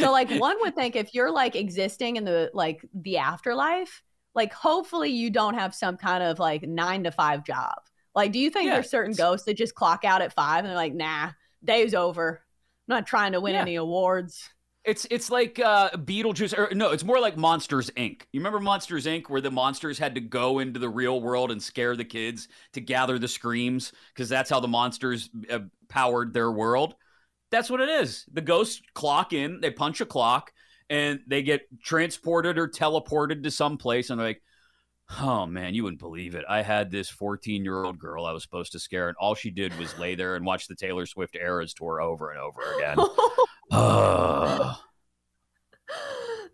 So 0.00 0.10
like 0.10 0.30
one 0.30 0.56
would 0.60 0.74
think 0.74 0.96
if 0.96 1.14
you're 1.14 1.30
like 1.30 1.54
existing 1.56 2.16
in 2.16 2.24
the 2.24 2.50
like 2.54 2.84
the 2.94 3.18
afterlife, 3.18 4.02
like 4.34 4.52
hopefully 4.52 5.10
you 5.10 5.30
don't 5.30 5.54
have 5.54 5.74
some 5.74 5.96
kind 5.96 6.22
of 6.24 6.38
like 6.38 6.62
nine 6.62 7.04
to 7.04 7.10
five 7.12 7.44
job. 7.44 7.74
Like, 8.14 8.32
do 8.32 8.38
you 8.38 8.50
think 8.50 8.66
Yeah, 8.66 8.74
there's 8.74 8.90
certain 8.90 9.12
ghosts 9.14 9.44
that 9.46 9.54
just 9.56 9.74
clock 9.74 10.04
out 10.04 10.22
at 10.22 10.32
five 10.32 10.58
and 10.60 10.68
they're 10.68 10.74
like, 10.76 10.94
nah, 10.94 11.30
day's 11.64 11.94
over. 11.94 12.42
I'm 12.88 12.94
not 12.96 13.06
trying 13.06 13.32
to 13.32 13.40
win 13.40 13.54
Yeah. 13.54 13.62
any 13.62 13.74
awards. 13.76 14.50
It's 14.84 15.06
it's 15.10 15.30
like 15.30 15.58
uh, 15.58 15.90
Beetlejuice, 15.90 16.56
or 16.56 16.74
no, 16.74 16.90
it's 16.90 17.04
more 17.04 17.18
like 17.18 17.38
Monsters 17.38 17.90
Inc. 17.92 18.22
You 18.32 18.40
remember 18.40 18.60
Monsters 18.60 19.06
Inc., 19.06 19.30
where 19.30 19.40
the 19.40 19.50
monsters 19.50 19.98
had 19.98 20.14
to 20.14 20.20
go 20.20 20.58
into 20.58 20.78
the 20.78 20.90
real 20.90 21.22
world 21.22 21.50
and 21.50 21.62
scare 21.62 21.96
the 21.96 22.04
kids 22.04 22.48
to 22.74 22.82
gather 22.82 23.18
the 23.18 23.28
screams 23.28 23.92
because 24.14 24.28
that's 24.28 24.50
how 24.50 24.60
the 24.60 24.68
monsters 24.68 25.30
uh, 25.50 25.60
powered 25.88 26.34
their 26.34 26.52
world. 26.52 26.96
That's 27.50 27.70
what 27.70 27.80
it 27.80 27.88
is. 27.88 28.26
The 28.30 28.42
ghosts 28.42 28.82
clock 28.94 29.32
in, 29.32 29.60
they 29.60 29.70
punch 29.70 30.02
a 30.02 30.06
clock, 30.06 30.52
and 30.90 31.20
they 31.26 31.42
get 31.42 31.62
transported 31.82 32.58
or 32.58 32.68
teleported 32.68 33.42
to 33.44 33.50
some 33.50 33.78
place, 33.78 34.10
and 34.10 34.20
they're 34.20 34.26
like, 34.26 34.42
"Oh 35.18 35.46
man, 35.46 35.74
you 35.74 35.84
wouldn't 35.84 36.00
believe 36.00 36.34
it. 36.34 36.44
I 36.46 36.60
had 36.60 36.90
this 36.90 37.08
14 37.08 37.64
year 37.64 37.84
old 37.84 37.98
girl 37.98 38.26
I 38.26 38.32
was 38.32 38.42
supposed 38.42 38.72
to 38.72 38.78
scare, 38.78 39.08
and 39.08 39.16
all 39.18 39.34
she 39.34 39.50
did 39.50 39.78
was 39.78 39.98
lay 39.98 40.14
there 40.14 40.36
and 40.36 40.44
watch 40.44 40.66
the 40.68 40.76
Taylor 40.76 41.06
Swift 41.06 41.36
Eras 41.36 41.72
tour 41.72 42.02
over 42.02 42.30
and 42.32 42.38
over 42.38 42.60
again." 42.76 42.98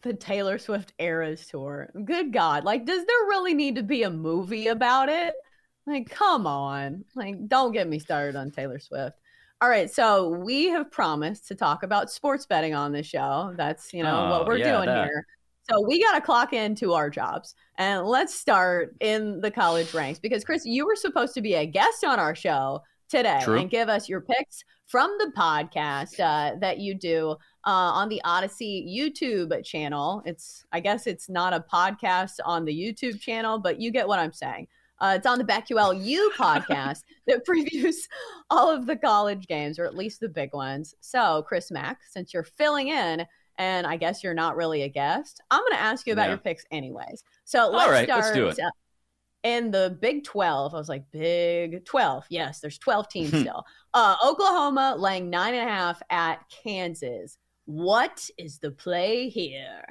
The 0.03 0.15
Taylor 0.15 0.57
Swift 0.59 0.95
Eras 0.99 1.47
tour. 1.47 1.91
Good 2.07 2.33
God. 2.33 2.65
Like, 2.65 2.87
does 2.87 3.05
there 3.05 3.27
really 3.29 3.53
need 3.53 3.75
to 3.77 3.83
be 3.83 4.03
a 4.03 4.11
movie 4.11 4.69
about 4.69 5.11
it? 5.11 5.35
Like, 5.87 6.09
come 6.09 6.47
on. 6.47 7.05
Like, 7.15 7.49
don't 7.49 7.73
get 7.73 7.87
me 7.87 7.99
started 7.99 8.35
on 8.35 8.51
Taylor 8.51 8.79
Swift. 8.79 9.19
All 9.61 9.69
right. 9.69 9.91
So, 9.91 10.29
we 10.31 10.69
have 10.71 10.91
promised 10.91 11.49
to 11.49 11.55
talk 11.55 11.83
about 11.83 12.11
sports 12.11 12.47
betting 12.47 12.75
on 12.75 12.93
this 12.93 13.07
show. 13.07 13.53
That's, 13.59 13.93
you 13.93 14.03
know, 14.03 14.25
Oh, 14.27 14.31
what 14.31 14.47
we're 14.47 14.57
yeah, 14.57 14.73
doing 14.77 14.87
that. 14.87 15.05
here. 15.05 15.27
So, 15.71 15.83
we 15.87 16.03
got 16.03 16.15
to 16.15 16.23
clock 16.23 16.55
into 16.55 16.95
our 16.95 17.11
jobs. 17.11 17.55
And 17.77 18.07
let's 18.07 18.35
start 18.35 18.97
in 19.01 19.43
the 19.43 19.51
college 19.51 19.93
ranks 19.93 20.19
because, 20.19 20.45
Chris, 20.45 20.65
you 20.65 20.87
were 20.87 20.97
supposed 20.97 21.35
to 21.35 21.43
be 21.43 21.55
a 21.57 21.67
guest 21.67 22.05
on 22.05 22.19
our 22.19 22.35
show 22.35 22.81
today 23.11 23.41
True. 23.43 23.59
and 23.59 23.69
give 23.69 23.91
us 23.91 24.09
your 24.09 24.23
picks 24.23 24.65
from 24.91 25.17
the 25.19 25.31
podcast 25.37 26.19
uh, 26.19 26.57
that 26.59 26.79
you 26.79 26.95
do 26.95 27.31
uh, 27.65 27.71
on 27.71 28.09
the 28.09 28.21
Audacy 28.27 28.85
YouTube 28.93 29.65
channel. 29.65 30.21
It's, 30.27 30.65
I 30.73 30.81
guess 30.81 31.07
it's 31.07 31.29
not 31.29 31.53
a 31.53 31.65
podcast 31.73 32.41
on 32.45 32.65
the 32.65 32.75
YouTube 32.75 33.21
channel, 33.21 33.61
but 33.61 33.81
you 33.81 33.93
get 33.93 34.09
what 34.09 34.19
I'm 34.19 34.33
saying. 34.33 34.67
Uh, 34.99 35.15
it's 35.17 35.29
on 35.29 35.39
the 35.39 35.45
BetQL 35.45 36.05
U 36.05 36.33
podcast 36.39 37.05
that 37.29 37.47
previews 37.47 37.95
all 38.51 38.69
of 38.69 38.87
the 38.87 38.97
college 38.97 39.47
games, 39.47 39.79
or 39.79 39.85
at 39.85 39.95
least 39.95 40.19
the 40.19 40.29
big 40.29 40.53
ones. 40.53 40.93
So, 41.01 41.45
Chris 41.47 41.71
Mack, 41.71 42.01
since 42.11 42.35
you're 42.35 42.43
filling 42.43 42.89
in, 42.89 43.25
and 43.59 43.87
I 43.87 43.97
guess 43.97 44.25
you're 44.25 44.35
not 44.35 44.57
really 44.57 44.83
a 44.83 44.89
guest, 44.89 45.41
I'm 45.53 45.61
going 45.61 45.73
to 45.73 45.81
ask 45.81 46.05
you 46.07 46.15
about 46.15 46.25
Yeah. 46.25 46.29
your 46.31 46.39
picks 46.39 46.65
anyways. 46.73 47.23
So 47.45 47.71
let's 47.71 47.91
right, 47.91 48.07
start 48.07 48.37
let's 48.37 48.59
in 49.43 49.71
the 49.71 49.97
Big 50.01 50.25
12. 50.25 50.75
I 50.75 50.79
was 50.79 50.89
like, 50.89 51.05
Big 51.13 51.85
12. 51.85 52.25
Yes, 52.31 52.61
there's 52.61 52.79
12 52.79 53.09
teams 53.09 53.29
still. 53.41 53.65
Uh, 53.95 54.17
Oklahoma 54.25 54.97
laying 54.99 55.31
nine 55.31 55.55
and 55.55 55.69
a 55.69 55.73
half 55.73 56.03
at 56.11 56.45
Kansas. 56.63 57.39
What 57.65 58.29
is 58.39 58.59
the 58.59 58.71
play 58.71 59.29
here? 59.29 59.83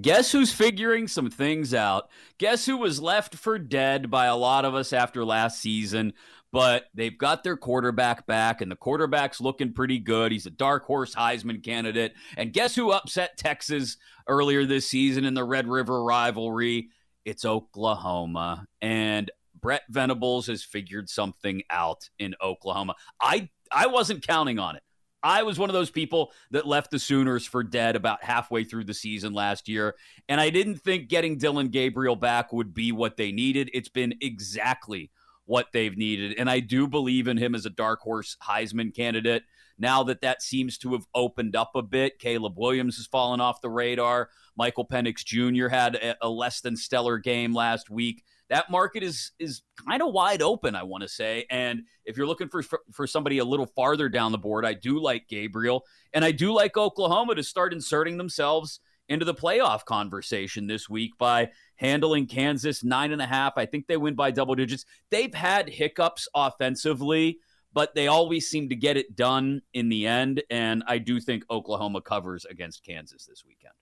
Guess 0.00 0.30
who's 0.30 0.52
figuring 0.52 1.08
some 1.08 1.30
things 1.30 1.74
out? 1.74 2.10
Guess 2.38 2.64
who 2.66 2.76
was 2.76 3.02
left 3.02 3.34
for 3.34 3.58
dead 3.58 4.10
by 4.10 4.26
a 4.26 4.36
lot 4.36 4.64
of 4.64 4.74
us 4.74 4.92
after 4.92 5.24
last 5.24 5.60
season? 5.60 6.12
But 6.52 6.84
they've 6.94 7.16
got 7.16 7.44
their 7.44 7.56
quarterback 7.56 8.26
back, 8.26 8.60
and 8.60 8.70
the 8.70 8.76
quarterback's 8.76 9.40
looking 9.40 9.72
pretty 9.72 9.98
good. 9.98 10.32
He's 10.32 10.46
a 10.46 10.50
dark 10.50 10.84
horse 10.84 11.14
Heisman 11.14 11.62
candidate. 11.62 12.14
And 12.36 12.52
guess 12.52 12.74
who 12.74 12.90
upset 12.90 13.36
Texas 13.36 13.96
earlier 14.26 14.64
this 14.64 14.88
season 14.88 15.24
in 15.24 15.34
the 15.34 15.44
Red 15.44 15.68
River 15.68 16.02
rivalry? 16.02 16.90
It's 17.30 17.44
Oklahoma. 17.44 18.66
And 18.82 19.30
Brent 19.60 19.84
Venables 19.88 20.48
has 20.48 20.64
figured 20.64 21.08
something 21.08 21.62
out 21.70 22.10
in 22.18 22.34
Oklahoma. 22.42 22.96
I 23.20 23.50
I 23.70 23.86
wasn't 23.86 24.26
counting 24.26 24.58
on 24.58 24.74
it. 24.74 24.82
I 25.22 25.44
was 25.44 25.56
one 25.56 25.70
of 25.70 25.74
those 25.74 25.90
people 25.90 26.32
that 26.50 26.66
left 26.66 26.90
the 26.90 26.98
Sooners 26.98 27.46
for 27.46 27.62
dead 27.62 27.94
about 27.94 28.24
halfway 28.24 28.64
through 28.64 28.84
the 28.84 28.94
season 28.94 29.32
last 29.32 29.68
year. 29.68 29.94
And 30.28 30.40
I 30.40 30.50
didn't 30.50 30.78
think 30.78 31.08
getting 31.08 31.38
Dillon 31.38 31.68
Gabriel 31.68 32.16
back 32.16 32.52
would 32.52 32.74
be 32.74 32.90
what 32.90 33.16
they 33.16 33.30
needed. 33.30 33.70
It's 33.72 33.90
been 33.90 34.14
exactly 34.20 35.12
what 35.44 35.68
they've 35.72 35.96
needed. 35.96 36.36
And 36.36 36.50
I 36.50 36.58
do 36.58 36.88
believe 36.88 37.28
in 37.28 37.36
him 37.36 37.54
as 37.54 37.64
a 37.64 37.70
dark 37.70 38.00
horse 38.00 38.36
Heisman 38.42 38.92
candidate. 38.92 39.44
Now 39.80 40.02
that 40.04 40.20
that 40.20 40.42
seems 40.42 40.78
to 40.78 40.92
have 40.92 41.06
opened 41.14 41.56
up 41.56 41.72
a 41.74 41.82
bit, 41.82 42.18
Caleb 42.18 42.54
Williams 42.56 42.96
has 42.96 43.06
fallen 43.06 43.40
off 43.40 43.62
the 43.62 43.70
radar. 43.70 44.28
Michael 44.56 44.86
Penix 44.86 45.24
Jr. 45.24 45.68
had 45.68 45.96
a, 45.96 46.16
a 46.20 46.28
less 46.28 46.60
than 46.60 46.76
stellar 46.76 47.18
game 47.18 47.54
last 47.54 47.88
week. 47.88 48.22
That 48.50 48.70
market 48.70 49.02
is 49.02 49.32
is 49.38 49.62
kind 49.88 50.02
of 50.02 50.12
wide 50.12 50.42
open, 50.42 50.74
I 50.74 50.82
want 50.82 51.02
to 51.02 51.08
say. 51.08 51.46
And 51.50 51.84
if 52.04 52.16
you're 52.16 52.26
looking 52.26 52.48
for, 52.48 52.62
for 52.62 52.80
for 52.92 53.06
somebody 53.06 53.38
a 53.38 53.44
little 53.44 53.66
farther 53.66 54.08
down 54.08 54.32
the 54.32 54.38
board, 54.38 54.66
I 54.66 54.74
do 54.74 55.00
like 55.00 55.28
Gabriel, 55.28 55.84
and 56.12 56.24
I 56.24 56.32
do 56.32 56.52
like 56.52 56.76
Oklahoma 56.76 57.34
to 57.36 57.42
start 57.42 57.72
inserting 57.72 58.18
themselves 58.18 58.80
into 59.08 59.24
the 59.24 59.34
playoff 59.34 59.84
conversation 59.84 60.68
this 60.68 60.88
week 60.88 61.18
by 61.18 61.50
handling 61.74 62.26
Kansas 62.26 62.84
nine 62.84 63.12
and 63.12 63.20
a 63.20 63.26
half. 63.26 63.54
I 63.56 63.66
think 63.66 63.86
they 63.86 63.96
win 63.96 64.14
by 64.14 64.30
double 64.30 64.54
digits. 64.54 64.84
They've 65.10 65.34
had 65.34 65.68
hiccups 65.68 66.28
offensively, 66.34 67.40
but 67.72 67.94
they 67.94 68.08
always 68.08 68.48
seem 68.48 68.68
to 68.68 68.76
get 68.76 68.96
it 68.96 69.16
done 69.16 69.62
in 69.74 69.88
the 69.88 70.06
end. 70.06 70.42
And 70.50 70.82
I 70.86 70.98
do 70.98 71.20
think 71.20 71.44
Oklahoma 71.50 72.00
covers 72.00 72.44
against 72.44 72.84
Kansas 72.84 73.26
this 73.26 73.44
weekend. 73.44 73.74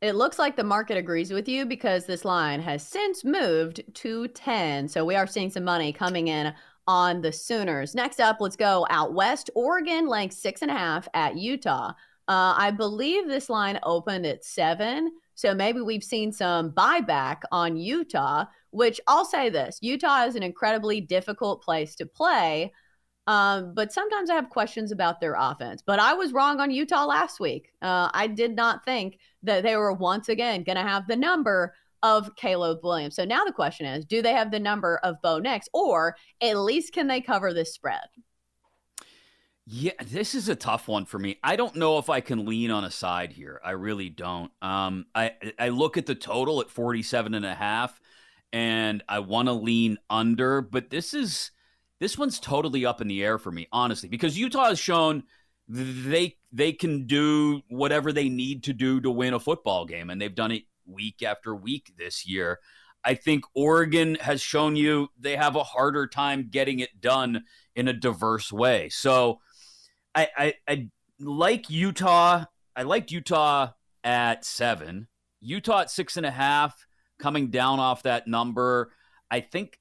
It 0.00 0.16
looks 0.16 0.38
like 0.38 0.56
the 0.56 0.64
market 0.64 0.96
agrees 0.96 1.32
with 1.32 1.48
you 1.48 1.64
because 1.64 2.06
this 2.06 2.24
line 2.24 2.60
has 2.60 2.86
since 2.86 3.24
moved 3.24 3.82
to 3.94 4.26
10. 4.26 4.88
So 4.88 5.04
we 5.04 5.14
are 5.14 5.28
seeing 5.28 5.50
some 5.50 5.64
money 5.64 5.92
coming 5.92 6.26
in 6.26 6.52
on 6.88 7.22
the 7.22 7.30
Sooners. 7.30 7.94
Next 7.94 8.20
up, 8.20 8.38
let's 8.40 8.56
go 8.56 8.84
out 8.90 9.14
west. 9.14 9.48
Oregon 9.54 10.08
laying 10.08 10.32
six 10.32 10.62
and 10.62 10.72
a 10.72 10.74
half 10.74 11.06
at 11.14 11.36
Utah. 11.36 11.92
Uh, 12.28 12.54
I 12.56 12.72
believe 12.72 13.28
this 13.28 13.48
line 13.48 13.78
opened 13.84 14.26
at 14.26 14.44
seven. 14.44 15.12
So 15.34 15.54
maybe 15.54 15.80
we've 15.80 16.04
seen 16.04 16.32
some 16.32 16.72
buyback 16.72 17.42
on 17.50 17.76
Utah, 17.76 18.46
which 18.70 19.00
I'll 19.06 19.24
say 19.24 19.50
this 19.50 19.78
Utah 19.80 20.24
is 20.24 20.36
an 20.36 20.42
incredibly 20.42 21.00
difficult 21.00 21.62
place 21.62 21.94
to 21.96 22.06
play. 22.06 22.72
Um, 23.26 23.72
but 23.74 23.92
sometimes 23.92 24.30
I 24.30 24.34
have 24.34 24.50
questions 24.50 24.90
about 24.90 25.20
their 25.20 25.36
offense. 25.38 25.82
But 25.84 26.00
I 26.00 26.14
was 26.14 26.32
wrong 26.32 26.60
on 26.60 26.70
Utah 26.70 27.04
last 27.04 27.38
week. 27.38 27.72
Uh, 27.80 28.10
I 28.12 28.26
did 28.26 28.56
not 28.56 28.84
think 28.84 29.18
that 29.42 29.62
they 29.62 29.76
were 29.76 29.92
once 29.92 30.28
again 30.28 30.64
going 30.64 30.76
to 30.76 30.82
have 30.82 31.06
the 31.06 31.16
number 31.16 31.74
of 32.02 32.34
Caleb 32.34 32.80
Williams. 32.82 33.14
So 33.16 33.24
now 33.24 33.44
the 33.44 33.52
question 33.52 33.86
is 33.86 34.04
do 34.04 34.22
they 34.22 34.32
have 34.32 34.50
the 34.50 34.58
number 34.58 34.98
of 34.98 35.22
Bo 35.22 35.38
Nix, 35.38 35.68
or 35.72 36.16
at 36.40 36.58
least 36.58 36.92
can 36.92 37.06
they 37.06 37.20
cover 37.20 37.54
this 37.54 37.72
spread? 37.72 38.00
Yeah, 39.64 39.92
this 40.04 40.34
is 40.34 40.48
a 40.48 40.56
tough 40.56 40.88
one 40.88 41.04
for 41.04 41.20
me. 41.20 41.38
I 41.44 41.54
don't 41.54 41.76
know 41.76 41.98
if 41.98 42.10
I 42.10 42.20
can 42.20 42.46
lean 42.46 42.72
on 42.72 42.82
a 42.82 42.90
side 42.90 43.32
here. 43.32 43.60
I 43.64 43.70
really 43.70 44.08
don't. 44.08 44.50
Um, 44.60 45.06
I 45.14 45.32
I 45.58 45.68
look 45.68 45.96
at 45.96 46.06
the 46.06 46.16
total 46.16 46.60
at 46.60 46.70
47 46.70 47.34
and 47.34 47.46
a 47.46 47.54
half 47.54 48.00
and 48.52 49.04
I 49.08 49.20
want 49.20 49.46
to 49.46 49.52
lean 49.52 49.98
under, 50.10 50.60
but 50.60 50.90
this 50.90 51.14
is 51.14 51.52
this 52.02 52.18
one's 52.18 52.40
totally 52.40 52.84
up 52.84 53.00
in 53.00 53.06
the 53.06 53.22
air 53.22 53.38
for 53.38 53.52
me, 53.52 53.68
honestly, 53.70 54.08
because 54.08 54.36
Utah 54.36 54.70
has 54.70 54.80
shown 54.80 55.22
they 55.68 56.36
they 56.50 56.72
can 56.72 57.06
do 57.06 57.62
whatever 57.68 58.12
they 58.12 58.28
need 58.28 58.64
to 58.64 58.72
do 58.72 59.00
to 59.00 59.08
win 59.08 59.34
a 59.34 59.38
football 59.38 59.86
game 59.86 60.10
and 60.10 60.20
they've 60.20 60.34
done 60.34 60.50
it 60.50 60.64
week 60.84 61.22
after 61.22 61.54
week 61.54 61.92
this 61.96 62.26
year. 62.26 62.58
I 63.04 63.14
think 63.14 63.44
Oregon 63.54 64.16
has 64.16 64.42
shown 64.42 64.74
you 64.74 65.10
they 65.16 65.36
have 65.36 65.54
a 65.54 65.62
harder 65.62 66.08
time 66.08 66.48
getting 66.50 66.80
it 66.80 67.00
done 67.00 67.44
in 67.76 67.86
a 67.86 67.92
diverse 67.92 68.52
way. 68.52 68.88
So 68.88 69.38
I, 70.12 70.28
I, 70.36 70.54
I 70.66 70.88
like 71.20 71.70
Utah. 71.70 72.46
I 72.74 72.82
liked 72.82 73.12
Utah 73.12 73.68
at 74.02 74.44
seven. 74.44 75.06
Utah 75.40 75.82
at 75.82 75.90
six 75.90 76.16
and 76.16 76.26
a 76.26 76.32
half, 76.32 76.84
coming 77.20 77.50
down 77.50 77.78
off 77.78 78.02
that 78.02 78.26
number. 78.26 78.90
I 79.30 79.38
think 79.38 79.78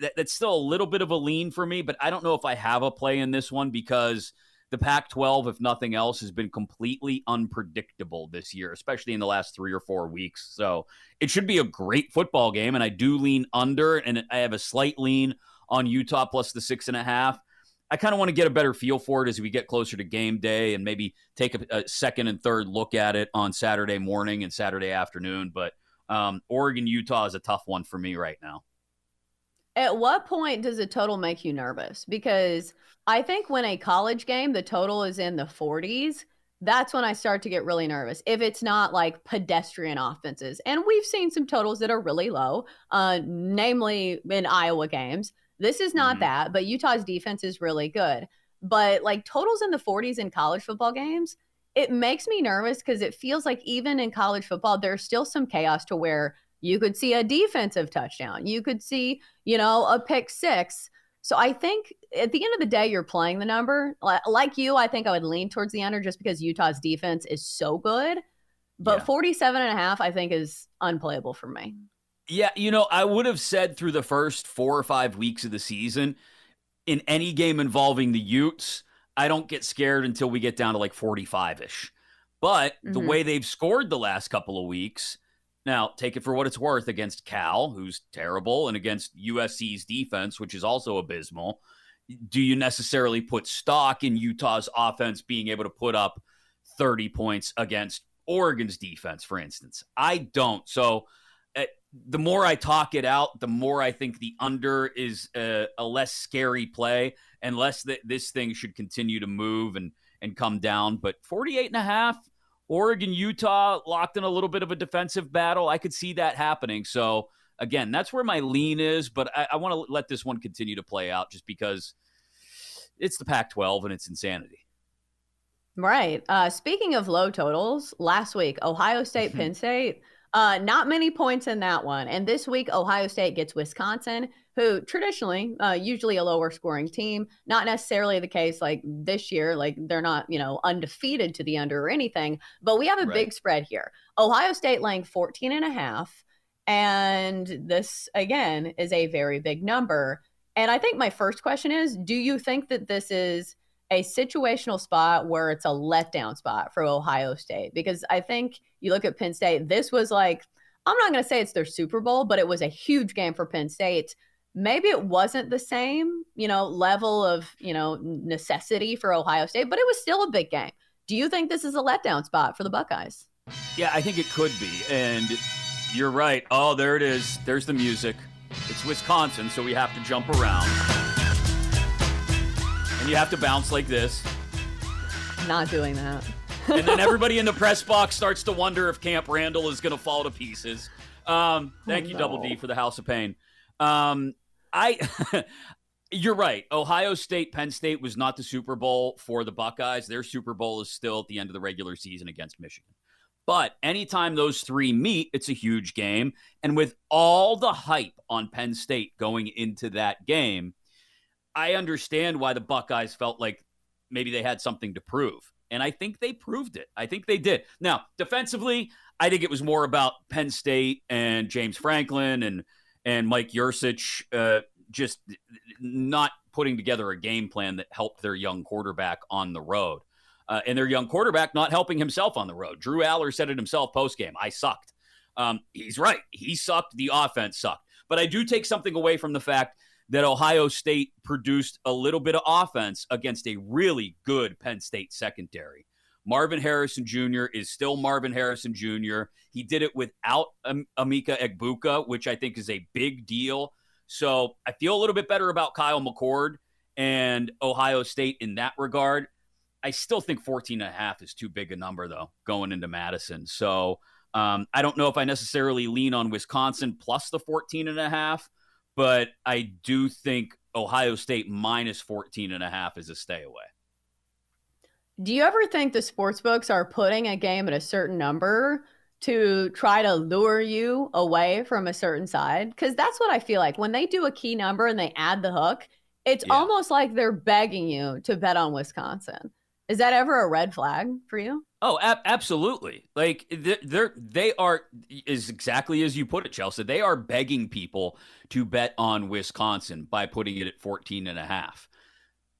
that, 0.00 0.12
that's 0.16 0.32
still 0.32 0.54
a 0.54 0.56
little 0.56 0.86
bit 0.86 1.02
of 1.02 1.10
a 1.10 1.16
lean 1.16 1.50
for 1.50 1.66
me, 1.66 1.82
but 1.82 1.96
I 2.00 2.10
don't 2.10 2.24
know 2.24 2.34
if 2.34 2.44
I 2.44 2.54
have 2.54 2.82
a 2.82 2.90
play 2.90 3.18
in 3.18 3.30
this 3.30 3.50
one 3.50 3.70
because 3.70 4.32
the 4.70 4.78
Pac 4.78 5.08
12, 5.08 5.48
if 5.48 5.60
nothing 5.60 5.94
else, 5.94 6.20
has 6.20 6.32
been 6.32 6.50
completely 6.50 7.22
unpredictable 7.26 8.28
this 8.28 8.52
year, 8.52 8.72
especially 8.72 9.12
in 9.12 9.20
the 9.20 9.26
last 9.26 9.54
three 9.54 9.72
or 9.72 9.80
four 9.80 10.08
weeks. 10.08 10.50
So 10.52 10.86
it 11.20 11.30
should 11.30 11.46
be 11.46 11.58
a 11.58 11.64
great 11.64 12.12
football 12.12 12.50
game. 12.50 12.74
And 12.74 12.82
I 12.82 12.88
do 12.88 13.16
lean 13.18 13.46
under, 13.52 13.98
and 13.98 14.24
I 14.30 14.38
have 14.38 14.52
a 14.52 14.58
slight 14.58 14.98
lean 14.98 15.34
on 15.68 15.86
Utah 15.86 16.26
plus 16.26 16.52
the 16.52 16.60
six 16.60 16.88
and 16.88 16.96
a 16.96 17.02
half. 17.02 17.38
I 17.90 17.96
kind 17.96 18.12
of 18.12 18.18
want 18.18 18.30
to 18.30 18.34
get 18.34 18.48
a 18.48 18.50
better 18.50 18.74
feel 18.74 18.98
for 18.98 19.24
it 19.24 19.28
as 19.28 19.40
we 19.40 19.50
get 19.50 19.68
closer 19.68 19.96
to 19.96 20.04
game 20.04 20.38
day 20.38 20.74
and 20.74 20.82
maybe 20.82 21.14
take 21.36 21.54
a, 21.54 21.66
a 21.70 21.88
second 21.88 22.26
and 22.26 22.42
third 22.42 22.66
look 22.66 22.94
at 22.94 23.14
it 23.14 23.28
on 23.32 23.52
Saturday 23.52 23.98
morning 23.98 24.42
and 24.42 24.52
Saturday 24.52 24.90
afternoon. 24.90 25.52
But 25.54 25.74
um, 26.08 26.40
Oregon 26.48 26.88
Utah 26.88 27.26
is 27.26 27.36
a 27.36 27.38
tough 27.38 27.62
one 27.66 27.84
for 27.84 27.98
me 27.98 28.16
right 28.16 28.38
now. 28.42 28.64
At 29.76 29.98
what 29.98 30.26
point 30.26 30.62
does 30.62 30.78
a 30.78 30.86
total 30.86 31.18
make 31.18 31.44
you 31.44 31.52
nervous? 31.52 32.04
Because 32.06 32.72
I 33.06 33.22
think 33.22 33.50
when 33.50 33.64
a 33.64 33.76
college 33.76 34.26
game, 34.26 34.52
the 34.52 34.62
total 34.62 35.04
is 35.04 35.18
in 35.18 35.36
the 35.36 35.44
40s, 35.44 36.24
that's 36.62 36.94
when 36.94 37.04
I 37.04 37.12
start 37.12 37.42
to 37.42 37.50
get 37.50 37.64
really 37.64 37.86
nervous. 37.86 38.22
If 38.26 38.40
it's 38.40 38.62
not 38.62 38.94
like 38.94 39.22
pedestrian 39.24 39.98
offenses, 39.98 40.60
and 40.64 40.82
we've 40.86 41.04
seen 41.04 41.30
some 41.30 41.46
totals 41.46 41.78
that 41.80 41.90
are 41.90 42.00
really 42.00 42.30
low, 42.30 42.64
uh, 42.90 43.20
namely 43.24 44.20
in 44.30 44.46
Iowa 44.46 44.88
games. 44.88 45.32
This 45.58 45.80
is 45.80 45.94
not 45.94 46.14
mm-hmm. 46.14 46.20
that, 46.20 46.52
but 46.52 46.64
Utah's 46.64 47.04
defense 47.04 47.44
is 47.44 47.60
really 47.60 47.88
good. 47.88 48.26
But 48.62 49.02
like 49.02 49.24
totals 49.24 49.60
in 49.62 49.70
the 49.70 49.78
40s 49.78 50.18
in 50.18 50.30
college 50.30 50.62
football 50.62 50.92
games, 50.92 51.36
it 51.74 51.90
makes 51.90 52.26
me 52.26 52.40
nervous 52.40 52.78
because 52.78 53.02
it 53.02 53.14
feels 53.14 53.44
like 53.44 53.60
even 53.64 54.00
in 54.00 54.10
college 54.10 54.46
football, 54.46 54.78
there's 54.78 55.04
still 55.04 55.26
some 55.26 55.46
chaos 55.46 55.84
to 55.86 55.96
where 55.96 56.36
you 56.60 56.78
could 56.78 56.96
see 56.96 57.14
a 57.14 57.24
defensive 57.24 57.90
touchdown, 57.90 58.46
you 58.46 58.62
could 58.62 58.82
see, 58.82 59.20
you 59.44 59.58
know, 59.58 59.86
a 59.86 60.00
pick 60.00 60.30
six. 60.30 60.90
So 61.22 61.36
I 61.36 61.52
think 61.52 61.92
at 62.16 62.30
the 62.32 62.44
end 62.44 62.54
of 62.54 62.60
the 62.60 62.66
day, 62.66 62.86
you're 62.86 63.02
playing 63.02 63.38
the 63.38 63.44
number. 63.44 63.96
Like 64.00 64.56
you, 64.56 64.76
I 64.76 64.86
think 64.86 65.06
I 65.06 65.10
would 65.10 65.24
lean 65.24 65.48
towards 65.48 65.72
the 65.72 65.82
under 65.82 66.00
just 66.00 66.18
because 66.18 66.40
Utah's 66.40 66.78
defense 66.78 67.26
is 67.26 67.44
so 67.44 67.78
good. 67.78 68.18
But 68.78 68.98
yeah. 68.98 69.04
47 69.04 69.60
and 69.60 69.70
a 69.70 69.76
half, 69.76 70.00
I 70.00 70.12
think, 70.12 70.32
is 70.32 70.68
unplayable 70.80 71.34
for 71.34 71.48
me. 71.48 71.74
Yeah, 72.28 72.50
you 72.56 72.70
know, 72.70 72.86
I 72.90 73.04
would 73.04 73.26
have 73.26 73.40
said 73.40 73.76
through 73.76 73.92
the 73.92 74.02
first 74.02 74.46
four 74.46 74.76
or 74.76 74.82
five 74.82 75.16
weeks 75.16 75.44
of 75.44 75.50
the 75.50 75.58
season, 75.58 76.16
in 76.86 77.02
any 77.08 77.32
game 77.32 77.60
involving 77.60 78.12
the 78.12 78.20
Utes, 78.20 78.82
I 79.16 79.28
don't 79.28 79.48
get 79.48 79.64
scared 79.64 80.04
until 80.04 80.28
we 80.28 80.40
get 80.40 80.56
down 80.56 80.74
to 80.74 80.78
like 80.78 80.94
45 80.94 81.62
ish. 81.62 81.92
But 82.40 82.74
mm-hmm. 82.74 82.92
the 82.92 83.00
way 83.00 83.22
they've 83.22 83.46
scored 83.46 83.90
the 83.90 83.98
last 83.98 84.28
couple 84.28 84.60
of 84.60 84.66
weeks, 84.66 85.18
now, 85.66 85.90
take 85.96 86.16
it 86.16 86.22
for 86.22 86.32
what 86.32 86.46
it's 86.46 86.58
worth 86.58 86.86
against 86.86 87.24
Cal, 87.24 87.70
who's 87.70 88.02
terrible, 88.12 88.68
and 88.68 88.76
against 88.76 89.16
USC's 89.16 89.84
defense, 89.84 90.38
which 90.38 90.54
is 90.54 90.62
also 90.62 90.98
abysmal. 90.98 91.60
Do 92.28 92.40
you 92.40 92.54
necessarily 92.54 93.20
put 93.20 93.48
stock 93.48 94.04
in 94.04 94.16
Utah's 94.16 94.68
offense 94.76 95.22
being 95.22 95.48
able 95.48 95.64
to 95.64 95.70
put 95.70 95.96
up 95.96 96.22
30 96.78 97.08
points 97.08 97.52
against 97.56 98.02
Oregon's 98.26 98.78
defense, 98.78 99.24
for 99.24 99.40
instance? 99.40 99.82
I 99.96 100.18
don't. 100.18 100.66
So, 100.68 101.06
uh, 101.56 101.64
the 102.08 102.18
more 102.18 102.46
I 102.46 102.54
talk 102.54 102.94
it 102.94 103.04
out, 103.04 103.40
the 103.40 103.48
more 103.48 103.82
I 103.82 103.90
think 103.90 104.20
the 104.20 104.36
under 104.38 104.86
is 104.86 105.28
a, 105.34 105.66
a 105.76 105.84
less 105.84 106.12
scary 106.12 106.66
play, 106.66 107.16
and 107.42 107.56
less 107.56 107.82
that 107.84 108.00
this 108.04 108.30
thing 108.30 108.54
should 108.54 108.76
continue 108.76 109.18
to 109.18 109.26
move 109.26 109.74
and 109.74 109.90
and 110.22 110.36
come 110.36 110.60
down. 110.60 110.98
But 110.98 111.16
48 111.22 111.66
and 111.66 111.76
a 111.76 111.82
half, 111.82 112.16
Oregon, 112.68 113.12
Utah 113.12 113.80
locked 113.86 114.16
in 114.16 114.24
a 114.24 114.28
little 114.28 114.48
bit 114.48 114.62
of 114.62 114.70
a 114.70 114.76
defensive 114.76 115.32
battle. 115.32 115.68
I 115.68 115.78
could 115.78 115.94
see 115.94 116.14
that 116.14 116.34
happening. 116.34 116.84
So, 116.84 117.28
again, 117.58 117.90
that's 117.90 118.12
where 118.12 118.24
my 118.24 118.40
lean 118.40 118.80
is, 118.80 119.08
but 119.08 119.30
I, 119.36 119.46
I 119.52 119.56
want 119.56 119.72
to 119.72 119.92
let 119.92 120.08
this 120.08 120.24
one 120.24 120.38
continue 120.38 120.76
to 120.76 120.82
play 120.82 121.10
out 121.10 121.30
just 121.30 121.46
because 121.46 121.94
it's 122.98 123.18
the 123.18 123.24
Pac 123.24 123.50
12 123.50 123.84
and 123.84 123.92
it's 123.92 124.08
insanity. 124.08 124.66
Right. 125.76 126.24
Uh, 126.28 126.48
speaking 126.48 126.94
of 126.94 127.06
low 127.06 127.30
totals, 127.30 127.94
last 127.98 128.34
week, 128.34 128.58
Ohio 128.62 129.04
State, 129.04 129.34
Penn 129.34 129.54
State, 129.54 130.00
uh, 130.32 130.58
not 130.58 130.88
many 130.88 131.10
points 131.10 131.46
in 131.46 131.60
that 131.60 131.84
one. 131.84 132.08
And 132.08 132.26
this 132.26 132.48
week, 132.48 132.72
Ohio 132.72 133.08
State 133.08 133.36
gets 133.36 133.54
Wisconsin 133.54 134.28
who 134.56 134.80
traditionally, 134.80 135.54
uh, 135.60 135.76
usually 135.78 136.16
a 136.16 136.24
lower 136.24 136.50
scoring 136.50 136.88
team, 136.88 137.28
not 137.46 137.66
necessarily 137.66 138.18
the 138.18 138.26
case 138.26 138.62
like 138.62 138.80
this 138.84 139.30
year, 139.30 139.54
like 139.54 139.76
they're 139.78 140.00
not, 140.00 140.24
you 140.30 140.38
know, 140.38 140.60
undefeated 140.64 141.34
to 141.34 141.44
the 141.44 141.58
under 141.58 141.84
or 141.84 141.90
anything, 141.90 142.40
but 142.62 142.78
we 142.78 142.86
have 142.86 142.98
a 142.98 143.04
right. 143.04 143.14
big 143.14 143.32
spread 143.34 143.66
here. 143.68 143.92
Ohio 144.18 144.54
State 144.54 144.80
laying 144.80 145.04
14 145.04 145.52
and 145.52 145.64
a 145.64 145.70
half. 145.70 146.24
And 146.66 147.46
this, 147.66 148.08
again, 148.14 148.72
is 148.78 148.92
a 148.92 149.06
very 149.08 149.40
big 149.40 149.62
number. 149.62 150.22
And 150.56 150.70
I 150.70 150.78
think 150.78 150.96
my 150.96 151.10
first 151.10 151.42
question 151.42 151.70
is 151.70 151.96
do 151.96 152.14
you 152.14 152.38
think 152.38 152.70
that 152.70 152.88
this 152.88 153.10
is 153.10 153.56
a 153.92 154.02
situational 154.02 154.80
spot 154.80 155.28
where 155.28 155.50
it's 155.50 155.66
a 155.66 155.68
letdown 155.68 156.34
spot 156.34 156.72
for 156.72 156.82
Ohio 156.82 157.34
State? 157.34 157.74
Because 157.74 158.04
I 158.08 158.20
think 158.20 158.58
you 158.80 158.90
look 158.90 159.04
at 159.04 159.18
Penn 159.18 159.34
State, 159.34 159.68
this 159.68 159.92
was 159.92 160.10
like, 160.10 160.44
I'm 160.86 160.96
not 160.96 161.12
going 161.12 161.22
to 161.22 161.28
say 161.28 161.40
it's 161.40 161.52
their 161.52 161.66
Super 161.66 162.00
Bowl, 162.00 162.24
but 162.24 162.38
it 162.38 162.48
was 162.48 162.62
a 162.62 162.68
huge 162.68 163.14
game 163.14 163.34
for 163.34 163.44
Penn 163.44 163.68
State 163.68 164.16
maybe 164.56 164.88
it 164.88 165.04
wasn't 165.04 165.50
the 165.50 165.58
same, 165.58 166.24
you 166.34 166.48
know, 166.48 166.66
level 166.66 167.24
of, 167.24 167.54
you 167.58 167.74
know, 167.74 167.98
necessity 168.02 168.96
for 168.96 169.12
Ohio 169.12 169.46
State, 169.46 169.68
but 169.68 169.78
it 169.78 169.86
was 169.86 170.00
still 170.00 170.24
a 170.24 170.30
big 170.30 170.50
game. 170.50 170.72
Do 171.06 171.14
you 171.14 171.28
think 171.28 171.50
this 171.50 171.62
is 171.62 171.76
a 171.76 171.80
letdown 171.80 172.24
spot 172.24 172.56
for 172.56 172.64
the 172.64 172.70
Buckeyes? 172.70 173.28
Yeah, 173.76 173.90
I 173.92 174.00
think 174.00 174.18
it 174.18 174.28
could 174.30 174.50
be. 174.58 174.70
And 174.90 175.38
you're 175.92 176.10
right. 176.10 176.44
Oh, 176.50 176.74
there 176.74 176.96
it 176.96 177.02
is. 177.02 177.38
There's 177.44 177.66
the 177.66 177.74
music. 177.74 178.16
It's 178.68 178.84
Wisconsin, 178.84 179.50
so 179.50 179.62
we 179.62 179.74
have 179.74 179.94
to 179.94 180.02
jump 180.02 180.28
around. 180.30 180.66
And 183.00 183.08
you 183.08 183.14
have 183.14 183.30
to 183.30 183.36
bounce 183.36 183.70
like 183.70 183.86
this. 183.86 184.24
Not 185.46 185.70
doing 185.70 185.94
that. 185.94 186.24
and 186.68 186.88
then 186.88 186.98
everybody 187.00 187.38
in 187.38 187.44
the 187.44 187.52
press 187.52 187.82
box 187.82 188.16
starts 188.16 188.42
to 188.44 188.52
wonder 188.52 188.88
if 188.88 189.00
Camp 189.00 189.28
Randall 189.28 189.68
is 189.68 189.80
going 189.80 189.92
to 189.92 190.02
fall 190.02 190.24
to 190.24 190.30
pieces. 190.30 190.88
Um, 191.26 191.74
thank 191.86 192.06
oh, 192.06 192.08
you, 192.08 192.14
no. 192.14 192.20
Double 192.20 192.42
D, 192.42 192.56
for 192.56 192.66
the 192.66 192.74
House 192.74 192.98
of 192.98 193.04
Pain. 193.04 193.36
Um, 193.78 194.34
I 194.76 194.98
you're 196.12 196.34
right. 196.34 196.64
Ohio 196.70 197.14
State, 197.14 197.52
Penn 197.52 197.70
State 197.70 198.00
was 198.00 198.16
not 198.16 198.36
the 198.36 198.42
Super 198.42 198.76
Bowl 198.76 199.18
for 199.18 199.42
the 199.42 199.52
Buckeyes. 199.52 200.06
Their 200.06 200.22
Super 200.22 200.54
Bowl 200.54 200.80
is 200.80 200.90
still 200.90 201.20
at 201.20 201.26
the 201.28 201.38
end 201.38 201.48
of 201.48 201.54
the 201.54 201.60
regular 201.60 201.96
season 201.96 202.28
against 202.28 202.60
Michigan. 202.60 202.92
But 203.46 203.76
anytime 203.82 204.34
those 204.34 204.60
three 204.60 204.92
meet, 204.92 205.30
it's 205.32 205.48
a 205.48 205.54
huge 205.54 205.94
game. 205.94 206.32
And 206.62 206.76
with 206.76 206.94
all 207.08 207.56
the 207.56 207.72
hype 207.72 208.14
on 208.28 208.48
Penn 208.48 208.74
State 208.74 209.12
going 209.18 209.48
into 209.48 209.90
that 209.90 210.26
game, 210.26 210.74
I 211.54 211.74
understand 211.74 212.38
why 212.38 212.52
the 212.52 212.60
Buckeyes 212.60 213.14
felt 213.14 213.40
like 213.40 213.64
maybe 214.10 214.30
they 214.30 214.42
had 214.42 214.60
something 214.60 214.94
to 214.94 215.00
prove. 215.00 215.40
And 215.70 215.82
I 215.82 215.90
think 215.90 216.18
they 216.18 216.32
proved 216.32 216.76
it. 216.76 216.88
I 216.96 217.06
think 217.06 217.26
they 217.26 217.38
did. 217.38 217.62
Now, 217.80 218.02
defensively, 218.18 218.90
I 219.18 219.30
think 219.30 219.42
it 219.42 219.50
was 219.50 219.62
more 219.62 219.84
about 219.84 220.12
Penn 220.28 220.50
State 220.50 221.02
and 221.08 221.48
James 221.48 221.76
Franklin 221.76 222.42
and 222.42 222.64
and 223.06 223.26
Mike 223.26 223.52
Yurcich 223.52 224.22
uh, 224.32 224.60
just 224.90 225.20
not 225.80 226.32
putting 226.52 226.76
together 226.76 227.10
a 227.10 227.18
game 227.18 227.48
plan 227.48 227.76
that 227.76 227.86
helped 227.92 228.20
their 228.20 228.34
young 228.34 228.64
quarterback 228.64 229.20
on 229.30 229.52
the 229.52 229.60
road. 229.60 230.00
Uh, 230.48 230.60
and 230.66 230.76
their 230.76 230.86
young 230.86 231.08
quarterback 231.08 231.54
not 231.54 231.70
helping 231.70 231.98
himself 231.98 232.36
on 232.36 232.46
the 232.46 232.54
road. 232.54 232.80
Drew 232.80 233.02
Allar 233.02 233.32
said 233.32 233.48
it 233.48 233.56
himself 233.56 233.92
post 233.92 234.18
game. 234.18 234.34
I 234.40 234.48
sucked. 234.48 234.92
Um, 235.36 235.60
he's 235.72 235.98
right. 235.98 236.20
He 236.30 236.54
sucked. 236.54 236.96
The 236.96 237.10
offense 237.12 237.58
sucked. 237.58 237.84
But 238.08 238.18
I 238.18 238.26
do 238.26 238.44
take 238.44 238.64
something 238.64 238.94
away 238.94 239.16
from 239.16 239.32
the 239.32 239.40
fact 239.40 239.76
that 240.08 240.24
Ohio 240.24 240.68
State 240.68 241.12
produced 241.24 241.80
a 241.84 241.92
little 241.92 242.20
bit 242.20 242.36
of 242.36 242.42
offense 242.46 243.06
against 243.10 243.46
a 243.48 243.56
really 243.56 244.16
good 244.24 244.58
Penn 244.60 244.80
State 244.80 245.12
secondary. 245.12 245.86
Marvin 246.26 246.60
Harrison 246.60 247.06
Jr. 247.06 247.44
is 247.54 247.70
still 247.70 247.96
Marvin 247.96 248.32
Harrison 248.32 248.74
Jr. 248.74 249.22
He 249.52 249.62
did 249.62 249.82
it 249.82 249.94
without 249.94 250.48
Am- 250.64 250.86
Emeka 250.98 251.38
Egbuka, 251.38 252.06
which 252.06 252.26
I 252.26 252.34
think 252.34 252.58
is 252.58 252.68
a 252.68 252.86
big 252.92 253.26
deal. 253.26 253.72
So 254.08 254.56
I 254.66 254.72
feel 254.72 254.96
a 254.96 254.98
little 254.98 255.14
bit 255.14 255.28
better 255.28 255.50
about 255.50 255.74
Kyle 255.74 256.00
McCord 256.00 256.56
and 256.96 257.52
Ohio 257.62 258.02
State 258.02 258.36
in 258.40 258.56
that 258.56 258.72
regard. 258.76 259.28
I 259.82 259.90
still 259.90 260.20
think 260.20 260.42
14 260.42 260.80
and 260.80 260.90
a 260.90 260.92
half 260.92 261.22
is 261.22 261.32
too 261.32 261.48
big 261.48 261.70
a 261.70 261.76
number, 261.76 262.08
though, 262.08 262.32
going 262.44 262.72
into 262.72 262.88
Madison. 262.88 263.46
So 263.46 264.00
um, 264.34 264.66
I 264.74 264.82
don't 264.82 264.96
know 264.96 265.08
if 265.08 265.16
I 265.16 265.24
necessarily 265.24 265.86
lean 265.86 266.12
on 266.12 266.30
Wisconsin 266.30 266.96
plus 267.00 267.30
the 267.30 267.38
14 267.38 267.86
and 267.86 268.00
a 268.00 268.10
half, 268.10 268.48
but 268.96 269.28
I 269.44 269.72
do 269.84 270.08
think 270.08 270.56
Ohio 270.74 271.14
State 271.14 271.48
minus 271.48 272.00
14 272.00 272.52
and 272.52 272.64
a 272.64 272.70
half 272.70 272.98
is 272.98 273.10
a 273.10 273.14
stay 273.14 273.44
away. 273.44 273.64
Do 275.22 275.32
you 275.32 275.42
ever 275.44 275.66
think 275.66 275.92
the 275.92 276.02
sports 276.02 276.40
books 276.40 276.68
are 276.68 276.84
putting 276.84 277.26
a 277.26 277.36
game 277.36 277.68
at 277.68 277.74
a 277.74 277.80
certain 277.80 278.18
number 278.18 278.84
to 279.22 279.70
try 279.70 280.02
to 280.02 280.14
lure 280.14 280.60
you 280.60 281.10
away 281.14 281.64
from 281.64 281.86
a 281.86 281.94
certain 281.94 282.26
side 282.26 282.68
because 282.70 282.94
that's 282.94 283.18
what 283.18 283.30
I 283.32 283.38
feel 283.40 283.60
like 283.60 283.78
when 283.78 283.92
they 283.92 284.04
do 284.06 284.26
a 284.26 284.30
key 284.30 284.54
number 284.54 284.86
and 284.86 284.98
they 284.98 285.12
add 285.16 285.40
the 285.40 285.52
hook, 285.52 285.88
it's 286.26 286.44
Yeah. 286.46 286.52
almost 286.54 286.90
like 286.90 287.14
they're 287.14 287.32
begging 287.32 287.88
you 287.88 288.20
to 288.24 288.36
bet 288.36 288.58
on 288.58 288.74
Wisconsin. 288.74 289.50
Is 289.88 289.98
that 289.98 290.12
ever 290.12 290.42
a 290.42 290.48
red 290.48 290.74
flag 290.74 291.08
for 291.28 291.38
you? 291.38 291.64
Oh, 291.80 291.98
ab- 292.02 292.18
absolutely. 292.26 293.08
Like 293.14 293.46
they're, 293.50 294.12
they 294.16 294.52
are 294.58 294.82
is 295.24 295.48
exactly 295.48 296.02
as 296.02 296.16
you 296.16 296.26
put 296.26 296.44
it, 296.44 296.52
Chelsea. 296.52 296.82
They 296.82 297.00
are 297.00 297.16
begging 297.16 297.68
people 297.68 298.18
to 298.50 298.64
bet 298.66 298.92
on 298.98 299.28
Wisconsin 299.30 300.08
by 300.10 300.26
putting 300.26 300.56
it 300.58 300.66
at 300.66 300.80
14 300.80 301.26
and 301.26 301.38
a 301.38 301.46
half. 301.46 301.88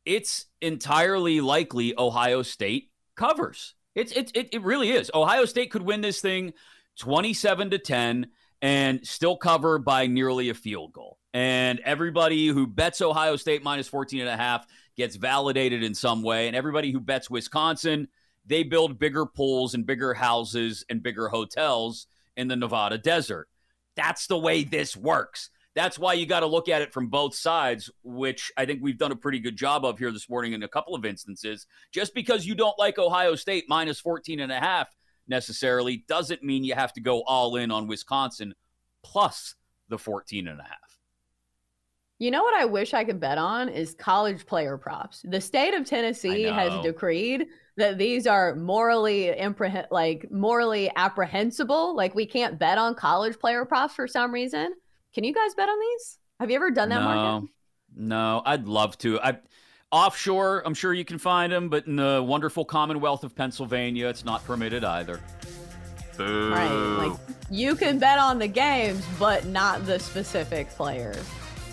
It's 0.06 0.46
entirely 0.62 1.40
likely 1.40 1.92
Ohio 1.98 2.42
State 2.42 2.90
covers. 3.16 3.74
It's 3.94 4.12
it, 4.12 4.30
it 4.34 4.48
it 4.52 4.62
really 4.62 4.90
is. 4.90 5.10
Ohio 5.12 5.44
State 5.44 5.70
could 5.70 5.82
win 5.82 6.00
this 6.00 6.20
thing 6.20 6.52
27 6.98 7.70
to 7.70 7.78
10 7.78 8.28
and 8.62 9.06
still 9.06 9.36
cover 9.36 9.78
by 9.78 10.06
nearly 10.06 10.48
a 10.48 10.54
field 10.54 10.92
goal. 10.92 11.18
And 11.34 11.80
everybody 11.80 12.46
who 12.46 12.66
bets 12.66 13.02
Ohio 13.02 13.36
State 13.36 13.62
minus 13.62 13.88
14 13.88 14.20
and 14.20 14.28
a 14.28 14.36
half 14.36 14.66
gets 14.96 15.16
validated 15.16 15.82
in 15.82 15.94
some 15.94 16.22
way. 16.22 16.46
And 16.46 16.56
everybody 16.56 16.90
who 16.90 17.00
bets 17.00 17.28
Wisconsin, 17.28 18.08
they 18.46 18.62
build 18.62 18.98
bigger 18.98 19.26
pools 19.26 19.74
and 19.74 19.84
bigger 19.84 20.14
houses 20.14 20.84
and 20.88 21.02
bigger 21.02 21.28
hotels 21.28 22.06
in 22.36 22.48
the 22.48 22.56
Nevada 22.56 22.96
desert. 22.96 23.48
That's 23.96 24.26
the 24.26 24.38
way 24.38 24.64
this 24.64 24.96
works. 24.96 25.50
That's 25.76 25.98
why 25.98 26.14
you 26.14 26.24
got 26.24 26.40
to 26.40 26.46
look 26.46 26.70
at 26.70 26.80
it 26.80 26.94
from 26.94 27.08
both 27.08 27.34
sides, 27.34 27.90
which 28.02 28.50
I 28.56 28.64
think 28.64 28.80
we've 28.82 28.96
done 28.96 29.12
a 29.12 29.16
pretty 29.16 29.38
good 29.38 29.56
job 29.56 29.84
of 29.84 29.98
here 29.98 30.10
this 30.10 30.26
morning 30.26 30.54
in 30.54 30.62
a 30.62 30.68
couple 30.68 30.94
of 30.94 31.04
instances. 31.04 31.66
Just 31.92 32.14
because 32.14 32.46
you 32.46 32.54
don't 32.54 32.78
like 32.78 32.98
Ohio 32.98 33.34
State 33.34 33.66
minus 33.68 34.00
14 34.00 34.40
and 34.40 34.50
a 34.50 34.58
half 34.58 34.88
necessarily 35.28 36.02
doesn't 36.08 36.42
mean 36.42 36.64
you 36.64 36.74
have 36.74 36.94
to 36.94 37.02
go 37.02 37.22
all 37.24 37.56
in 37.56 37.70
on 37.70 37.86
Wisconsin 37.86 38.54
plus 39.02 39.54
the 39.90 39.98
14 39.98 40.48
and 40.48 40.58
a 40.58 40.62
half. 40.62 40.98
You 42.18 42.30
know 42.30 42.42
what 42.42 42.54
I 42.54 42.64
wish 42.64 42.94
I 42.94 43.04
could 43.04 43.20
bet 43.20 43.36
on 43.36 43.68
is 43.68 43.92
college 43.92 44.46
player 44.46 44.78
props. 44.78 45.20
The 45.28 45.42
state 45.42 45.74
of 45.74 45.84
Tennessee 45.84 46.44
has 46.44 46.82
decreed 46.82 47.48
that 47.76 47.98
these 47.98 48.26
are 48.26 48.54
morally 48.54 49.26
impreh- 49.38 49.88
like 49.90 50.26
morally 50.30 50.90
apprehensible. 50.96 51.94
Like 51.94 52.14
we 52.14 52.24
can't 52.24 52.58
bet 52.58 52.78
on 52.78 52.94
college 52.94 53.38
player 53.38 53.66
props 53.66 53.92
for 53.92 54.08
some 54.08 54.32
reason. 54.32 54.72
Can 55.16 55.24
you 55.24 55.32
guys 55.32 55.54
bet 55.54 55.66
on 55.66 55.78
these? 55.80 56.18
Have 56.40 56.50
you 56.50 56.56
ever 56.56 56.70
done 56.70 56.90
that, 56.90 57.00
Market? 57.00 57.48
No, 57.96 58.42
I'd 58.44 58.68
love 58.68 58.98
to. 58.98 59.18
I 59.20 59.38
offshore, 59.90 60.62
I'm 60.66 60.74
sure 60.74 60.92
you 60.92 61.06
can 61.06 61.16
find 61.16 61.50
them, 61.50 61.70
but 61.70 61.86
in 61.86 61.96
the 61.96 62.22
wonderful 62.22 62.66
Commonwealth 62.66 63.24
of 63.24 63.34
Pennsylvania, 63.34 64.08
it's 64.08 64.26
not 64.26 64.44
permitted 64.44 64.84
either. 64.84 65.18
Boo. 66.18 66.50
Right. 66.50 67.08
Like 67.08 67.18
you 67.48 67.74
can 67.76 67.98
bet 67.98 68.18
on 68.18 68.38
the 68.38 68.46
games, 68.46 69.06
but 69.18 69.46
not 69.46 69.86
the 69.86 69.98
specific 69.98 70.68
players. 70.68 71.24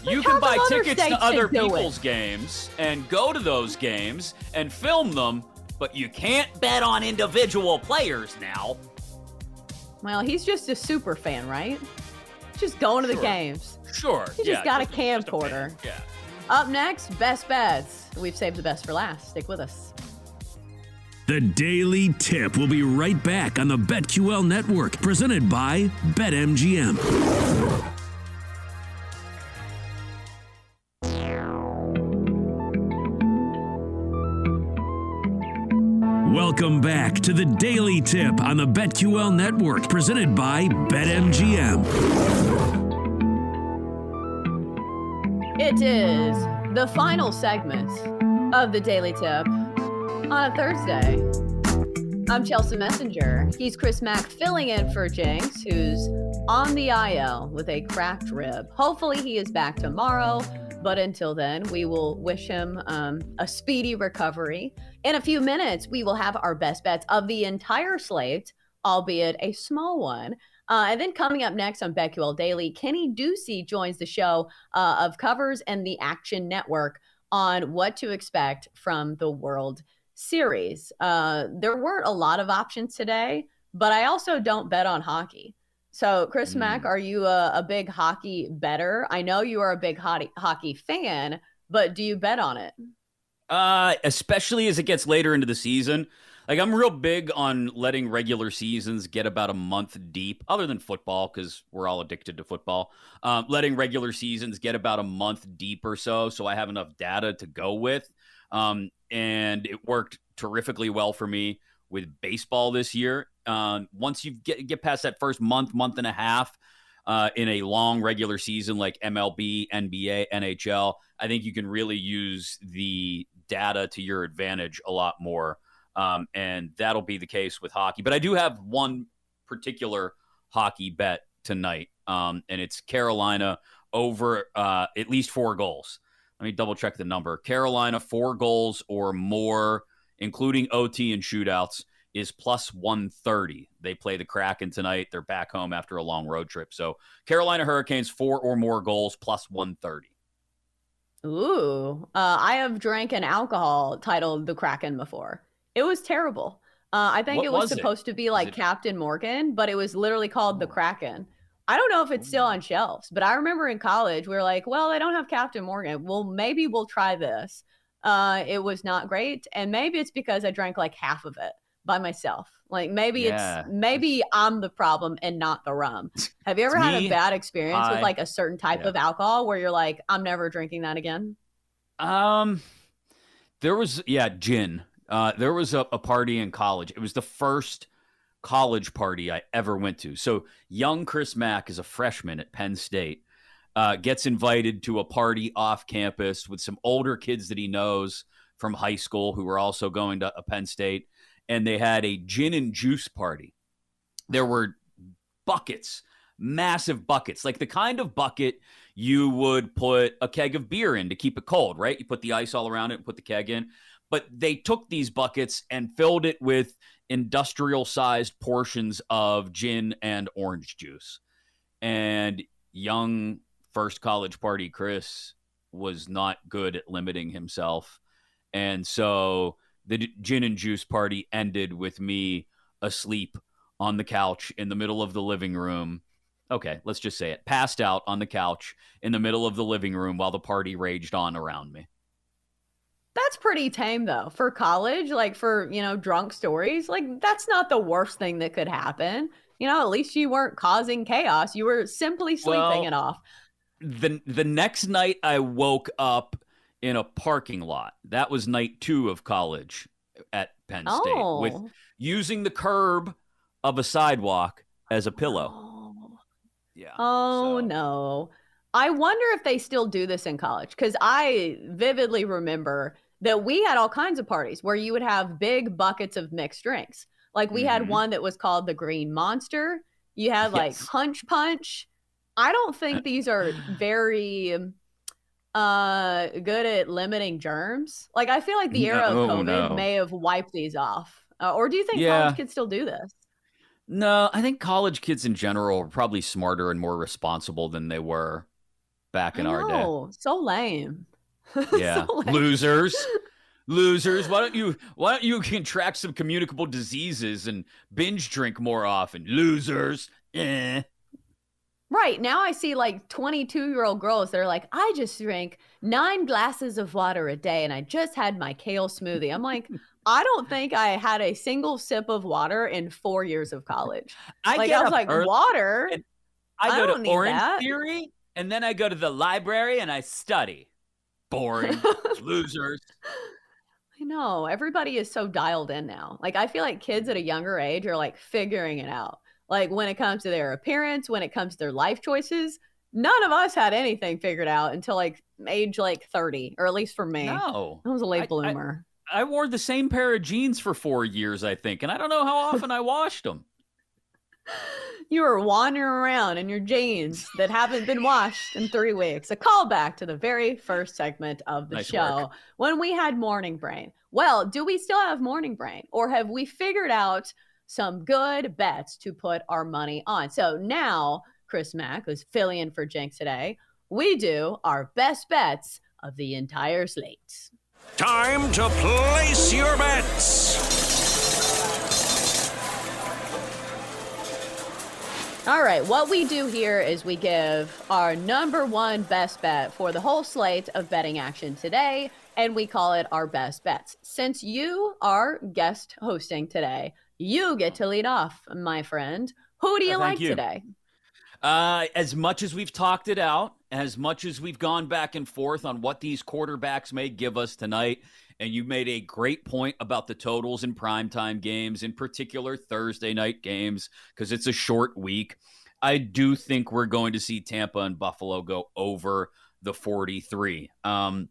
you 0.09 0.23
can 0.23 0.39
buy 0.39 0.57
tickets 0.69 1.05
to 1.05 1.21
other 1.21 1.49
can 1.49 1.57
it? 1.57 1.63
people's 1.63 1.97
games 1.97 2.69
and 2.77 3.09
go 3.09 3.33
to 3.33 3.39
those 3.39 3.75
games 3.75 4.35
and 4.53 4.71
film 4.71 5.11
them, 5.11 5.43
but 5.79 5.93
you 5.93 6.07
can't 6.07 6.47
bet 6.61 6.81
on 6.81 7.03
individual 7.03 7.77
players 7.77 8.37
now. 8.39 8.77
Well, 10.01 10.21
he's 10.21 10.45
just 10.45 10.69
a 10.69 10.75
super 10.77 11.13
fan, 11.13 11.45
right? 11.49 11.77
Just 12.57 12.79
going 12.79 13.03
to 13.03 13.07
the 13.07 13.13
Sure. 13.15 13.21
games. 13.23 13.79
Sure. 13.91 14.25
You 14.37 14.45
just 14.45 14.47
yeah, 14.59 14.63
got 14.63 14.81
a 14.81 14.85
just 14.85 14.97
camcorder. 14.97 15.69
fan. 15.69 15.77
Yeah. 15.83 15.99
Up 16.49 16.67
next, 16.67 17.17
best 17.19 17.47
bets. 17.47 18.07
We've 18.17 18.35
saved 18.35 18.57
the 18.57 18.63
best 18.63 18.85
for 18.85 18.93
last. 18.93 19.29
Stick 19.29 19.47
with 19.47 19.59
us. 19.59 19.93
The 21.27 21.39
Daily 21.39 22.13
Tip 22.19 22.57
will 22.57 22.67
be 22.67 22.83
right 22.83 23.21
back 23.23 23.57
on 23.57 23.69
the 23.69 23.77
BetQL 23.77 24.45
network, 24.45 24.93
presented 25.01 25.49
by 25.49 25.89
BetMGM. 26.15 26.97
Welcome 36.53 36.81
back 36.81 37.15
to 37.21 37.33
the 37.33 37.45
Daily 37.45 37.99
Tip 37.99 38.39
on 38.39 38.57
the 38.57 38.67
BetQL 38.67 39.33
network, 39.33 39.89
presented 39.89 40.35
by 40.35 40.67
BetMGM. 40.67 41.83
It 45.59 45.81
is 45.81 46.37
the 46.75 46.85
final 46.93 47.31
segment 47.31 47.89
of 48.53 48.71
the 48.71 48.79
Daily 48.79 49.13
Tip 49.13 49.47
on 49.47 50.51
a 50.51 50.55
Thursday. 50.55 51.17
I'm 52.29 52.45
Chelsea 52.45 52.77
Messenger. 52.77 53.49
He's 53.57 53.75
Chris 53.75 54.03
Mack 54.03 54.27
filling 54.27 54.69
in 54.69 54.91
for 54.91 55.09
Jinx, 55.09 55.63
who's 55.63 56.07
on 56.47 56.75
the 56.75 56.89
IL 56.89 57.49
with 57.51 57.67
a 57.67 57.81
cracked 57.81 58.29
rib. 58.29 58.69
Hopefully, 58.73 59.19
he 59.23 59.39
is 59.39 59.49
back 59.49 59.77
tomorrow. 59.77 60.39
But 60.83 60.99
until 60.99 61.33
then, 61.33 61.63
we 61.71 61.85
will 61.85 62.21
wish 62.21 62.47
him 62.47 62.81
um, 62.87 63.21
a 63.39 63.47
speedy 63.47 63.95
recovery. 63.95 64.73
In 65.05 65.15
a 65.15 65.21
few 65.21 65.39
minutes, 65.39 65.87
we 65.87 66.03
will 66.03 66.15
have 66.15 66.35
our 66.43 66.53
best 66.53 66.83
bets 66.83 67.05
of 67.07 67.25
the 67.27 67.45
entire 67.45 67.97
slate, 67.97 68.51
albeit 68.85 69.37
a 69.39 69.53
small 69.53 69.99
one. 69.99 70.35
Uh, 70.67 70.87
and 70.89 70.99
then 70.99 71.13
coming 71.13 71.43
up 71.43 71.53
next 71.53 71.81
on 71.81 71.93
BetQL 71.93 72.35
Daily, 72.35 72.69
Kenny 72.71 73.13
Ducey 73.13 73.65
joins 73.65 73.97
the 73.97 74.05
show 74.05 74.49
uh, 74.73 74.97
of 74.99 75.17
covers 75.17 75.61
and 75.61 75.87
the 75.87 75.97
Action 75.99 76.49
Network 76.49 76.99
on 77.31 77.71
what 77.71 77.95
to 77.97 78.11
expect 78.11 78.67
from 78.73 79.15
the 79.15 79.31
World 79.31 79.83
Series. 80.15 80.91
Uh, 80.99 81.45
there 81.59 81.77
weren't 81.77 82.07
a 82.07 82.11
lot 82.11 82.41
of 82.41 82.49
options 82.49 82.95
today, 82.95 83.47
but 83.73 83.93
I 83.93 84.05
also 84.05 84.39
don't 84.39 84.69
bet 84.69 84.85
on 84.85 85.01
hockey. 85.01 85.55
So, 85.93 86.25
Chris 86.31 86.55
Mm. 86.55 86.59
Mack, 86.59 86.85
are 86.85 86.97
you 86.97 87.27
a, 87.27 87.51
a 87.53 87.63
big 87.63 87.87
hockey 87.87 88.47
better? 88.49 89.05
I 89.11 89.21
know 89.21 89.41
you 89.41 89.61
are 89.61 89.71
a 89.71 89.77
big 89.77 89.99
hockey, 89.99 90.31
hockey 90.35 90.73
fan, 90.73 91.39
but 91.69 91.93
do 91.93 92.01
you 92.03 92.17
bet 92.17 92.39
on 92.39 92.57
it? 92.57 92.73
Uh, 93.47 93.93
especially 94.03 94.67
as 94.67 94.79
it 94.79 94.83
gets 94.83 95.05
later 95.05 95.35
into 95.35 95.45
the 95.45 95.53
season. 95.53 96.07
Like 96.47 96.59
I'm 96.59 96.73
real 96.73 96.89
big 96.89 97.29
on 97.35 97.67
letting 97.67 98.09
regular 98.09 98.49
seasons 98.49 99.05
get 99.05 99.27
about 99.27 99.51
a 99.51 99.53
month 99.53 99.95
deep, 100.11 100.43
other 100.47 100.65
than 100.65 100.79
football, 100.79 101.31
because 101.33 101.63
we're 101.71 101.87
all 101.87 102.01
addicted 102.01 102.37
to 102.37 102.43
football. 102.43 102.91
Um, 103.21 103.45
letting 103.47 103.75
regular 103.75 104.11
seasons 104.13 104.57
get 104.57 104.73
about 104.73 104.97
a 104.99 105.03
month 105.03 105.45
deep 105.57 105.85
or 105.85 105.95
so, 105.95 106.29
so 106.29 106.47
I 106.47 106.55
have 106.55 106.69
enough 106.69 106.97
data 106.97 107.33
to 107.33 107.45
go 107.45 107.75
with. 107.75 108.09
Um, 108.51 108.89
and 109.11 109.67
it 109.67 109.87
worked 109.87 110.17
terrifically 110.37 110.89
well 110.89 111.13
for 111.13 111.27
me 111.27 111.59
with 111.89 112.19
baseball 112.19 112.71
this 112.71 112.95
year. 112.95 113.27
Um, 113.45 113.87
once 113.93 114.23
you 114.23 114.31
get 114.31 114.65
get 114.67 114.81
past 114.81 115.03
that 115.03 115.19
first 115.19 115.41
month, 115.41 115.73
month 115.73 115.97
and 115.97 116.07
a 116.07 116.11
half, 116.11 116.57
uh, 117.05 117.29
in 117.35 117.49
a 117.49 117.61
long 117.63 118.01
regular 118.01 118.37
season 118.37 118.77
like 118.77 118.97
MLB, 119.03 119.67
NBA, 119.73 120.27
NHL, 120.33 120.95
I 121.19 121.27
think 121.27 121.43
you 121.43 121.53
can 121.53 121.67
really 121.67 121.97
use 121.97 122.57
the 122.61 123.27
data 123.47 123.87
to 123.89 124.01
your 124.01 124.23
advantage 124.23 124.81
a 124.85 124.91
lot 124.91 125.15
more. 125.19 125.57
Um, 125.95 126.27
and 126.33 126.71
that'll 126.77 127.01
be 127.01 127.17
the 127.17 127.27
case 127.27 127.61
with 127.61 127.71
hockey. 127.71 128.01
But 128.01 128.13
I 128.13 128.19
do 128.19 128.33
have 128.33 128.59
one 128.59 129.07
particular 129.47 130.13
hockey 130.49 130.89
bet 130.89 131.21
tonight, 131.43 131.89
um, 132.07 132.43
and 132.49 132.59
it's 132.59 132.81
Carolina 132.81 133.59
over 133.91 134.45
uh, 134.55 134.87
at 134.97 135.09
least 135.09 135.29
four 135.29 135.55
goals. 135.55 135.99
Let 136.39 136.45
me 136.45 136.51
double 136.51 136.75
check 136.75 136.97
the 136.97 137.05
number. 137.05 137.37
Carolina, 137.37 137.99
four 137.99 138.33
goals 138.33 138.81
or 138.87 139.13
more, 139.13 139.83
including 140.17 140.67
OT 140.71 141.13
and 141.13 141.21
shootouts, 141.21 141.83
is 142.13 142.31
plus 142.31 142.73
130. 142.73 143.69
They 143.81 143.95
play 143.95 144.17
the 144.17 144.25
Kraken 144.25 144.69
tonight. 144.69 145.07
They're 145.11 145.21
back 145.21 145.51
home 145.51 145.73
after 145.73 145.97
a 145.97 146.03
long 146.03 146.27
road 146.27 146.47
trip. 146.49 146.73
So 146.73 146.97
Carolina 147.25 147.65
Hurricanes, 147.65 148.09
four 148.09 148.39
or 148.39 148.55
more 148.55 148.81
goals, 148.81 149.15
plus 149.15 149.49
130. 149.49 150.07
Ooh, 151.25 152.07
uh, 152.13 152.37
I 152.39 152.55
have 152.55 152.79
drank 152.79 153.13
an 153.13 153.23
alcohol 153.23 153.97
titled 153.97 154.45
the 154.45 154.55
Kraken 154.55 154.97
before. 154.97 155.41
It 155.73 155.83
was 155.83 156.01
terrible. 156.01 156.61
Uh, 156.91 157.09
I 157.13 157.23
think 157.23 157.37
What 157.37 157.45
it 157.45 157.51
was, 157.51 157.61
was 157.63 157.71
it? 157.71 157.75
supposed 157.77 158.05
to 158.05 158.13
be 158.13 158.29
like 158.29 158.49
it- 158.49 158.53
Captain 158.53 158.97
Morgan, 158.97 159.55
but 159.55 159.69
it 159.69 159.75
was 159.75 159.95
literally 159.95 160.27
called 160.27 160.59
the 160.59 160.65
Oh. 160.67 160.69
Kraken. 160.69 161.25
I 161.67 161.77
don't 161.77 161.89
know 161.89 162.03
if 162.03 162.11
it's 162.11 162.27
still 162.27 162.43
on 162.43 162.59
shelves, 162.59 163.09
but 163.09 163.23
I 163.23 163.35
remember 163.35 163.69
in 163.69 163.79
college 163.79 164.27
we 164.27 164.35
were 164.35 164.43
like, 164.43 164.67
well, 164.67 164.89
they 164.89 164.99
don't 164.99 165.15
have 165.15 165.29
Captain 165.29 165.63
Morgan. 165.63 166.03
Well, 166.03 166.25
maybe 166.25 166.67
we'll 166.67 166.85
try 166.85 167.15
this. 167.15 167.63
Uh, 168.03 168.43
it 168.45 168.59
was 168.61 168.83
not 168.83 169.07
great, 169.07 169.47
and 169.53 169.71
maybe 169.71 169.97
it's 169.97 170.11
because 170.11 170.43
I 170.43 170.51
drank 170.51 170.77
like 170.77 170.93
half 170.93 171.23
of 171.23 171.37
it 171.41 171.53
by 171.85 171.99
myself. 171.99 172.49
Like 172.69 172.91
maybe 172.91 173.21
Yeah, 173.21 173.61
it's 173.61 173.69
maybe 173.69 174.23
I'm 174.31 174.61
the 174.61 174.69
problem 174.69 175.17
and 175.21 175.37
not 175.37 175.63
the 175.63 175.73
rum. 175.73 176.11
Have 176.45 176.57
you 176.57 176.65
ever 176.65 176.77
had 176.77 176.99
me. 176.99 177.07
a 177.07 177.09
bad 177.09 177.33
experience 177.33 177.87
with 177.89 178.01
like 178.01 178.17
a 178.19 178.25
certain 178.25 178.57
type 178.57 178.81
yeah. 178.81 178.89
of 178.89 178.95
alcohol 178.95 179.47
where 179.47 179.57
you're 179.57 179.71
like, 179.71 180.01
I'm 180.09 180.23
never 180.23 180.49
drinking 180.49 180.81
that 180.81 180.97
again? 180.97 181.35
Um, 181.99 182.61
there 183.61 183.75
was 183.75 184.01
yeah, 184.07 184.29
gin. 184.29 184.83
Uh, 185.07 185.33
there 185.37 185.53
was 185.53 185.73
a, 185.73 185.85
a 185.91 185.99
party 185.99 186.39
in 186.39 186.51
college. 186.51 186.91
It 186.91 186.99
was 186.99 187.13
the 187.13 187.21
first 187.21 187.87
college 188.41 188.93
party 188.93 189.31
I 189.31 189.41
ever 189.53 189.77
went 189.77 189.99
to. 189.99 190.15
So 190.15 190.45
young 190.69 191.05
Chris 191.05 191.35
Mack 191.35 191.69
is 191.69 191.79
a 191.79 191.83
freshman 191.83 192.39
at 192.39 192.51
Penn 192.51 192.75
State. 192.75 193.23
Uh, 193.75 193.95
gets 193.95 194.27
invited 194.27 194.83
to 194.83 194.99
a 194.99 195.03
party 195.03 195.51
off 195.55 195.87
campus 195.87 196.47
with 196.47 196.61
some 196.61 196.77
older 196.83 197.17
kids 197.17 197.49
that 197.49 197.57
he 197.57 197.67
knows 197.67 198.25
from 198.57 198.73
high 198.73 198.95
school 198.95 199.33
who 199.33 199.45
were 199.45 199.57
also 199.57 199.89
going 199.89 200.19
to 200.19 200.31
a 200.37 200.43
Penn 200.43 200.65
State, 200.67 201.07
and 201.49 201.65
they 201.65 201.77
had 201.77 202.05
a 202.05 202.17
gin 202.17 202.53
and 202.53 202.73
juice 202.73 203.07
party. 203.07 203.53
there 204.29 204.45
were 204.45 204.75
buckets, 205.45 206.01
massive 206.39 207.05
buckets, 207.05 207.43
like 207.45 207.59
the 207.59 207.65
kind 207.65 207.99
of 207.99 208.15
bucket 208.15 208.59
you 208.95 209.29
would 209.29 209.75
put 209.75 210.13
a 210.21 210.27
keg 210.27 210.55
of 210.55 210.69
beer 210.69 210.95
in 210.95 211.09
to 211.09 211.15
keep 211.15 211.37
it 211.37 211.45
cold, 211.45 211.77
right? 211.77 211.99
You 211.99 212.05
put 212.05 212.21
the 212.21 212.33
ice 212.33 212.53
all 212.53 212.67
around 212.67 212.91
it 212.91 212.95
and 212.95 213.05
put 213.05 213.15
the 213.15 213.21
keg 213.21 213.49
in. 213.49 213.69
But 214.09 214.25
they 214.31 214.55
took 214.55 214.89
these 214.89 215.09
buckets 215.09 215.63
and 215.71 215.95
filled 215.97 216.25
it 216.25 216.39
with 216.41 216.75
industrial 217.09 217.85
sized 217.85 218.39
portions 218.39 219.01
of 219.09 219.51
gin 219.51 219.95
and 220.01 220.29
orange 220.35 220.77
juice. 220.77 221.19
And 221.81 222.43
young 222.71 223.39
first 223.73 224.01
college 224.01 224.39
party 224.39 224.69
Chris 224.69 225.33
was 225.71 226.07
not 226.07 226.37
good 226.47 226.75
at 226.75 226.89
limiting 226.89 227.31
himself. 227.31 227.99
And 228.53 228.85
so 228.85 229.57
the 229.85 230.09
gin 230.21 230.43
and 230.43 230.57
juice 230.57 230.83
party 230.83 231.27
ended 231.31 231.73
with 231.73 231.99
me 231.99 232.47
asleep 232.81 233.37
on 233.79 233.97
the 233.97 234.03
couch 234.03 234.51
in 234.57 234.69
the 234.69 234.75
middle 234.75 235.01
of 235.01 235.13
the 235.13 235.21
living 235.21 235.55
room. 235.55 236.01
Okay, 236.51 236.79
let's 236.83 236.99
just 236.99 237.17
say 237.17 237.31
it. 237.31 237.45
Passed 237.45 237.81
out 237.81 238.03
on 238.07 238.19
the 238.19 238.25
couch 238.25 238.75
in 239.01 239.11
the 239.11 239.19
middle 239.19 239.45
of 239.45 239.55
the 239.55 239.63
living 239.63 239.95
room 239.95 240.17
while 240.17 240.31
the 240.31 240.39
party 240.39 240.75
raged 240.75 241.15
on 241.15 241.35
around 241.35 241.71
me. 241.73 241.87
That's 243.15 243.37
pretty 243.37 243.69
tame 243.69 244.05
though 244.05 244.31
for 244.33 244.49
college, 244.51 245.11
like 245.11 245.35
for, 245.35 245.69
you 245.71 245.81
know, 245.81 245.95
drunk 245.95 246.33
stories. 246.33 246.89
Like 246.89 247.21
that's 247.21 247.47
not 247.47 247.69
the 247.69 247.77
worst 247.77 248.17
thing 248.17 248.39
that 248.39 248.53
could 248.53 248.67
happen. 248.67 249.29
You 249.59 249.67
know, 249.67 249.81
at 249.81 249.89
least 249.89 250.15
you 250.15 250.29
weren't 250.29 250.57
causing 250.57 251.05
chaos. 251.05 251.55
You 251.55 251.65
were 251.65 251.85
simply 251.85 252.35
sleeping 252.35 252.61
well, 252.61 252.85
it 252.85 252.93
off. 252.93 253.17
The 253.81 254.21
the 254.25 254.43
next 254.43 254.87
night 254.87 255.17
I 255.23 255.39
woke 255.39 255.89
up 255.99 256.35
in 256.83 256.97
a 256.97 257.03
parking 257.03 257.61
lot. 257.61 257.93
That 258.09 258.29
was 258.29 258.45
night 258.45 258.81
2 258.81 259.09
of 259.09 259.23
college 259.23 259.87
at 260.33 260.49
Penn 260.67 260.85
State 260.85 261.13
oh. 261.15 261.39
with 261.39 261.55
using 261.97 262.43
the 262.43 262.49
curb 262.49 263.15
of 263.63 263.79
a 263.79 263.83
sidewalk 263.83 264.65
as 264.91 265.07
a 265.07 265.11
pillow. 265.11 265.49
Oh. 265.53 266.19
Yeah. 266.75 266.91
Oh 266.99 267.59
so. 267.59 267.65
no. 267.65 268.29
I 268.73 268.89
wonder 268.89 269.25
if 269.33 269.45
they 269.45 269.59
still 269.59 269.87
do 269.87 270.05
this 270.05 270.25
in 270.25 270.37
college 270.37 270.71
because 270.71 270.95
I 270.99 271.57
vividly 271.67 272.25
remember 272.25 272.97
that 273.21 273.45
we 273.45 273.63
had 273.63 273.77
all 273.77 273.87
kinds 273.87 274.19
of 274.19 274.27
parties 274.27 274.61
where 274.61 274.75
you 274.75 274.91
would 274.91 275.03
have 275.03 275.39
big 275.39 275.77
buckets 275.77 276.17
of 276.17 276.33
mixed 276.33 276.63
drinks. 276.63 277.07
Like 277.33 277.49
we 277.49 277.61
mm-hmm. 277.61 277.69
had 277.69 277.87
one 277.87 278.09
that 278.09 278.21
was 278.21 278.35
called 278.35 278.67
the 278.67 278.73
Green 278.73 279.13
Monster. 279.13 279.79
You 280.15 280.31
had 280.31 280.51
like 280.51 280.71
yes. 280.71 280.85
Hunch 280.87 281.25
Punch. 281.27 281.87
I 282.35 282.51
don't 282.51 282.75
think 282.75 283.03
these 283.03 283.29
are 283.29 283.51
very 283.77 284.57
uh 285.55 286.27
good 286.29 286.65
at 286.65 286.89
limiting 286.89 287.39
germs. 287.39 288.09
Like 288.15 288.29
I 288.29 288.39
feel 288.39 288.57
like 288.57 288.71
the 288.71 288.85
era 288.87 289.13
no, 289.13 289.23
of 289.23 289.29
COVID 289.29 289.69
no. 289.69 289.75
may 289.75 289.93
have 289.93 290.11
wiped 290.11 290.51
these 290.51 290.75
off. 290.75 291.13
Uh, 291.39 291.53
or 291.53 291.69
do 291.69 291.75
you 291.77 291.85
think 291.85 291.99
yeah. 291.99 292.21
college 292.21 292.37
kids 292.37 292.51
still 292.51 292.67
do 292.67 292.85
this? 292.85 293.13
No, 293.87 294.29
I 294.33 294.41
think 294.41 294.59
college 294.59 295.01
kids 295.01 295.25
in 295.25 295.35
general 295.35 295.79
are 295.79 295.87
probably 295.87 296.21
smarter 296.21 296.71
and 296.71 296.79
more 296.79 296.97
responsible 296.97 297.69
than 297.69 297.89
they 297.89 297.99
were 297.99 298.47
back 299.11 299.37
in 299.39 299.45
our 299.45 299.67
day. 299.67 299.83
Oh, 299.83 300.09
so 300.17 300.37
lame. 300.37 301.05
Yeah, 301.77 302.05
so 302.05 302.15
lame. 302.15 302.33
losers. 302.33 302.95
Losers, 303.67 304.27
why 304.27 304.41
don't 304.41 304.55
you 304.55 304.75
why 304.95 305.11
don't 305.11 305.23
you 305.23 305.39
contract 305.39 305.95
some 305.95 306.11
communicable 306.11 306.65
diseases 306.65 307.47
and 307.47 307.63
binge 307.93 308.29
drink 308.29 308.59
more 308.59 308.85
often? 308.85 309.23
Losers. 309.25 310.09
Eh. 310.33 310.81
Right. 311.93 312.19
Now 312.19 312.41
I 312.41 312.53
see 312.53 312.73
like 312.73 313.07
22 313.09 313.69
year 313.69 313.85
old 313.85 313.99
girls 313.99 314.31
that 314.31 314.39
are 314.39 314.47
like, 314.47 314.65
I 314.71 314.93
just 314.95 315.21
drank 315.21 315.59
nine 315.83 316.25
glasses 316.25 316.79
of 316.79 316.95
water 316.95 317.27
a 317.27 317.35
day 317.35 317.63
and 317.63 317.71
I 317.71 317.81
just 317.81 318.15
had 318.15 318.39
my 318.39 318.53
kale 318.55 318.89
smoothie. 318.89 319.31
I'm 319.31 319.43
like, 319.43 319.69
I 320.03 320.23
don't 320.23 320.49
think 320.49 320.73
I 320.73 320.97
had 320.97 321.21
a 321.21 321.35
single 321.35 321.77
sip 321.77 322.09
of 322.09 322.23
water 322.23 322.65
in 322.65 322.89
four 322.89 323.23
years 323.23 323.53
of 323.53 323.63
college. 323.65 324.15
I, 324.43 324.55
like, 324.55 324.71
I 324.71 324.81
was 324.81 324.91
like, 324.91 325.07
water? 325.07 325.91
I 326.59 326.69
go 326.69 326.95
I 326.95 326.97
to 326.97 327.09
Orange 327.09 327.37
that. 327.37 327.59
Theory 327.59 328.11
and 328.35 328.51
then 328.51 328.63
I 328.63 328.73
go 328.73 328.89
to 328.89 328.95
the 328.95 329.11
library 329.11 329.79
and 329.79 329.91
I 329.91 329.99
study. 329.99 330.69
Boring. 331.29 331.79
Losers. 332.23 332.81
I 334.01 334.03
know. 334.03 334.47
Everybody 334.47 334.97
is 334.97 335.11
so 335.11 335.27
dialed 335.27 335.69
in 335.69 335.85
now. 335.85 336.17
Like, 336.21 336.35
I 336.35 336.47
feel 336.47 336.63
like 336.63 336.79
kids 336.79 337.07
at 337.07 337.17
a 337.17 337.21
younger 337.21 337.59
age 337.59 337.85
are 337.85 337.95
like 337.95 338.17
figuring 338.17 338.79
it 338.79 338.89
out. 338.89 339.19
Like, 339.53 339.69
when 339.69 339.87
it 339.87 339.95
comes 339.95 340.23
to 340.23 340.29
their 340.29 340.53
appearance, 340.53 341.09
when 341.09 341.21
it 341.21 341.31
comes 341.31 341.53
to 341.53 341.59
their 341.59 341.71
life 341.71 342.01
choices, 342.01 342.57
none 342.91 343.23
of 343.23 343.31
us 343.31 343.53
had 343.53 343.73
anything 343.73 344.17
figured 344.17 344.47
out 344.47 344.73
until 344.73 344.95
like 344.95 345.23
age 345.47 345.77
like 345.77 346.09
30, 346.11 346.55
or 346.57 346.65
at 346.65 346.73
least 346.73 346.95
for 346.95 347.05
me. 347.05 347.27
No. 347.27 347.81
I 347.85 347.89
was 347.89 348.01
a 348.01 348.05
late 348.05 348.27
bloomer. 348.29 348.83
I, 349.11 349.21
I 349.21 349.23
wore 349.25 349.47
the 349.47 349.59
same 349.59 349.89
pair 349.89 350.15
of 350.15 350.23
jeans 350.23 350.59
for 350.59 350.73
four 350.73 351.05
years, 351.05 351.43
I 351.43 351.53
think, 351.53 351.83
and 351.83 351.91
I 351.91 351.99
don't 351.99 352.09
know 352.09 352.25
how 352.25 352.35
often 352.53 352.71
I 352.71 352.79
washed 352.79 353.25
them 353.25 353.45
you 355.09 355.21
were 355.21 355.39
wandering 355.39 355.83
around 355.83 356.37
in 356.37 356.49
your 356.49 356.59
jeans 356.59 357.27
that 357.37 357.49
haven't 357.49 357.85
been 357.85 358.03
washed 358.03 358.55
in 358.55 358.67
three 358.67 358.93
weeks. 358.93 359.31
A 359.31 359.35
callback 359.35 359.95
to 359.97 360.05
the 360.05 360.15
very 360.15 360.55
first 360.55 360.95
segment 360.95 361.41
of 361.47 361.69
the 361.69 361.77
nice 361.77 361.87
show 361.87 362.17
work. 362.23 362.31
when 362.57 362.79
we 362.79 362.91
had 362.91 363.17
morning 363.17 363.57
brain. 363.57 363.91
Well, 364.11 364.45
do 364.45 364.65
we 364.65 364.77
still 364.77 364.99
have 364.99 365.21
morning 365.21 365.55
brain 365.55 365.87
or 365.91 366.09
have 366.09 366.29
we 366.29 366.45
figured 366.45 366.91
out 366.91 367.31
some 367.73 368.05
good 368.05 368.55
bets 368.55 368.97
to 368.97 369.13
put 369.13 369.41
our 369.49 369.65
money 369.65 370.03
on? 370.05 370.29
So 370.29 370.57
now, 370.57 371.23
Chris 371.47 371.73
Mack, 371.73 372.05
who's 372.05 372.25
filling 372.31 372.59
in 372.59 372.71
for 372.71 372.85
Jenks 372.85 373.17
today, 373.17 373.57
we 373.89 374.15
do 374.15 374.57
our 374.63 374.91
best 374.95 375.27
bets 375.29 375.81
of 376.03 376.15
the 376.15 376.35
entire 376.35 376.87
slate. 376.87 377.49
Time 377.97 378.51
to 378.53 378.69
place 378.69 379.53
your 379.53 379.75
bets. 379.77 380.83
All 385.45 385.61
right, 385.61 385.85
what 385.85 386.09
we 386.09 386.23
do 386.23 386.47
here 386.47 386.79
is 386.79 387.03
we 387.03 387.17
give 387.17 387.83
our 387.89 388.15
number 388.15 388.65
one 388.65 389.01
best 389.03 389.41
bet 389.41 389.73
for 389.73 389.91
the 389.91 389.99
whole 389.99 390.23
slate 390.23 390.69
of 390.73 390.89
betting 390.89 391.19
action 391.19 391.55
today, 391.55 392.11
and 392.37 392.55
we 392.55 392.65
call 392.65 392.93
it 392.93 393.07
our 393.11 393.27
best 393.27 393.61
bets. 393.63 393.97
Since 394.01 394.41
you 394.41 394.95
are 395.01 395.39
guest 395.51 395.95
hosting 395.99 396.47
today, 396.47 396.93
you 397.23 397.55
get 397.55 397.75
to 397.75 397.87
lead 397.87 398.05
off, 398.05 398.41
my 398.53 398.83
friend. 398.83 399.31
Who 399.61 399.79
do 399.79 399.85
you 399.85 399.95
uh, 399.95 399.99
like 399.99 400.19
you. 400.19 400.29
today? 400.29 400.63
Uh, 401.41 401.85
as 401.95 402.15
much 402.15 402.43
as 402.43 402.53
we've 402.53 402.71
talked 402.71 403.07
it 403.07 403.19
out, 403.19 403.53
as 403.71 403.97
much 403.97 404.23
as 404.23 404.39
we've 404.39 404.59
gone 404.59 404.87
back 404.87 405.15
and 405.15 405.27
forth 405.27 405.65
on 405.65 405.81
what 405.81 405.99
these 405.99 406.23
quarterbacks 406.23 406.93
may 406.93 407.09
give 407.09 407.37
us 407.37 407.55
tonight, 407.55 407.99
and 408.39 408.51
you 408.51 408.63
made 408.63 408.87
a 408.87 409.01
great 409.01 409.45
point 409.45 409.75
about 409.79 410.07
the 410.07 410.15
totals 410.15 410.63
in 410.63 410.73
primetime 410.73 411.41
games, 411.41 411.83
in 411.83 411.93
particular 411.93 412.55
Thursday 412.55 413.13
night 413.13 413.41
games, 413.41 413.89
because 414.15 414.31
it's 414.31 414.47
a 414.47 414.53
short 414.53 414.97
week. 414.97 415.35
I 415.81 415.97
do 415.97 416.35
think 416.35 416.71
we're 416.71 416.85
going 416.85 417.13
to 417.13 417.19
see 417.19 417.41
Tampa 417.41 417.79
and 417.79 417.99
Buffalo 417.99 418.41
go 418.41 418.69
over 418.75 419.29
the 419.61 419.73
43. 419.73 420.69
Um, 420.83 421.29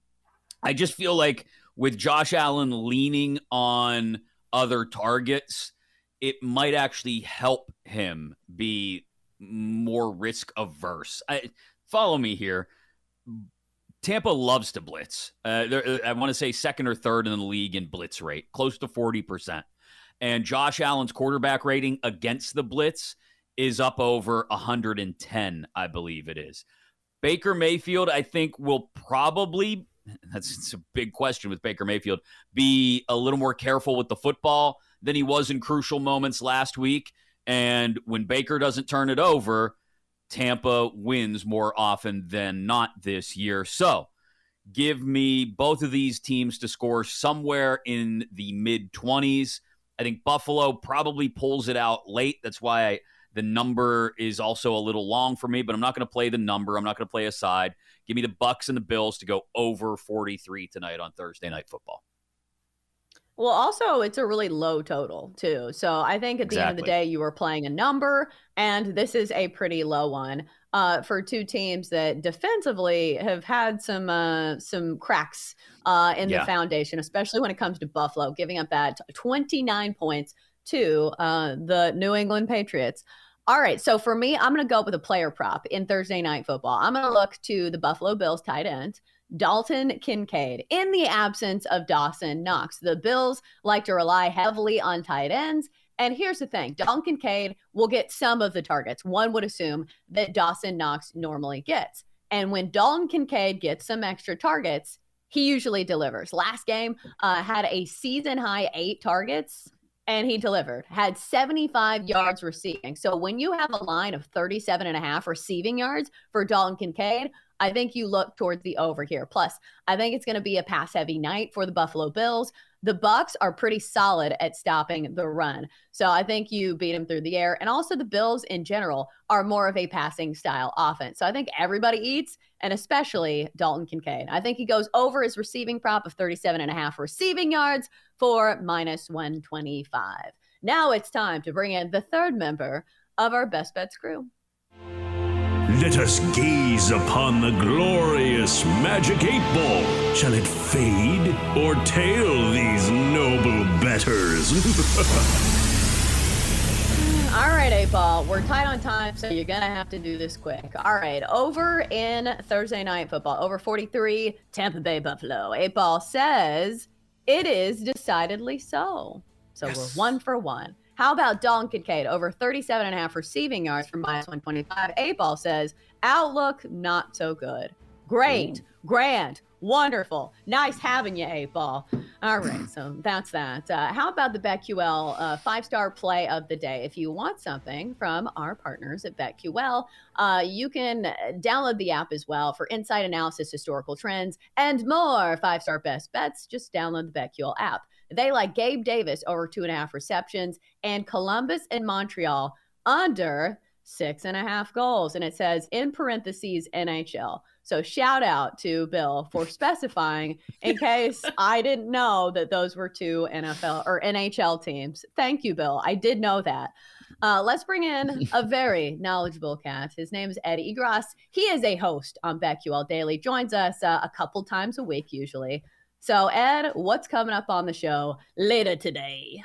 I 0.62 0.74
just 0.74 0.94
feel 0.94 1.14
like 1.14 1.46
with 1.76 1.96
Josh 1.96 2.32
Allen 2.34 2.86
leaning 2.86 3.38
on 3.50 4.20
other 4.52 4.84
targets, 4.84 5.72
it 6.22 6.40
might 6.40 6.72
actually 6.72 7.18
help 7.20 7.72
him 7.84 8.34
be 8.54 9.04
more 9.40 10.10
risk 10.12 10.52
averse. 10.56 11.20
I, 11.28 11.50
follow 11.90 12.16
me 12.16 12.36
here. 12.36 12.68
Tampa 14.02 14.30
loves 14.30 14.72
to 14.72 14.80
blitz. 14.80 15.32
Uh, 15.44 15.66
uh 15.70 15.98
I 16.04 16.12
want 16.12 16.30
to 16.30 16.34
say 16.34 16.52
second 16.52 16.86
or 16.86 16.94
third 16.94 17.26
in 17.26 17.38
the 17.38 17.44
league 17.44 17.74
in 17.74 17.86
blitz 17.86 18.22
rate, 18.22 18.46
close 18.52 18.78
to 18.78 18.88
40%. 18.88 19.64
And 20.20 20.44
Josh 20.44 20.80
Allen's 20.80 21.10
quarterback 21.10 21.64
rating 21.64 21.98
against 22.04 22.54
the 22.54 22.62
blitz 22.62 23.16
is 23.56 23.80
up 23.80 23.98
over 23.98 24.46
110, 24.48 25.66
I 25.74 25.86
believe 25.88 26.28
it 26.28 26.38
is. 26.38 26.64
Baker 27.20 27.52
Mayfield, 27.52 28.08
I 28.08 28.22
think, 28.22 28.58
will 28.60 28.90
probably, 28.94 29.88
that's 30.32 30.72
a 30.72 30.80
big 30.94 31.12
question 31.12 31.50
with 31.50 31.62
Baker 31.62 31.84
Mayfield, 31.84 32.20
be 32.54 33.04
a 33.08 33.16
little 33.16 33.38
more 33.38 33.54
careful 33.54 33.96
with 33.96 34.06
the 34.06 34.16
football 34.16 34.78
than 35.02 35.16
he 35.16 35.22
was 35.22 35.50
in 35.50 35.60
crucial 35.60 35.98
moments 35.98 36.40
last 36.40 36.78
week. 36.78 37.12
And 37.46 37.98
when 38.04 38.24
Baker 38.24 38.58
doesn't 38.58 38.88
turn 38.88 39.10
it 39.10 39.18
over, 39.18 39.76
Tampa 40.30 40.88
wins 40.94 41.44
more 41.44 41.78
often 41.78 42.24
than 42.28 42.66
not 42.66 42.90
this 43.02 43.36
year. 43.36 43.64
So 43.64 44.08
give 44.72 45.02
me 45.02 45.44
both 45.44 45.82
of 45.82 45.90
these 45.90 46.20
teams 46.20 46.58
to 46.58 46.68
score 46.68 47.04
somewhere 47.04 47.80
in 47.84 48.26
the 48.32 48.52
mid 48.52 48.92
20s. 48.92 49.60
I 49.98 50.02
think 50.02 50.24
Buffalo 50.24 50.72
probably 50.72 51.28
pulls 51.28 51.68
it 51.68 51.76
out 51.76 52.08
late. 52.08 52.38
That's 52.42 52.62
why 52.62 52.88
I, 52.88 53.00
the 53.34 53.42
number 53.42 54.14
is 54.18 54.40
also 54.40 54.74
a 54.74 54.78
little 54.78 55.08
long 55.08 55.36
for 55.36 55.48
me, 55.48 55.62
but 55.62 55.74
I'm 55.74 55.80
not 55.80 55.94
going 55.94 56.06
to 56.06 56.10
play 56.10 56.28
the 56.28 56.38
number. 56.38 56.76
I'm 56.76 56.84
not 56.84 56.96
going 56.96 57.06
to 57.06 57.10
play 57.10 57.26
a 57.26 57.32
side. 57.32 57.74
Give 58.06 58.14
me 58.14 58.22
the 58.22 58.28
Bucks 58.28 58.68
and 58.68 58.76
the 58.76 58.82
Bills 58.82 59.18
to 59.18 59.26
go 59.26 59.42
over 59.54 59.96
43 59.96 60.66
tonight 60.68 61.00
on 61.00 61.12
Thursday 61.12 61.50
night 61.50 61.68
football. 61.68 62.02
Well, 63.38 63.48
also, 63.48 64.02
it's 64.02 64.18
a 64.18 64.26
really 64.26 64.50
low 64.50 64.82
total, 64.82 65.32
too. 65.36 65.70
So 65.72 66.00
I 66.00 66.18
think 66.18 66.40
at 66.40 66.50
the 66.50 66.56
exactly. 66.56 66.70
end 66.70 66.78
of 66.78 66.84
the 66.84 66.90
day, 66.90 67.04
you 67.04 67.18
were 67.18 67.32
playing 67.32 67.64
a 67.64 67.70
number, 67.70 68.30
and 68.56 68.94
this 68.94 69.14
is 69.14 69.30
a 69.30 69.48
pretty 69.48 69.84
low 69.84 70.08
one 70.08 70.44
uh, 70.74 71.00
for 71.02 71.22
two 71.22 71.44
teams 71.44 71.88
that 71.88 72.20
defensively 72.20 73.14
have 73.14 73.42
had 73.42 73.80
some 73.80 74.10
uh, 74.10 74.58
some 74.58 74.98
cracks 74.98 75.54
uh, 75.86 76.14
in 76.16 76.28
yeah. 76.28 76.40
the 76.40 76.46
foundation, 76.46 76.98
especially 76.98 77.40
when 77.40 77.50
it 77.50 77.58
comes 77.58 77.78
to 77.78 77.86
Buffalo, 77.86 78.32
giving 78.32 78.58
up 78.58 78.68
that 78.68 78.98
29 79.14 79.94
points 79.94 80.34
to 80.66 81.10
uh, 81.18 81.56
the 81.56 81.92
New 81.96 82.14
England 82.14 82.48
Patriots. 82.48 83.02
All 83.48 83.60
right. 83.60 83.80
So 83.80 83.98
for 83.98 84.14
me, 84.14 84.36
I'm 84.36 84.54
going 84.54 84.66
to 84.66 84.72
go 84.72 84.82
with 84.82 84.94
a 84.94 85.00
player 85.00 85.30
prop 85.30 85.66
in 85.66 85.86
Thursday 85.86 86.22
night 86.22 86.46
football. 86.46 86.78
I'm 86.80 86.92
going 86.92 87.04
to 87.04 87.10
look 87.10 87.36
to 87.42 87.70
the 87.70 87.78
Buffalo 87.78 88.14
Bills 88.14 88.40
tight 88.40 88.66
end. 88.66 89.00
Dalton 89.36 89.98
Kincaid. 90.00 90.64
In 90.70 90.90
the 90.92 91.06
absence 91.06 91.66
of 91.66 91.86
Dawson 91.86 92.42
Knox, 92.42 92.78
the 92.78 92.96
Bills 92.96 93.42
like 93.64 93.84
to 93.86 93.94
rely 93.94 94.28
heavily 94.28 94.80
on 94.80 95.02
tight 95.02 95.30
ends. 95.30 95.68
And 95.98 96.14
here's 96.14 96.38
the 96.38 96.46
thing 96.46 96.74
Dalton 96.74 97.02
Kincaid 97.02 97.56
will 97.72 97.88
get 97.88 98.10
some 98.10 98.42
of 98.42 98.52
the 98.52 98.62
targets. 98.62 99.04
One 99.04 99.32
would 99.32 99.44
assume 99.44 99.86
that 100.10 100.34
Dawson 100.34 100.76
Knox 100.76 101.12
normally 101.14 101.60
gets. 101.60 102.04
And 102.30 102.50
when 102.50 102.70
Dalton 102.70 103.08
Kincaid 103.08 103.60
gets 103.60 103.86
some 103.86 104.02
extra 104.02 104.36
targets, 104.36 104.98
he 105.28 105.48
usually 105.48 105.84
delivers. 105.84 106.32
Last 106.32 106.66
game 106.66 106.96
uh, 107.20 107.42
had 107.42 107.66
a 107.70 107.84
season 107.86 108.38
high 108.38 108.70
eight 108.74 109.02
targets 109.02 109.70
and 110.06 110.28
he 110.28 110.36
delivered 110.36 110.84
had 110.88 111.16
75 111.16 112.08
yards 112.08 112.42
receiving 112.42 112.96
so 112.96 113.16
when 113.16 113.38
you 113.38 113.52
have 113.52 113.70
a 113.70 113.84
line 113.84 114.14
of 114.14 114.26
37 114.26 114.86
and 114.86 114.96
a 114.96 115.00
half 115.00 115.26
receiving 115.26 115.78
yards 115.78 116.10
for 116.32 116.44
dalton 116.44 116.76
kincaid 116.76 117.30
i 117.62 117.72
think 117.72 117.94
you 117.94 118.06
look 118.06 118.36
towards 118.36 118.62
the 118.62 118.76
over 118.76 119.04
here. 119.04 119.24
Plus 119.24 119.54
i 119.86 119.96
think 119.96 120.14
it's 120.14 120.24
going 120.24 120.36
to 120.36 120.42
be 120.42 120.58
a 120.58 120.62
pass 120.62 120.92
heavy 120.92 121.18
night 121.18 121.54
for 121.54 121.64
the 121.64 121.72
buffalo 121.72 122.10
bills. 122.10 122.52
The 122.84 122.94
bucks 122.94 123.36
are 123.40 123.52
pretty 123.52 123.78
solid 123.78 124.34
at 124.40 124.56
stopping 124.56 125.14
the 125.14 125.28
run. 125.28 125.68
So 125.92 126.10
i 126.10 126.22
think 126.22 126.52
you 126.52 126.76
beat 126.76 126.92
them 126.92 127.06
through 127.06 127.22
the 127.22 127.36
air. 127.36 127.56
And 127.60 127.70
also 127.70 127.96
the 127.96 128.04
bills 128.04 128.44
in 128.44 128.64
general 128.64 129.08
are 129.30 129.44
more 129.44 129.68
of 129.68 129.76
a 129.76 129.86
passing 129.86 130.34
style 130.34 130.74
offense. 130.76 131.18
So 131.18 131.26
i 131.26 131.32
think 131.32 131.48
everybody 131.58 131.98
eats 131.98 132.36
and 132.60 132.72
especially 132.72 133.48
dalton 133.56 133.86
kincaid. 133.86 134.26
I 134.28 134.40
think 134.40 134.58
he 134.58 134.66
goes 134.66 134.88
over 134.94 135.22
his 135.22 135.38
receiving 135.38 135.80
prop 135.80 136.06
of 136.06 136.12
37 136.14 136.60
and 136.60 136.70
a 136.70 136.74
half 136.74 136.98
receiving 136.98 137.52
yards 137.52 137.88
for 138.18 138.60
minus 138.62 139.08
125 139.08 140.32
now 140.62 140.92
it's 140.92 141.10
time 141.10 141.42
to 141.42 141.52
bring 141.52 141.72
in 141.72 141.90
the 141.90 142.00
third 142.00 142.34
member 142.34 142.84
of 143.18 143.34
our 143.34 143.46
best 143.46 143.74
bets 143.74 143.96
crew 143.96 144.26
Let 145.80 145.98
us 145.98 146.20
gaze 146.36 146.90
upon 146.90 147.40
the 147.40 147.50
glorious 147.50 148.64
magic 148.64 149.24
eight 149.24 149.42
ball. 149.54 150.14
Shall 150.14 150.34
it 150.34 150.46
fade 150.46 151.34
or 151.56 151.74
tail 151.84 152.50
these 152.52 152.90
noble 152.90 153.64
betters? 153.80 154.52
All 157.34 157.48
right, 157.48 157.72
eight 157.72 157.90
ball. 157.90 158.24
We're 158.24 158.42
tight 158.42 158.66
on 158.66 158.78
time, 158.80 159.16
so 159.16 159.30
you're 159.30 159.44
gonna 159.44 159.66
have 159.66 159.88
to 159.88 159.98
do 159.98 160.18
this 160.18 160.36
quick. 160.36 160.70
All 160.84 160.94
right, 160.94 161.22
over 161.24 161.80
in 161.90 162.36
Thursday 162.42 162.84
night 162.84 163.08
football, 163.08 163.42
over 163.42 163.58
43, 163.58 164.36
Tampa 164.52 164.80
Bay 164.80 164.98
Buffalo. 164.98 165.54
Eight 165.54 165.74
ball 165.74 166.00
says 166.00 166.88
it 167.26 167.46
is 167.46 167.80
decidedly 167.80 168.58
so. 168.58 169.22
So 169.54 169.68
we're 169.68 169.88
one 169.94 170.20
for 170.20 170.38
one. 170.38 170.76
How 171.02 171.12
about 171.12 171.40
Dalton 171.40 171.68
Kincaid 171.68 172.06
over 172.06 172.30
37 172.30 172.86
and 172.86 172.94
a 172.94 172.98
half 172.98 173.16
receiving 173.16 173.66
yards 173.66 173.88
for 173.88 173.96
minus 173.96 174.28
125? 174.28 174.92
Eight 174.96 175.18
ball 175.18 175.36
says 175.36 175.74
outlook 176.04 176.64
not 176.70 177.16
so 177.16 177.34
good. 177.34 177.74
Great, 178.06 178.62
grand, 178.86 179.40
wonderful, 179.60 180.32
nice 180.46 180.78
having 180.78 181.16
you, 181.16 181.26
eight 181.28 181.52
ball. 181.52 181.88
All 182.22 182.38
right, 182.38 182.70
so 182.70 182.94
that's 183.00 183.32
that. 183.32 183.68
Uh, 183.68 183.92
how 183.92 184.10
about 184.10 184.32
the 184.32 184.38
BetQL 184.38 185.16
uh, 185.18 185.36
five 185.38 185.64
star 185.64 185.90
play 185.90 186.28
of 186.28 186.46
the 186.46 186.54
day? 186.54 186.84
If 186.84 186.96
you 186.96 187.10
want 187.10 187.40
something 187.40 187.96
from 187.96 188.30
our 188.36 188.54
partners 188.54 189.04
at 189.04 189.16
BetQL, 189.16 189.84
uh, 190.14 190.44
you 190.46 190.68
can 190.68 191.12
download 191.40 191.78
the 191.78 191.90
app 191.90 192.12
as 192.12 192.28
well 192.28 192.52
for 192.52 192.68
insight 192.70 193.04
analysis, 193.04 193.50
historical 193.50 193.96
trends, 193.96 194.38
and 194.56 194.86
more 194.86 195.36
five 195.38 195.62
star 195.62 195.80
best 195.80 196.12
bets. 196.12 196.46
Just 196.46 196.72
download 196.72 197.12
the 197.12 197.20
BetQL 197.20 197.54
app. 197.58 197.82
They 198.16 198.32
like 198.32 198.54
Gabe 198.54 198.84
Davis 198.84 199.24
over 199.26 199.46
two 199.46 199.62
and 199.62 199.70
a 199.70 199.74
half 199.74 199.94
receptions 199.94 200.58
and 200.82 201.06
Columbus 201.06 201.62
and 201.70 201.86
Montreal 201.86 202.54
under 202.86 203.58
six 203.84 204.24
and 204.24 204.36
a 204.36 204.40
half 204.40 204.72
goals. 204.72 205.14
And 205.14 205.24
it 205.24 205.34
says 205.34 205.68
in 205.72 205.92
parentheses 205.92 206.68
NHL. 206.74 207.40
So 207.62 207.82
shout 207.82 208.22
out 208.22 208.58
to 208.58 208.86
Bill 208.88 209.28
for 209.32 209.46
specifying 209.48 210.38
in 210.62 210.76
case 210.76 211.22
I 211.38 211.62
didn't 211.62 211.90
know 211.90 212.30
that 212.34 212.50
those 212.50 212.76
were 212.76 212.88
two 212.88 213.28
NFL 213.32 213.84
or 213.86 214.00
NHL 214.00 214.62
teams. 214.62 215.04
Thank 215.16 215.44
you, 215.44 215.54
Bill. 215.54 215.82
I 215.84 215.94
did 215.94 216.20
know 216.20 216.42
that. 216.42 216.70
Uh, 217.22 217.40
let's 217.40 217.62
bring 217.62 217.84
in 217.84 218.28
a 218.32 218.42
very 218.46 218.96
knowledgeable 219.00 219.56
cat. 219.56 219.92
His 219.96 220.10
name 220.10 220.30
is 220.30 220.38
Eddie 220.44 220.74
Egros. 220.74 221.04
He 221.30 221.42
is 221.42 221.62
a 221.62 221.76
host 221.76 222.18
on 222.24 222.40
BetQL 222.40 222.88
Daily, 222.88 223.16
joins 223.16 223.52
us 223.52 223.82
uh, 223.82 224.00
a 224.02 224.10
couple 224.14 224.42
times 224.42 224.78
a 224.78 224.82
week 224.82 225.12
usually. 225.12 225.62
So, 226.02 226.26
Ed, 226.26 226.72
what's 226.74 227.06
coming 227.06 227.32
up 227.32 227.44
on 227.48 227.64
the 227.64 227.72
show 227.72 228.16
later 228.36 228.74
today? 228.74 229.40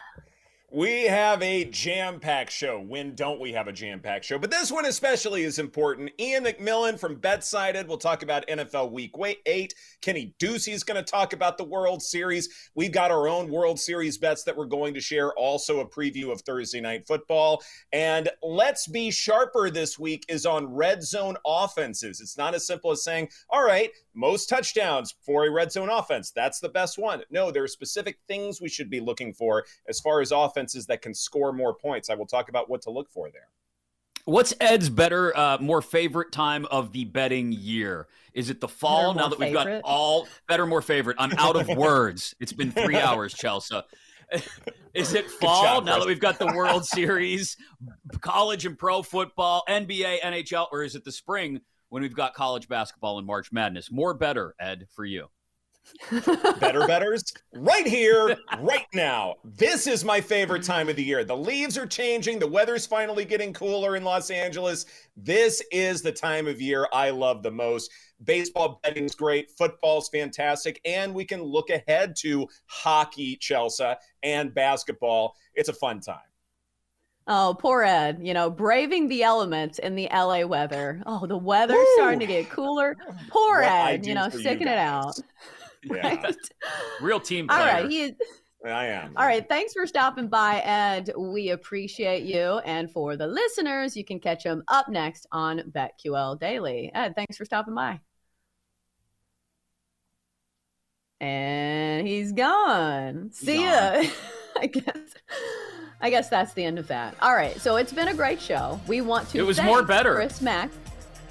We 0.70 1.04
have 1.04 1.42
a 1.42 1.64
jam 1.64 2.20
packed 2.20 2.52
show. 2.52 2.78
When 2.78 3.16
don't 3.16 3.40
we 3.40 3.54
have 3.54 3.70
a 3.70 3.72
jam 3.72 4.02
packed 4.02 4.26
show? 4.26 4.38
But 4.38 4.52
this 4.52 4.70
one 4.70 4.86
especially 4.86 5.44
is 5.44 5.60
important. 5.60 6.12
Ian 6.20 6.44
McMillan 6.44 7.00
from 7.00 7.16
Betsided 7.16 7.88
will 7.88 7.98
talk 7.98 8.22
about 8.22 8.46
NFL 8.48 8.92
Week 8.92 9.14
8. 9.46 9.74
Kenny 10.02 10.36
Ducey 10.40 10.74
is 10.74 10.84
going 10.84 11.02
to 11.02 11.10
talk 11.10 11.32
about 11.32 11.58
the 11.58 11.64
World 11.64 12.04
Series. 12.04 12.70
We've 12.76 12.92
got 12.92 13.12
our 13.12 13.30
own 13.30 13.50
World 13.50 13.80
Series 13.80 14.18
bets 14.18 14.44
that 14.44 14.58
we're 14.58 14.66
going 14.66 14.94
to 14.96 15.00
share. 15.00 15.32
Also, 15.36 15.80
a 15.80 15.88
preview 15.88 16.34
of 16.34 16.42
Thursday 16.42 16.82
Night 16.82 17.08
Football. 17.08 17.64
And 17.94 18.28
let's 18.44 18.88
be 18.88 19.10
sharper 19.10 19.70
this 19.70 19.98
week 19.98 20.26
is 20.28 20.46
on 20.46 20.68
red 20.68 21.02
zone 21.02 21.38
offenses. 21.46 22.20
It's 22.20 22.38
not 22.38 22.54
as 22.54 22.68
simple 22.68 22.92
as 22.92 23.06
saying, 23.06 23.30
all 23.50 23.64
right, 23.64 23.92
most 24.14 24.50
touchdowns 24.50 25.16
for 25.22 25.46
a 25.46 25.50
red 25.50 25.72
zone 25.72 25.90
offense. 25.90 26.32
That's 26.32 26.60
the 26.60 26.68
best 26.68 26.98
one. 26.98 27.22
No, 27.30 27.52
there 27.52 27.64
are 27.64 27.70
specific 27.70 28.18
things 28.28 28.60
we 28.60 28.68
should 28.68 28.90
be 28.90 29.00
looking 29.00 29.32
for 29.32 29.64
as 29.88 30.02
far 30.02 30.20
as 30.20 30.34
offenses 30.58 30.86
that 30.88 31.02
can 31.02 31.14
score 31.14 31.54
more 31.54 31.74
points. 31.74 32.10
I 32.10 32.16
will 32.16 32.26
talk 32.26 32.50
about 32.50 32.70
what 32.70 32.82
to 32.84 32.92
look 32.92 33.10
for 33.10 33.30
there. 33.30 33.48
What's 34.26 34.54
Ed's 34.60 34.90
better, 34.90 35.36
uh, 35.38 35.58
more 35.62 35.82
favorite 35.82 36.34
time 36.34 36.66
of 36.66 36.92
the 36.92 37.06
betting 37.06 37.54
year? 37.54 38.08
Is 38.34 38.50
it 38.50 38.60
the 38.60 38.68
fall 38.68 39.14
Better, 39.14 39.16
now 39.16 39.22
more 39.22 39.30
that 39.30 39.40
we've 39.40 39.56
favorite? 39.56 39.82
got 39.84 39.90
all 39.90 40.28
better, 40.50 40.66
more 40.66 40.82
favorite? 40.82 41.16
I'm 41.18 41.32
out 41.38 41.56
of 41.56 41.68
words. 41.78 42.36
It's 42.40 42.52
been 42.52 42.72
three 42.72 42.98
hours, 42.98 43.34
Chelsea. 43.34 43.80
Is 44.94 45.14
it 45.14 45.30
fall 45.32 45.64
job, 45.64 45.86
now 45.86 46.00
that 46.00 46.08
we've 46.08 46.20
got 46.20 46.40
the 46.40 46.48
World 46.48 46.86
Series, 46.94 47.56
college 48.20 48.66
and 48.66 48.78
pro 48.78 49.02
football, 49.02 49.64
NBA, 49.70 50.20
NHL, 50.20 50.68
or 50.74 50.84
is 50.84 50.96
it 50.96 51.06
the 51.06 51.12
spring 51.14 51.62
when 51.88 52.02
we've 52.02 52.16
got 52.16 52.34
college 52.34 52.68
basketball 52.68 53.18
and 53.20 53.26
March 53.26 53.54
Madness? 53.54 53.90
More 53.90 54.14
better, 54.14 54.56
Ed, 54.60 54.88
for 54.94 55.06
you. 55.06 55.30
Better 56.60 56.86
betters 56.88 57.34
right 57.54 57.86
here, 57.86 58.38
right 58.60 58.86
now. 58.94 59.36
This 59.44 59.88
is 59.88 60.04
my 60.04 60.22
favorite 60.22 60.62
mm-hmm. 60.62 60.72
time 60.72 60.90
of 60.90 60.96
the 60.96 61.04
year. 61.04 61.24
The 61.24 61.36
leaves 61.36 61.78
are 61.78 61.86
changing. 61.86 62.40
The 62.40 62.48
weather's 62.48 62.86
finally 62.86 63.26
getting 63.26 63.54
cooler 63.54 63.96
in 63.96 64.04
Los 64.04 64.30
Angeles. 64.30 64.86
This 65.16 65.62
is 65.72 66.02
the 66.02 66.12
time 66.12 66.48
of 66.48 66.62
year 66.62 66.88
I 66.94 67.10
love 67.10 67.44
the 67.44 67.52
most. 67.52 67.92
Baseball 68.24 68.80
betting's 68.84 69.16
great, 69.16 69.52
football's 69.52 70.10
fantastic, 70.10 70.82
and 70.86 71.14
we 71.14 71.24
can 71.26 71.44
look 71.44 71.70
ahead 71.70 72.16
to 72.18 72.48
hockey, 72.66 73.36
Chelsea, 73.36 73.94
and 74.24 74.54
basketball. 74.54 75.36
It's 75.54 75.70
a 75.70 75.74
fun 75.74 76.00
time. 76.00 76.20
Oh, 77.28 77.58
poor 77.60 77.84
Ed. 77.84 78.20
You 78.22 78.34
know, 78.34 78.50
braving 78.50 79.10
the 79.10 79.24
elements 79.24 79.80
in 79.80 79.96
the 79.96 80.08
LA 80.14 80.46
weather. 80.46 81.04
Oh, 81.06 81.28
the 81.28 81.38
weather's 81.38 81.76
Woo! 81.76 81.94
starting 81.96 82.22
to 82.22 82.26
get 82.26 82.50
cooler. 82.50 82.96
Poor 83.30 83.62
What 83.62 83.70
Ed, 83.70 84.06
you 84.06 84.14
know, 84.14 84.30
for 84.30 84.38
you 84.38 84.44
sticking 84.44 84.68
it 84.68 84.78
out. 84.78 85.20
Guys. 85.88 85.96
Yeah, 85.96 86.20
Right? 86.24 86.36
Real 87.02 87.20
team 87.20 87.48
All 87.50 87.58
player. 87.58 87.74
right. 87.84 87.90
He 87.90 88.02
is, 88.04 88.14
I 88.66 88.86
am. 88.88 89.14
all 89.16 89.26
right. 89.26 89.48
Thanks 89.48 89.74
for 89.74 89.86
stopping 89.86 90.28
by, 90.28 90.60
Ed. 90.62 91.12
We 91.18 91.50
appreciate 91.52 92.24
you. 92.24 92.60
And 92.66 92.92
for 92.92 93.16
the 93.16 93.28
listeners, 93.28 93.96
you 93.96 94.04
can 94.04 94.20
catch 94.20 94.44
him 94.44 94.64
up 94.68 94.90
next 94.90 95.28
on 95.32 95.60
BetQL 95.72 96.40
Daily. 96.40 96.92
Ed, 96.94 97.14
thanks 97.16 97.38
for 97.38 97.46
stopping 97.46 97.76
by. 97.76 98.00
And 101.20 102.08
he's 102.08 102.32
gone. 102.32 103.32
See 103.32 103.64
ya. 103.66 104.04
I 104.60 104.68
guess. 104.68 104.98
I 106.00 106.10
guess 106.12 106.30
that's 106.30 106.54
the 106.54 106.64
end 106.64 106.78
of 106.78 106.88
that. 106.88 107.16
All 107.22 107.34
right. 107.34 107.60
So 107.60 107.76
it's 107.78 107.92
been 107.94 108.08
a 108.08 108.14
great 108.14 108.40
show. 108.40 108.80
We 108.88 109.02
want 109.02 109.30
to. 109.30 109.40
It 109.40 109.44
was 109.44 109.58
thank 109.58 109.68
more 109.68 109.82
better. 109.84 110.14
Chris 110.16 110.42
Mack. 110.42 110.70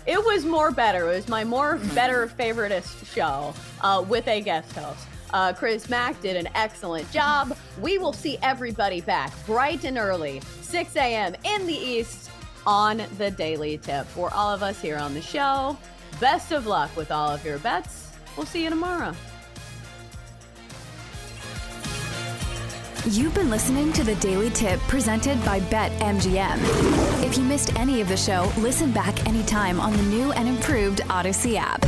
It 0.06 0.24
was 0.24 0.44
more 0.44 0.70
better. 0.70 1.10
It 1.10 1.16
was 1.16 1.28
my 1.28 1.42
more 1.42 1.78
better 1.94 2.28
favoriteest 2.28 3.12
show 3.12 3.54
uh, 3.80 4.04
with 4.06 4.28
a 4.28 4.40
guest 4.40 4.72
host. 4.72 5.06
Uh, 5.32 5.52
Chris 5.52 5.88
Mack 5.90 6.20
did 6.20 6.36
an 6.36 6.48
excellent 6.54 7.10
job. 7.10 7.56
We 7.80 7.98
will 7.98 8.12
see 8.12 8.38
everybody 8.42 9.00
back 9.00 9.32
bright 9.46 9.84
and 9.84 9.98
early, 9.98 10.40
6 10.60 10.96
a.m. 10.96 11.34
in 11.44 11.66
the 11.66 11.74
East 11.74 12.30
on 12.66 13.02
the 13.18 13.32
Daily 13.32 13.78
Tip. 13.78 14.06
For 14.06 14.32
all 14.32 14.54
of 14.54 14.62
us 14.62 14.80
here 14.80 14.96
on 14.96 15.12
the 15.12 15.20
show, 15.20 15.76
best 16.20 16.52
of 16.52 16.66
luck 16.66 16.96
with 16.96 17.10
all 17.10 17.30
of 17.30 17.44
your 17.44 17.58
bets. 17.58 18.12
We'll 18.36 18.46
see 18.46 18.62
you 18.62 18.70
tomorrow. 18.70 19.12
You've 23.10 23.34
been 23.36 23.50
listening 23.50 23.92
to 23.92 24.02
the 24.02 24.16
Daily 24.16 24.50
Tip 24.50 24.80
presented 24.80 25.42
by 25.44 25.60
BetMGM. 25.60 27.22
If 27.22 27.38
you 27.38 27.44
missed 27.44 27.72
any 27.76 28.00
of 28.00 28.08
the 28.08 28.16
show, 28.16 28.52
listen 28.58 28.90
back 28.90 29.28
anytime 29.28 29.78
on 29.78 29.92
the 29.92 30.02
new 30.02 30.32
and 30.32 30.48
improved 30.48 31.02
Audacy 31.02 31.54
app. 31.56 31.80